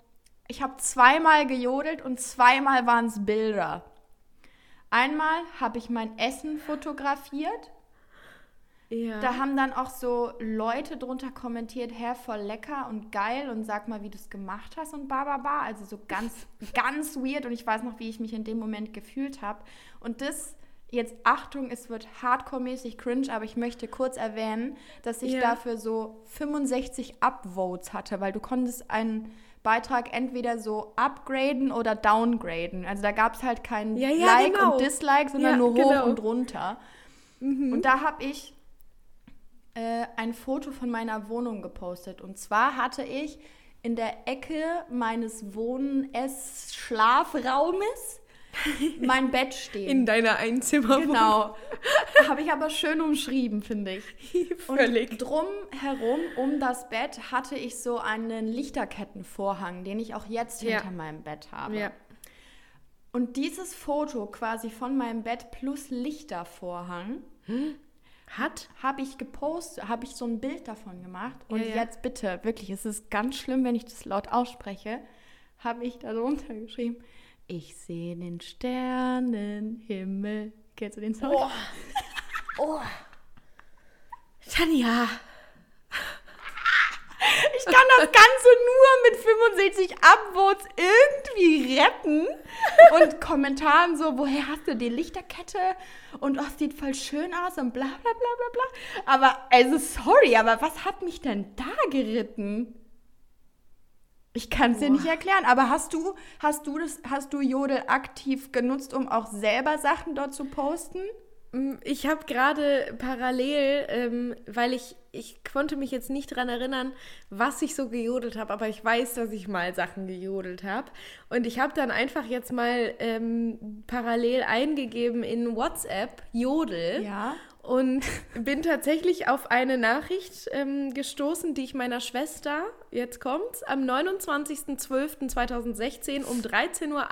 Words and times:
ich 0.48 0.62
habe 0.62 0.78
zweimal 0.78 1.48
gejodelt 1.48 2.04
und 2.04 2.20
zweimal 2.20 2.86
waren 2.86 3.06
es 3.06 3.26
Bilder. 3.26 3.84
Einmal 4.92 5.42
habe 5.60 5.80
ich 5.80 5.90
mein 5.90 6.18
Essen 6.20 6.60
fotografiert 6.60 7.72
ja. 8.90 9.20
Da 9.20 9.38
haben 9.38 9.58
dann 9.58 9.74
auch 9.74 9.90
so 9.90 10.34
Leute 10.40 10.98
drunter 10.98 11.32
kommentiert, 11.32 11.92
Herr, 11.92 12.14
voll 12.14 12.38
lecker 12.40 12.88
und 12.90 13.12
geil 13.12 13.50
und 13.50 13.64
sag 13.64 13.88
mal, 13.88 14.04
wie 14.04 14.10
du 14.10 14.18
es 14.18 14.30
gemacht 14.30 14.78
hast 14.78 14.94
und 14.94 15.08
bababa. 15.08 15.62
Also 15.62 15.86
so 15.86 16.00
ganz, 16.08 16.34
ganz 16.74 17.18
weird 17.18 17.46
und 17.46 17.52
ich 17.52 17.66
weiß 17.66 17.84
noch, 17.84 18.00
wie 18.00 18.10
ich 18.10 18.20
mich 18.20 18.34
in 18.34 18.44
dem 18.44 18.60
Moment 18.60 18.94
gefühlt 18.94 19.42
habe. 19.42 19.60
Und 20.00 20.22
das 20.22 20.56
jetzt 20.92 21.16
Achtung, 21.24 21.72
es 21.72 21.90
wird 21.90 22.08
hardcore-mäßig 22.22 22.98
cringe, 22.98 23.34
aber 23.34 23.44
ich 23.44 23.58
möchte 23.58 23.88
kurz 23.88 24.18
erwähnen, 24.18 24.78
dass 25.04 25.22
ich 25.22 25.34
ja. 25.34 25.42
dafür 25.42 25.78
so 25.78 26.22
65 26.26 27.16
Upvotes 27.22 27.92
hatte, 27.92 28.22
weil 28.22 28.32
du 28.32 28.40
konntest 28.40 28.90
einen 28.90 29.32
Beitrag 29.64 30.16
entweder 30.16 30.60
so 30.60 30.94
upgraden 30.96 31.72
oder 31.72 31.96
downgraden. 31.96 32.86
Also 32.86 33.02
da 33.02 33.12
gab 33.12 33.34
es 33.34 33.42
halt 33.42 33.64
kein 33.64 33.98
ja, 33.98 34.10
ja, 34.10 34.26
Like 34.28 34.54
genau. 34.54 34.74
und 34.74 34.82
Dislike, 34.82 35.32
sondern 35.32 35.58
nur 35.58 35.74
hoch 35.74 35.90
genau. 35.90 36.06
und 36.06 36.22
runter. 36.22 36.78
Mhm. 37.40 37.74
Und 37.74 37.84
da 37.84 38.02
habe 38.02 38.24
ich 38.24 38.55
äh, 39.76 40.08
ein 40.16 40.34
Foto 40.34 40.72
von 40.72 40.90
meiner 40.90 41.30
Wohnung 41.30 41.62
gepostet. 41.62 42.22
Und 42.22 42.40
zwar 42.40 42.76
hatte 42.76 43.04
ich 43.04 43.38
in 43.84 43.96
der 43.96 44.28
Ecke 44.28 44.64
meines 44.90 45.54
Wohn-Ess-Schlafraumes 45.54 48.22
mein 49.00 49.32
Bett 49.32 49.54
stehen. 49.54 49.90
In 49.90 50.06
deiner 50.06 50.38
Einzimmerwohnung. 50.38 51.08
Genau. 51.08 51.56
Habe 52.28 52.42
ich 52.42 52.52
aber 52.52 52.70
schön 52.70 53.02
umschrieben, 53.02 53.62
finde 53.62 53.98
ich. 53.98 54.56
Völlig. 54.58 55.12
Und 55.12 55.22
drum 55.22 55.46
herum 55.80 56.20
um 56.38 56.60
das 56.60 56.90
Bett 56.90 57.32
hatte 57.32 57.56
ich 57.56 57.78
so 57.78 58.00
einen 58.00 58.48
Lichterkettenvorhang, 58.48 59.84
den 59.84 60.00
ich 60.00 60.16
auch 60.16 60.26
jetzt 60.28 60.64
ja. 60.64 60.80
hinter 60.80 60.92
meinem 60.92 61.22
Bett 61.22 61.50
habe. 61.52 61.78
Ja. 61.78 61.92
Und 63.12 63.38
dieses 63.38 63.76
Foto 63.76 64.26
quasi 64.26 64.70
von 64.70 64.98
meinem 64.98 65.24
Bett 65.24 65.52
plus 65.52 65.90
Lichtervorhang 65.90 67.22
hm? 67.46 67.76
Hat, 68.38 68.70
habe 68.82 69.02
ich 69.02 69.18
gepostet, 69.18 69.88
habe 69.88 70.06
ich 70.06 70.16
so 70.16 70.26
ein 70.26 70.40
Bild 70.40 70.68
davon 70.68 71.02
gemacht. 71.02 71.40
Und 71.48 71.62
ja, 71.62 71.76
jetzt 71.76 72.02
bitte, 72.02 72.40
wirklich, 72.44 72.70
es 72.70 72.86
ist 72.86 73.10
ganz 73.10 73.38
schlimm, 73.38 73.64
wenn 73.64 73.76
ich 73.76 73.86
das 73.86 74.06
laut 74.06 74.30
ausspreche, 74.30 75.00
habe 75.60 75.84
ich 75.84 75.98
darunter 75.98 76.54
geschrieben 76.54 76.98
ich 77.48 77.78
sehe 77.78 78.16
den 78.16 78.42
Sternenhimmel. 78.42 80.52
Kennst 80.76 80.98
du 80.98 81.02
den 81.02 81.14
Song? 81.14 81.36
Oh. 81.36 81.52
oh. 82.58 82.82
Tanja. 84.50 85.08
Ich 87.68 87.74
kann 87.74 87.86
das 87.98 88.12
Ganze 88.12 88.48
nur 88.66 89.10
mit 89.10 89.18
65 89.18 89.96
Upvotes 90.04 90.66
irgendwie 90.78 91.80
retten. 91.80 92.28
Und 93.00 93.22
Kommentaren 93.22 93.98
so, 93.98 94.18
woher 94.18 94.48
hast 94.48 94.68
du 94.68 94.76
die 94.76 94.90
Lichterkette? 94.90 95.58
Und 96.20 96.40
oh, 96.40 96.46
sieht 96.58 96.74
voll 96.74 96.94
schön 96.94 97.34
aus 97.34 97.58
und 97.58 97.74
bla 97.74 97.86
bla 97.86 98.12
bla 98.12 98.12
bla 98.14 98.50
bla. 98.54 99.14
Aber, 99.14 99.48
also 99.52 99.78
sorry, 99.78 100.36
aber 100.36 100.62
was 100.62 100.86
hat 100.86 101.02
mich 101.02 101.22
denn 101.22 101.56
da 101.56 101.90
geritten? 101.90 102.76
Ich 104.34 104.50
kann 104.50 104.74
es 104.74 104.80
dir 104.80 104.90
nicht 104.90 105.06
erklären, 105.06 105.46
aber 105.46 105.70
hast 105.70 105.94
du, 105.94 106.14
hast 106.40 106.68
du 106.68 106.78
das, 106.78 107.00
hast 107.10 107.32
du 107.34 107.40
Jodel 107.40 107.84
aktiv 107.88 108.52
genutzt, 108.52 108.94
um 108.94 109.08
auch 109.08 109.28
selber 109.28 109.78
Sachen 109.78 110.14
dort 110.14 110.34
zu 110.34 110.44
posten? 110.46 111.00
Mm, 111.56 111.78
ich 111.84 112.06
habe 112.06 112.26
gerade 112.26 112.94
parallel, 112.98 113.86
ähm, 113.88 114.36
weil 114.46 114.74
ich, 114.74 114.98
ich 115.14 115.40
konnte 115.50 115.78
mich 115.78 115.90
jetzt 115.90 116.10
nicht 116.10 116.32
daran 116.32 116.50
erinnern, 116.50 116.92
was 117.30 117.62
ich 117.62 117.76
so 117.76 117.88
gejodelt 117.88 118.36
habe, 118.36 118.52
aber 118.52 118.68
ich 118.68 118.84
weiß, 118.84 119.14
dass 119.14 119.32
ich 119.32 119.48
mal 119.48 119.74
Sachen 119.74 120.06
gejodelt 120.06 120.64
habe. 120.64 120.92
Und 121.30 121.48
ich 121.48 121.60
habe 121.60 121.72
dann 121.74 121.92
einfach 121.92 122.26
jetzt 122.26 122.52
mal 122.52 122.94
ähm, 123.00 123.86
parallel 123.88 124.44
eingegeben 124.44 125.24
in 125.24 125.56
WhatsApp 125.56 126.24
Jodel. 126.34 127.04
Ja 127.04 127.36
und 127.62 128.04
bin 128.40 128.62
tatsächlich 128.62 129.30
auf 129.30 129.50
eine 129.50 129.78
Nachricht 129.78 130.50
ähm, 130.52 130.94
gestoßen, 130.94 131.54
die 131.56 131.64
ich 131.64 131.74
meiner 131.74 132.02
Schwester, 132.02 132.66
jetzt 132.92 133.20
kommt's, 133.20 133.64
am 133.64 133.82
29.12.2016 133.82 136.26
um 136.26 136.42
13.38 136.42 136.92
Uhr 136.92 137.08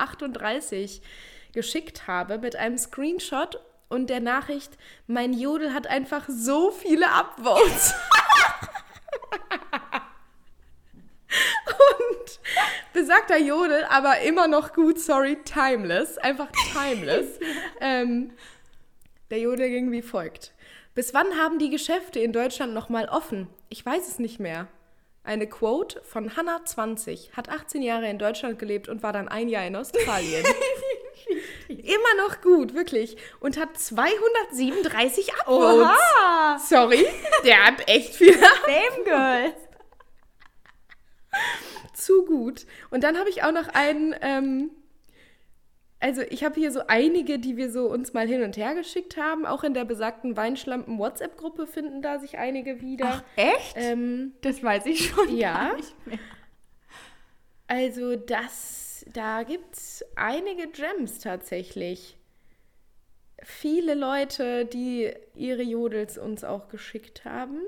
geschickt 1.53 2.07
habe 2.07 2.37
mit 2.39 2.55
einem 2.55 2.77
Screenshot 2.77 3.59
und 3.93 4.09
der 4.09 4.19
Nachricht, 4.19 4.77
mein 5.05 5.33
Jodel 5.33 5.73
hat 5.73 5.87
einfach 5.87 6.25
so 6.27 6.71
viele 6.71 7.05
Upvotes. 7.05 7.93
und 11.67 12.39
besagter 12.91 13.37
Jodel, 13.37 13.85
aber 13.85 14.21
immer 14.21 14.47
noch 14.47 14.73
gut, 14.73 14.99
sorry, 14.99 15.37
timeless, 15.45 16.17
einfach 16.17 16.49
timeless. 16.73 17.39
ähm, 17.81 18.33
der 19.29 19.39
Jodel 19.39 19.69
ging 19.69 19.91
wie 19.91 20.01
folgt. 20.01 20.53
Bis 20.95 21.13
wann 21.13 21.37
haben 21.37 21.59
die 21.59 21.69
Geschäfte 21.69 22.19
in 22.19 22.33
Deutschland 22.33 22.73
noch 22.73 22.89
mal 22.89 23.07
offen? 23.09 23.47
Ich 23.69 23.85
weiß 23.85 24.07
es 24.07 24.17
nicht 24.17 24.39
mehr. 24.39 24.67
Eine 25.23 25.47
Quote 25.47 26.01
von 26.03 26.35
Hannah 26.35 26.65
20, 26.65 27.37
hat 27.37 27.49
18 27.49 27.81
Jahre 27.81 28.09
in 28.09 28.19
Deutschland 28.19 28.59
gelebt 28.59 28.89
und 28.89 29.03
war 29.03 29.13
dann 29.13 29.29
ein 29.29 29.49
Jahr 29.49 29.65
in 29.65 29.75
Australien. 29.75 30.45
Immer 31.79 32.27
noch 32.27 32.41
gut, 32.41 32.73
wirklich. 32.73 33.17
Und 33.39 33.59
hat 33.59 33.77
237 33.77 35.33
Upvotes. 35.33 35.87
Oha. 35.87 36.59
Sorry, 36.59 37.05
der 37.45 37.65
hat 37.65 37.89
echt 37.89 38.15
viel. 38.15 38.33
Same 38.33 39.03
Girl. 39.05 39.53
Zu 41.93 42.25
gut. 42.25 42.65
Und 42.89 43.03
dann 43.03 43.17
habe 43.17 43.29
ich 43.29 43.43
auch 43.43 43.51
noch 43.51 43.67
einen 43.69 44.15
ähm, 44.21 44.71
also 46.03 46.21
ich 46.21 46.43
habe 46.43 46.55
hier 46.59 46.69
so 46.69 46.81
einige, 46.87 47.39
die 47.39 47.55
wir 47.55 47.71
so 47.71 47.85
uns 47.85 48.11
mal 48.11 48.27
hin 48.27 48.43
und 48.43 48.57
her 48.57 48.75
geschickt 48.75 49.15
haben. 49.15 49.45
Auch 49.45 49.63
in 49.63 49.73
der 49.73 49.85
besagten 49.85 50.35
Weinschlampen 50.35 50.99
WhatsApp-Gruppe 50.99 51.65
finden 51.65 52.01
da 52.01 52.19
sich 52.19 52.37
einige 52.37 52.81
wieder. 52.81 53.05
Ach, 53.07 53.23
echt? 53.37 53.75
Ähm, 53.77 54.33
das 54.41 54.61
weiß 54.61 54.85
ich 54.87 55.07
schon 55.07 55.33
ja. 55.33 55.53
gar 55.53 55.75
nicht 55.77 56.05
mehr. 56.05 56.19
Also 57.67 58.17
das, 58.17 58.82
da 59.07 59.43
gibt 59.43 59.75
es 59.75 60.03
einige 60.15 60.67
Gems 60.67 61.19
tatsächlich. 61.19 62.17
Viele 63.41 63.93
Leute, 63.93 64.65
die 64.65 65.13
ihre 65.35 65.63
Jodels 65.63 66.17
uns 66.17 66.43
auch 66.43 66.69
geschickt 66.69 67.25
haben. 67.25 67.59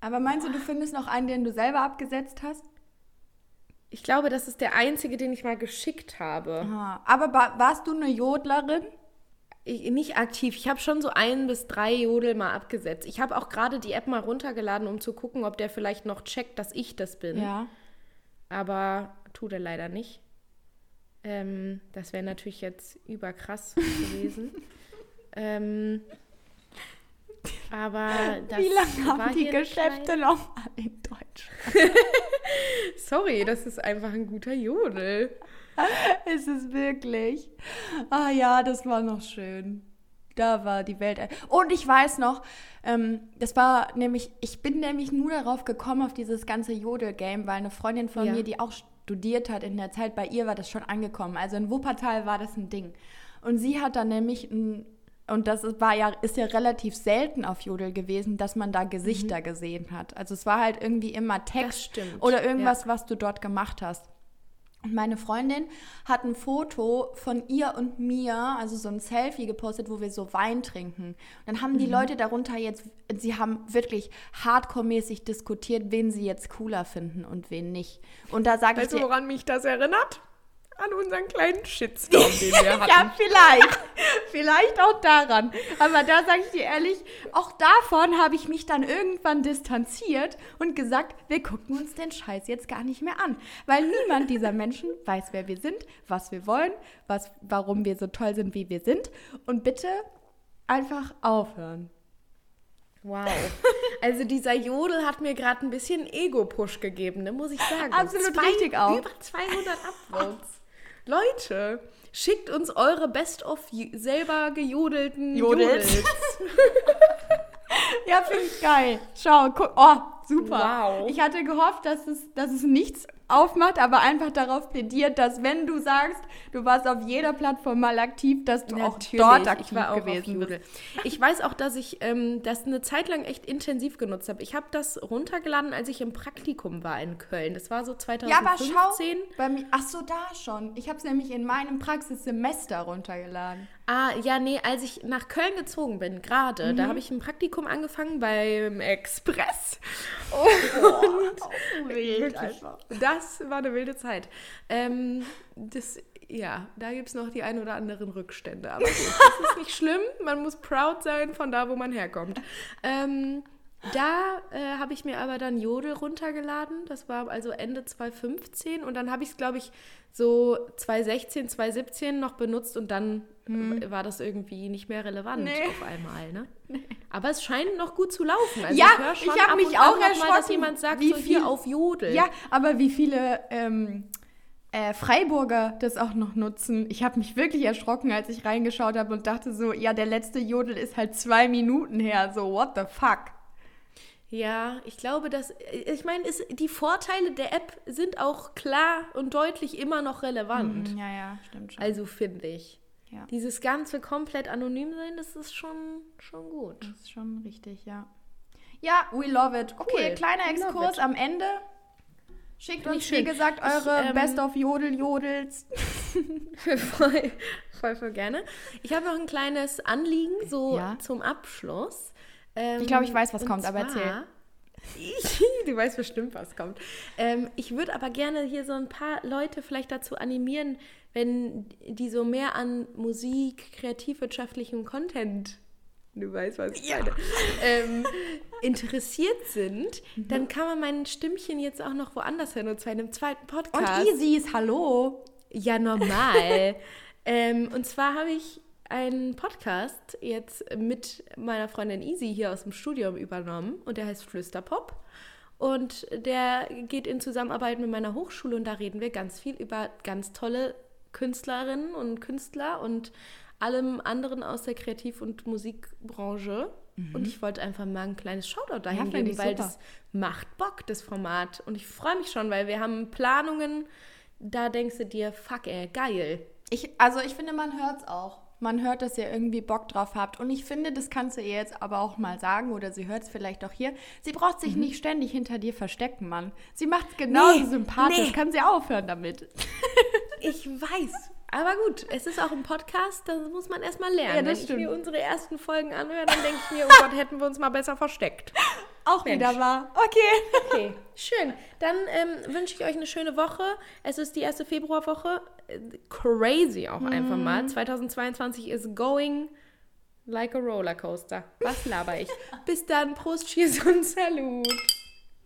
Aber 0.00 0.18
meinst 0.18 0.46
du, 0.46 0.52
du 0.52 0.58
findest 0.58 0.94
noch 0.94 1.06
einen, 1.06 1.28
den 1.28 1.44
du 1.44 1.52
selber 1.52 1.82
abgesetzt 1.82 2.42
hast? 2.42 2.64
Ich 3.90 4.02
glaube, 4.02 4.30
das 4.30 4.48
ist 4.48 4.60
der 4.60 4.74
einzige, 4.74 5.16
den 5.16 5.32
ich 5.32 5.44
mal 5.44 5.56
geschickt 5.56 6.18
habe. 6.18 6.60
Aha. 6.60 7.02
Aber 7.04 7.32
war, 7.32 7.58
warst 7.58 7.86
du 7.86 7.94
eine 7.94 8.08
Jodlerin? 8.08 8.82
Ich, 9.64 9.90
nicht 9.90 10.16
aktiv. 10.16 10.56
Ich 10.56 10.68
habe 10.68 10.80
schon 10.80 11.02
so 11.02 11.10
ein 11.10 11.46
bis 11.46 11.66
drei 11.66 11.92
Jodel 11.92 12.34
mal 12.34 12.52
abgesetzt. 12.52 13.06
Ich 13.06 13.20
habe 13.20 13.36
auch 13.36 13.48
gerade 13.48 13.78
die 13.78 13.92
App 13.92 14.06
mal 14.06 14.20
runtergeladen, 14.20 14.88
um 14.88 15.00
zu 15.00 15.12
gucken, 15.12 15.44
ob 15.44 15.58
der 15.58 15.68
vielleicht 15.68 16.06
noch 16.06 16.22
checkt, 16.22 16.58
dass 16.58 16.72
ich 16.72 16.96
das 16.96 17.18
bin. 17.18 17.42
Ja. 17.42 17.66
Aber 18.48 19.14
tut 19.32 19.52
er 19.52 19.58
leider 19.58 19.88
nicht. 19.88 20.20
Ähm, 21.22 21.80
das 21.92 22.12
wäre 22.12 22.22
natürlich 22.22 22.60
jetzt 22.60 22.98
überkrass 23.06 23.74
gewesen. 23.74 24.52
ähm, 25.36 26.00
aber 27.70 28.10
das 28.48 28.58
Wie 28.58 28.68
lange 28.68 29.06
haben 29.06 29.34
die 29.34 29.46
Geschäfte 29.46 30.16
noch 30.16 30.54
mal 30.54 30.66
in 30.76 31.00
Deutschland? 31.02 31.96
Sorry, 32.96 33.44
das 33.44 33.66
ist 33.66 33.82
einfach 33.82 34.12
ein 34.12 34.26
guter 34.26 34.52
Jodel. 34.52 35.38
ist 36.34 36.48
es 36.48 36.72
wirklich? 36.72 37.48
Ah 38.10 38.30
ja, 38.30 38.62
das 38.62 38.84
war 38.86 39.02
noch 39.02 39.22
schön. 39.22 39.82
Da 40.36 40.64
war 40.64 40.84
die 40.84 41.00
Welt. 41.00 41.20
Und 41.48 41.72
ich 41.72 41.86
weiß 41.86 42.18
noch, 42.18 42.42
ähm, 42.82 43.20
das 43.38 43.56
war 43.56 43.96
nämlich, 43.96 44.30
ich 44.40 44.62
bin 44.62 44.80
nämlich 44.80 45.12
nur 45.12 45.30
darauf 45.30 45.64
gekommen, 45.64 46.02
auf 46.02 46.14
dieses 46.14 46.46
ganze 46.46 46.72
Jodel-Game, 46.72 47.46
weil 47.46 47.56
eine 47.56 47.70
Freundin 47.70 48.08
von 48.08 48.26
ja. 48.26 48.32
mir, 48.32 48.42
die 48.42 48.58
auch 48.58 48.72
studiert 49.10 49.50
hat 49.50 49.64
in 49.64 49.76
der 49.76 49.90
Zeit, 49.90 50.14
bei 50.14 50.26
ihr 50.26 50.46
war 50.46 50.54
das 50.54 50.70
schon 50.70 50.84
angekommen. 50.84 51.36
Also 51.36 51.56
in 51.56 51.68
Wuppertal 51.68 52.26
war 52.26 52.38
das 52.38 52.56
ein 52.56 52.68
Ding. 52.68 52.92
Und 53.42 53.58
sie 53.58 53.80
hat 53.80 53.96
dann 53.96 54.08
nämlich 54.08 54.50
ein 54.50 54.86
und 55.26 55.46
das 55.46 55.62
war 55.80 55.94
ja, 55.94 56.08
ist 56.22 56.36
ja 56.36 56.46
relativ 56.46 56.96
selten 56.96 57.44
auf 57.44 57.60
Jodel 57.60 57.92
gewesen, 57.92 58.36
dass 58.36 58.56
man 58.56 58.72
da 58.72 58.82
Gesichter 58.82 59.38
mhm. 59.38 59.44
gesehen 59.44 59.86
hat. 59.92 60.16
Also 60.16 60.34
es 60.34 60.44
war 60.44 60.60
halt 60.60 60.82
irgendwie 60.82 61.10
immer 61.10 61.44
Text 61.44 62.00
oder 62.20 62.44
irgendwas, 62.44 62.82
ja. 62.82 62.88
was 62.88 63.06
du 63.06 63.16
dort 63.16 63.40
gemacht 63.40 63.80
hast. 63.80 64.08
Und 64.82 64.94
meine 64.94 65.18
Freundin 65.18 65.66
hat 66.06 66.24
ein 66.24 66.34
Foto 66.34 67.10
von 67.14 67.46
ihr 67.48 67.74
und 67.76 67.98
mir, 67.98 68.56
also 68.58 68.76
so 68.76 68.88
ein 68.88 69.00
Selfie 69.00 69.46
gepostet, 69.46 69.90
wo 69.90 70.00
wir 70.00 70.10
so 70.10 70.32
Wein 70.32 70.62
trinken. 70.62 71.08
Und 71.08 71.16
dann 71.46 71.60
haben 71.60 71.76
die 71.76 71.86
mhm. 71.86 71.92
Leute 71.92 72.16
darunter 72.16 72.56
jetzt, 72.56 72.84
sie 73.14 73.36
haben 73.36 73.60
wirklich 73.68 74.10
hardcore-mäßig 74.42 75.24
diskutiert, 75.24 75.90
wen 75.90 76.10
sie 76.10 76.24
jetzt 76.24 76.48
cooler 76.48 76.86
finden 76.86 77.26
und 77.26 77.50
wen 77.50 77.72
nicht. 77.72 78.00
Und 78.30 78.46
da 78.46 78.56
sage 78.56 78.82
ich 78.82 78.88
dir, 78.88 79.02
woran 79.02 79.26
mich 79.26 79.44
das 79.44 79.66
erinnert? 79.66 80.22
An 80.80 80.92
unseren 80.94 81.28
kleinen 81.28 81.64
Shitstorm, 81.64 82.30
den 82.40 82.52
wir 82.52 82.72
hatten. 82.80 82.88
ja, 82.88 83.14
vielleicht. 83.16 83.78
vielleicht 84.30 84.80
auch 84.80 85.00
daran. 85.00 85.52
Aber 85.78 86.02
da 86.02 86.24
sage 86.24 86.42
ich 86.44 86.50
dir 86.50 86.62
ehrlich, 86.62 86.98
auch 87.32 87.52
davon 87.52 88.18
habe 88.18 88.34
ich 88.34 88.48
mich 88.48 88.66
dann 88.66 88.82
irgendwann 88.82 89.42
distanziert 89.42 90.36
und 90.58 90.74
gesagt, 90.74 91.14
wir 91.28 91.42
gucken 91.42 91.78
uns 91.78 91.94
den 91.94 92.10
Scheiß 92.12 92.48
jetzt 92.48 92.68
gar 92.68 92.84
nicht 92.84 93.02
mehr 93.02 93.20
an. 93.22 93.36
Weil 93.66 93.86
niemand 93.86 94.30
dieser 94.30 94.52
Menschen 94.52 94.90
weiß, 95.04 95.26
wer 95.32 95.46
wir 95.48 95.58
sind, 95.58 95.86
was 96.08 96.32
wir 96.32 96.46
wollen, 96.46 96.72
was, 97.06 97.30
warum 97.42 97.84
wir 97.84 97.96
so 97.96 98.06
toll 98.06 98.34
sind, 98.34 98.54
wie 98.54 98.68
wir 98.68 98.80
sind. 98.80 99.10
Und 99.46 99.64
bitte 99.64 99.88
einfach 100.66 101.14
aufhören. 101.20 101.90
Wow. 103.02 103.28
Also 104.02 104.24
dieser 104.24 104.54
Jodel 104.54 105.06
hat 105.06 105.20
mir 105.20 105.34
gerade 105.34 105.64
ein 105.64 105.70
bisschen 105.70 106.06
Ego-Push 106.06 106.80
gegeben, 106.80 107.22
ne, 107.22 107.32
muss 107.32 107.50
ich 107.50 107.60
sagen. 107.60 107.92
Absolut 107.92 108.34
Zwei, 108.34 108.46
richtig 108.46 108.76
auch. 108.76 108.98
Über 108.98 109.10
200 109.20 109.78
Upvotes. 110.12 110.59
Leute, 111.06 111.80
schickt 112.12 112.50
uns 112.50 112.74
eure 112.74 113.08
Best-of 113.08 113.60
selber 113.94 114.50
gejodelten 114.50 115.36
Jodels. 115.36 115.94
Jodels. 115.94 115.96
ja, 118.06 118.22
finde 118.22 118.44
ich 118.44 118.60
geil. 118.60 119.00
Schau, 119.14 119.50
guck. 119.50 119.72
Oh, 119.76 119.96
super. 120.30 121.02
Wow. 121.02 121.10
Ich 121.10 121.20
hatte 121.20 121.44
gehofft, 121.44 121.84
dass 121.84 122.06
es, 122.06 122.32
dass 122.34 122.50
es 122.50 122.62
nichts 122.62 123.06
aufmacht, 123.30 123.78
aber 123.78 124.00
einfach 124.00 124.30
darauf 124.30 124.70
plädiert, 124.70 125.18
dass 125.18 125.42
wenn 125.42 125.66
du 125.66 125.78
sagst, 125.78 126.22
du 126.52 126.64
warst 126.64 126.86
auf 126.86 127.06
jeder 127.06 127.32
Plattform 127.32 127.80
mal 127.80 127.98
aktiv, 127.98 128.44
dass 128.44 128.66
du 128.66 128.76
Natürlich, 128.76 129.22
auch 129.22 129.36
dort 129.36 129.48
aktiv 129.48 129.68
ich 129.70 129.74
war 129.74 129.92
auch 129.92 129.96
gewesen 129.96 130.38
bist. 130.40 130.60
Ich 131.04 131.20
weiß 131.20 131.40
auch, 131.42 131.54
dass 131.54 131.76
ich 131.76 131.98
ähm, 132.00 132.42
das 132.42 132.66
eine 132.66 132.80
Zeit 132.80 133.08
lang 133.08 133.24
echt 133.24 133.46
intensiv 133.46 133.98
genutzt 133.98 134.28
habe. 134.28 134.42
Ich 134.42 134.54
habe 134.54 134.66
das 134.70 135.00
runtergeladen, 135.00 135.72
als 135.72 135.88
ich 135.88 136.00
im 136.00 136.12
Praktikum 136.12 136.82
war 136.82 137.00
in 137.00 137.18
Köln. 137.18 137.54
Das 137.54 137.70
war 137.70 137.84
so 137.84 137.94
2015. 137.94 138.28
Ja, 138.28 138.38
aber 138.38 138.58
schau, 138.58 139.04
bei 139.36 139.48
mir, 139.48 139.64
ach 139.70 139.82
so, 139.82 140.00
da 140.02 140.34
schon. 140.34 140.72
Ich 140.74 140.88
habe 140.88 140.98
es 140.98 141.04
nämlich 141.04 141.30
in 141.30 141.44
meinem 141.44 141.78
Praxissemester 141.78 142.80
runtergeladen. 142.80 143.68
Ah, 143.86 144.10
ja, 144.22 144.38
nee, 144.38 144.60
als 144.62 144.82
ich 144.82 145.02
nach 145.02 145.28
Köln 145.28 145.54
gezogen 145.56 145.98
bin, 145.98 146.22
gerade, 146.22 146.72
mhm. 146.72 146.76
da 146.76 146.86
habe 146.86 146.98
ich 146.98 147.10
ein 147.10 147.18
Praktikum 147.18 147.66
angefangen 147.66 148.20
beim 148.20 148.80
Express. 148.80 149.80
Und 150.30 151.40
oh, 151.42 151.88
wild 151.88 152.36
einfach. 152.36 152.78
Das 153.00 153.42
war 153.48 153.58
eine 153.58 153.72
wilde 153.74 153.96
Zeit. 153.96 154.28
Ähm, 154.68 155.24
das, 155.56 155.98
ja, 156.28 156.68
da 156.76 156.92
gibt 156.92 157.08
es 157.08 157.14
noch 157.14 157.30
die 157.30 157.42
ein 157.42 157.60
oder 157.60 157.74
anderen 157.74 158.10
Rückstände. 158.10 158.70
Aber 158.70 158.84
gut, 158.84 158.92
das 158.92 159.50
ist 159.50 159.58
nicht 159.58 159.70
schlimm. 159.70 160.00
Man 160.24 160.42
muss 160.42 160.56
proud 160.56 161.02
sein 161.02 161.34
von 161.34 161.50
da, 161.50 161.68
wo 161.68 161.76
man 161.76 161.92
herkommt. 161.92 162.40
Ähm, 162.82 163.42
da 163.94 164.42
äh, 164.50 164.78
habe 164.78 164.92
ich 164.92 165.04
mir 165.04 165.18
aber 165.18 165.38
dann 165.38 165.58
Jodel 165.58 165.92
runtergeladen. 165.92 166.84
Das 166.86 167.08
war 167.08 167.30
also 167.30 167.50
Ende 167.50 167.84
2015. 167.84 168.84
Und 168.84 168.94
dann 168.94 169.10
habe 169.10 169.22
ich 169.22 169.30
es, 169.30 169.36
glaube 169.36 169.58
ich, 169.58 169.72
so 170.12 170.58
2016, 170.76 171.48
2017 171.48 172.20
noch 172.20 172.32
benutzt 172.32 172.76
und 172.76 172.90
dann 172.90 173.22
hm. 173.46 173.90
war 173.90 174.02
das 174.02 174.20
irgendwie 174.20 174.68
nicht 174.68 174.88
mehr 174.88 175.04
relevant 175.04 175.44
nee. 175.44 175.66
auf 175.68 175.82
einmal. 175.82 176.32
Ne? 176.32 176.46
Nee. 176.72 176.86
Aber 177.10 177.30
es 177.30 177.42
scheint 177.42 177.76
noch 177.78 177.96
gut 177.96 178.12
zu 178.12 178.22
laufen. 178.22 178.64
Also 178.64 178.78
ja, 178.78 178.86
ich, 179.12 179.26
ich 179.26 179.44
habe 179.44 179.56
mich 179.56 179.76
auch 179.76 180.00
erschrocken, 180.00 180.28
mal, 180.28 180.36
dass 180.36 180.48
jemand 180.48 180.78
sagt, 180.78 181.00
wie 181.00 181.08
so 181.08 181.16
viel 181.16 181.42
auf 181.42 181.66
Jodel. 181.66 182.14
Ja, 182.14 182.26
aber 182.48 182.78
wie 182.78 182.90
viele 182.90 183.40
ähm, 183.50 184.04
äh, 184.70 184.94
Freiburger 184.94 185.76
das 185.80 185.96
auch 185.96 186.14
noch 186.14 186.36
nutzen. 186.36 186.86
Ich 186.88 187.02
habe 187.02 187.18
mich 187.18 187.34
wirklich 187.34 187.64
erschrocken, 187.64 188.12
als 188.12 188.28
ich 188.28 188.44
reingeschaut 188.44 188.96
habe 188.96 189.12
und 189.12 189.26
dachte 189.26 189.52
so, 189.52 189.72
ja, 189.72 189.92
der 189.92 190.06
letzte 190.06 190.38
Jodel 190.38 190.76
ist 190.76 190.96
halt 190.96 191.16
zwei 191.16 191.48
Minuten 191.48 191.98
her. 191.98 192.30
So, 192.32 192.52
what 192.52 192.76
the 192.76 192.82
fuck? 192.88 193.32
Ja, 194.30 194.80
ich 194.84 194.96
glaube, 194.96 195.28
dass 195.28 195.52
ich 195.72 196.04
meine, 196.04 196.24
die 196.50 196.68
Vorteile 196.68 197.32
der 197.32 197.52
App 197.52 197.80
sind 197.86 198.18
auch 198.18 198.54
klar 198.54 199.04
und 199.14 199.34
deutlich 199.34 199.76
immer 199.76 200.02
noch 200.02 200.22
relevant. 200.22 200.92
Mhm, 200.92 200.98
ja, 200.98 201.12
ja, 201.12 201.38
stimmt 201.48 201.74
schon. 201.74 201.82
Also 201.82 202.06
finde 202.06 202.46
ich. 202.46 202.80
Ja. 203.10 203.26
Dieses 203.26 203.60
ganze 203.60 203.98
komplett 204.00 204.46
anonym 204.46 204.94
sein, 204.94 205.16
das 205.16 205.34
ist 205.34 205.52
schon, 205.52 206.02
schon 206.18 206.48
gut. 206.48 206.76
Das 206.80 207.00
ist 207.00 207.10
schon 207.10 207.38
richtig, 207.38 207.84
ja. 207.84 208.06
Ja, 208.80 209.06
we 209.10 209.26
love 209.26 209.58
it. 209.58 209.74
Okay, 209.78 210.10
cool. 210.10 210.14
kleiner 210.14 210.48
Exkurs 210.48 211.00
am 211.00 211.14
Ende. 211.16 211.44
Schickt 212.56 212.86
uns, 212.86 213.10
wie 213.10 213.24
gesagt, 213.24 213.60
eure 213.62 214.02
ich, 214.02 214.08
ähm, 214.10 214.14
Best 214.14 214.38
of 214.38 214.54
Jodel-Jodels. 214.54 215.66
voll, 216.92 217.32
voll, 217.80 217.96
voll 217.96 218.12
gerne. 218.12 218.44
Ich 218.82 218.92
habe 218.92 219.06
noch 219.06 219.18
ein 219.18 219.26
kleines 219.26 219.80
Anliegen, 219.80 220.34
so 220.46 220.76
ja. 220.76 220.96
zum 221.00 221.20
Abschluss. 221.20 222.12
Ähm, 222.56 222.80
ich 222.80 222.86
glaube, 222.86 223.04
ich 223.04 223.14
weiß, 223.14 223.32
was 223.34 223.44
kommt, 223.46 223.62
zwar, 223.62 223.74
aber 223.74 223.88
erzähl. 223.88 224.24
du 225.66 225.76
weißt 225.76 225.96
bestimmt, 225.96 226.34
was 226.34 226.56
kommt. 226.56 226.78
Ähm, 227.18 227.50
ich 227.56 227.76
würde 227.76 227.94
aber 227.94 228.10
gerne 228.10 228.42
hier 228.42 228.64
so 228.64 228.72
ein 228.72 228.88
paar 228.88 229.24
Leute 229.26 229.62
vielleicht 229.62 229.92
dazu 229.92 230.16
animieren, 230.16 230.78
wenn 231.12 231.66
die 231.86 232.08
so 232.08 232.24
mehr 232.24 232.54
an 232.54 232.86
Musik, 232.94 233.72
kreativwirtschaftlichem 233.72 234.84
Content, 234.84 235.58
du 236.14 236.32
weißt, 236.32 236.58
was 236.58 236.72
ich 236.72 236.90
meine, 236.90 237.12
ähm, 237.62 238.06
interessiert 238.62 239.46
sind, 239.46 240.02
mhm. 240.16 240.28
dann 240.28 240.48
kann 240.48 240.66
man 240.66 240.80
mein 240.80 241.06
Stimmchen 241.06 241.58
jetzt 241.58 241.82
auch 241.82 241.94
noch 241.94 242.14
woanders 242.16 242.54
hören, 242.54 242.68
und 242.68 242.80
zwar 242.80 242.92
in 242.92 243.00
einem 243.00 243.12
zweiten 243.12 243.46
Podcast. 243.46 244.06
Und 244.06 244.20
Easys, 244.20 244.52
hallo. 244.52 245.24
Ja, 245.50 245.78
normal. 245.78 246.76
ähm, 247.24 247.70
und 247.74 247.86
zwar 247.86 248.14
habe 248.14 248.30
ich 248.30 248.60
einen 248.90 249.36
Podcast 249.36 250.18
jetzt 250.20 250.64
mit 250.76 251.24
meiner 251.36 251.68
Freundin 251.68 252.02
Easy 252.02 252.34
hier 252.34 252.52
aus 252.52 252.64
dem 252.64 252.72
Studium 252.72 253.16
übernommen 253.16 253.76
und 253.84 253.96
der 253.96 254.06
heißt 254.06 254.24
Flüsterpop. 254.24 254.94
Und 255.58 256.06
der 256.12 256.68
geht 256.88 257.06
in 257.06 257.20
Zusammenarbeit 257.20 257.78
mit 257.78 257.90
meiner 257.90 258.14
Hochschule 258.14 258.56
und 258.56 258.64
da 258.64 258.74
reden 258.74 259.00
wir 259.00 259.10
ganz 259.10 259.38
viel 259.38 259.54
über 259.56 259.90
ganz 260.02 260.32
tolle 260.32 260.74
Künstlerinnen 261.12 261.94
und 261.94 262.20
Künstler 262.20 262.80
und 262.80 263.12
allem 263.58 264.00
anderen 264.02 264.42
aus 264.42 264.62
der 264.62 264.74
Kreativ- 264.74 265.20
und 265.20 265.46
Musikbranche. 265.46 266.70
Mhm. 266.96 267.14
Und 267.14 267.26
ich 267.26 267.42
wollte 267.42 267.60
einfach 267.60 267.84
mal 267.84 268.08
ein 268.08 268.16
kleines 268.16 268.48
Shoutout 268.48 268.80
dahin 268.80 269.10
ja, 269.10 269.22
geben, 269.22 269.38
weil 269.38 269.56
super. 269.56 269.62
das 269.62 269.78
macht 270.12 270.56
Bock, 270.56 270.86
das 270.86 271.02
Format. 271.02 271.62
Und 271.66 271.74
ich 271.74 271.86
freue 271.86 272.16
mich 272.16 272.30
schon, 272.30 272.50
weil 272.50 272.66
wir 272.66 272.80
haben 272.80 273.10
Planungen, 273.10 273.86
da 274.38 274.70
denkst 274.70 274.96
du 274.96 275.06
dir, 275.06 275.32
fuck 275.32 275.66
ey, 275.66 275.88
geil. 275.92 276.40
Ich, 276.70 276.90
also 276.98 277.20
ich 277.20 277.34
finde, 277.34 277.52
man 277.52 277.78
hört 277.78 277.98
es 277.98 278.08
auch 278.08 278.40
man 278.60 278.82
hört, 278.82 279.02
dass 279.02 279.18
ihr 279.18 279.30
irgendwie 279.30 279.60
Bock 279.60 279.88
drauf 279.88 280.14
habt. 280.14 280.40
Und 280.40 280.50
ich 280.50 280.64
finde, 280.64 280.92
das 280.92 281.10
kannst 281.10 281.36
du 281.36 281.40
ihr 281.40 281.54
jetzt 281.54 281.82
aber 281.82 282.00
auch 282.00 282.18
mal 282.18 282.38
sagen 282.38 282.72
oder 282.72 282.92
sie 282.92 283.06
hört 283.06 283.22
es 283.22 283.28
vielleicht 283.28 283.64
auch 283.64 283.72
hier. 283.72 283.92
Sie 284.22 284.32
braucht 284.32 284.60
sich 284.60 284.74
mhm. 284.74 284.80
nicht 284.80 284.96
ständig 284.96 285.32
hinter 285.32 285.58
dir 285.58 285.74
verstecken, 285.74 286.28
Mann. 286.28 286.52
Sie 286.74 286.86
macht 286.86 287.06
es 287.10 287.16
genauso 287.16 287.60
nee, 287.60 287.66
sympathisch. 287.66 288.28
Nee. 288.28 288.32
Kann 288.32 288.52
sie 288.52 288.60
aufhören 288.60 289.06
damit. 289.06 289.48
ich 290.40 290.66
weiß. 290.66 291.30
Aber 291.52 291.74
gut, 291.86 292.06
es 292.10 292.26
ist 292.26 292.40
auch 292.40 292.52
ein 292.52 292.62
Podcast, 292.62 293.22
da 293.26 293.36
muss 293.48 293.68
man 293.68 293.82
erstmal 293.82 294.12
lernen. 294.12 294.36
Ja, 294.36 294.42
das 294.42 294.58
Wenn 294.58 294.64
stimmt. 294.64 294.80
ich 294.80 294.86
mir 294.86 294.92
unsere 294.92 295.18
ersten 295.18 295.58
Folgen 295.58 295.92
anhöre, 295.92 296.26
dann 296.26 296.42
denke 296.42 296.58
ich 296.64 296.76
mir, 296.76 296.86
oh 296.86 297.02
Gott, 297.02 297.12
hätten 297.16 297.40
wir 297.40 297.46
uns 297.46 297.58
mal 297.58 297.70
besser 297.70 297.96
versteckt. 297.96 298.52
Auch 299.04 299.24
Mensch. 299.24 299.40
wieder 299.40 299.58
wahr. 299.58 299.90
Okay. 299.94 300.64
Okay, 300.68 300.94
schön. 301.14 301.52
Dann 301.78 301.96
ähm, 302.08 302.54
wünsche 302.54 302.74
ich 302.74 302.84
euch 302.84 302.96
eine 302.96 303.06
schöne 303.06 303.36
Woche. 303.36 303.62
Es 304.02 304.18
ist 304.18 304.36
die 304.36 304.40
erste 304.40 304.64
Februarwoche. 304.64 305.40
Crazy 306.08 306.88
auch 306.88 307.02
einfach 307.02 307.36
mal. 307.36 307.66
2022 307.66 308.66
mhm. 308.66 308.72
is 308.72 308.88
going 308.94 309.48
like 310.26 310.54
a 310.54 310.58
rollercoaster. 310.58 311.44
Was 311.60 311.86
laber 311.86 312.20
ich? 312.20 312.28
Bis 312.66 312.86
dann. 312.86 313.14
Prost, 313.14 313.46
Cheers 313.48 313.84
und 313.84 314.04
Salut. 314.04 314.66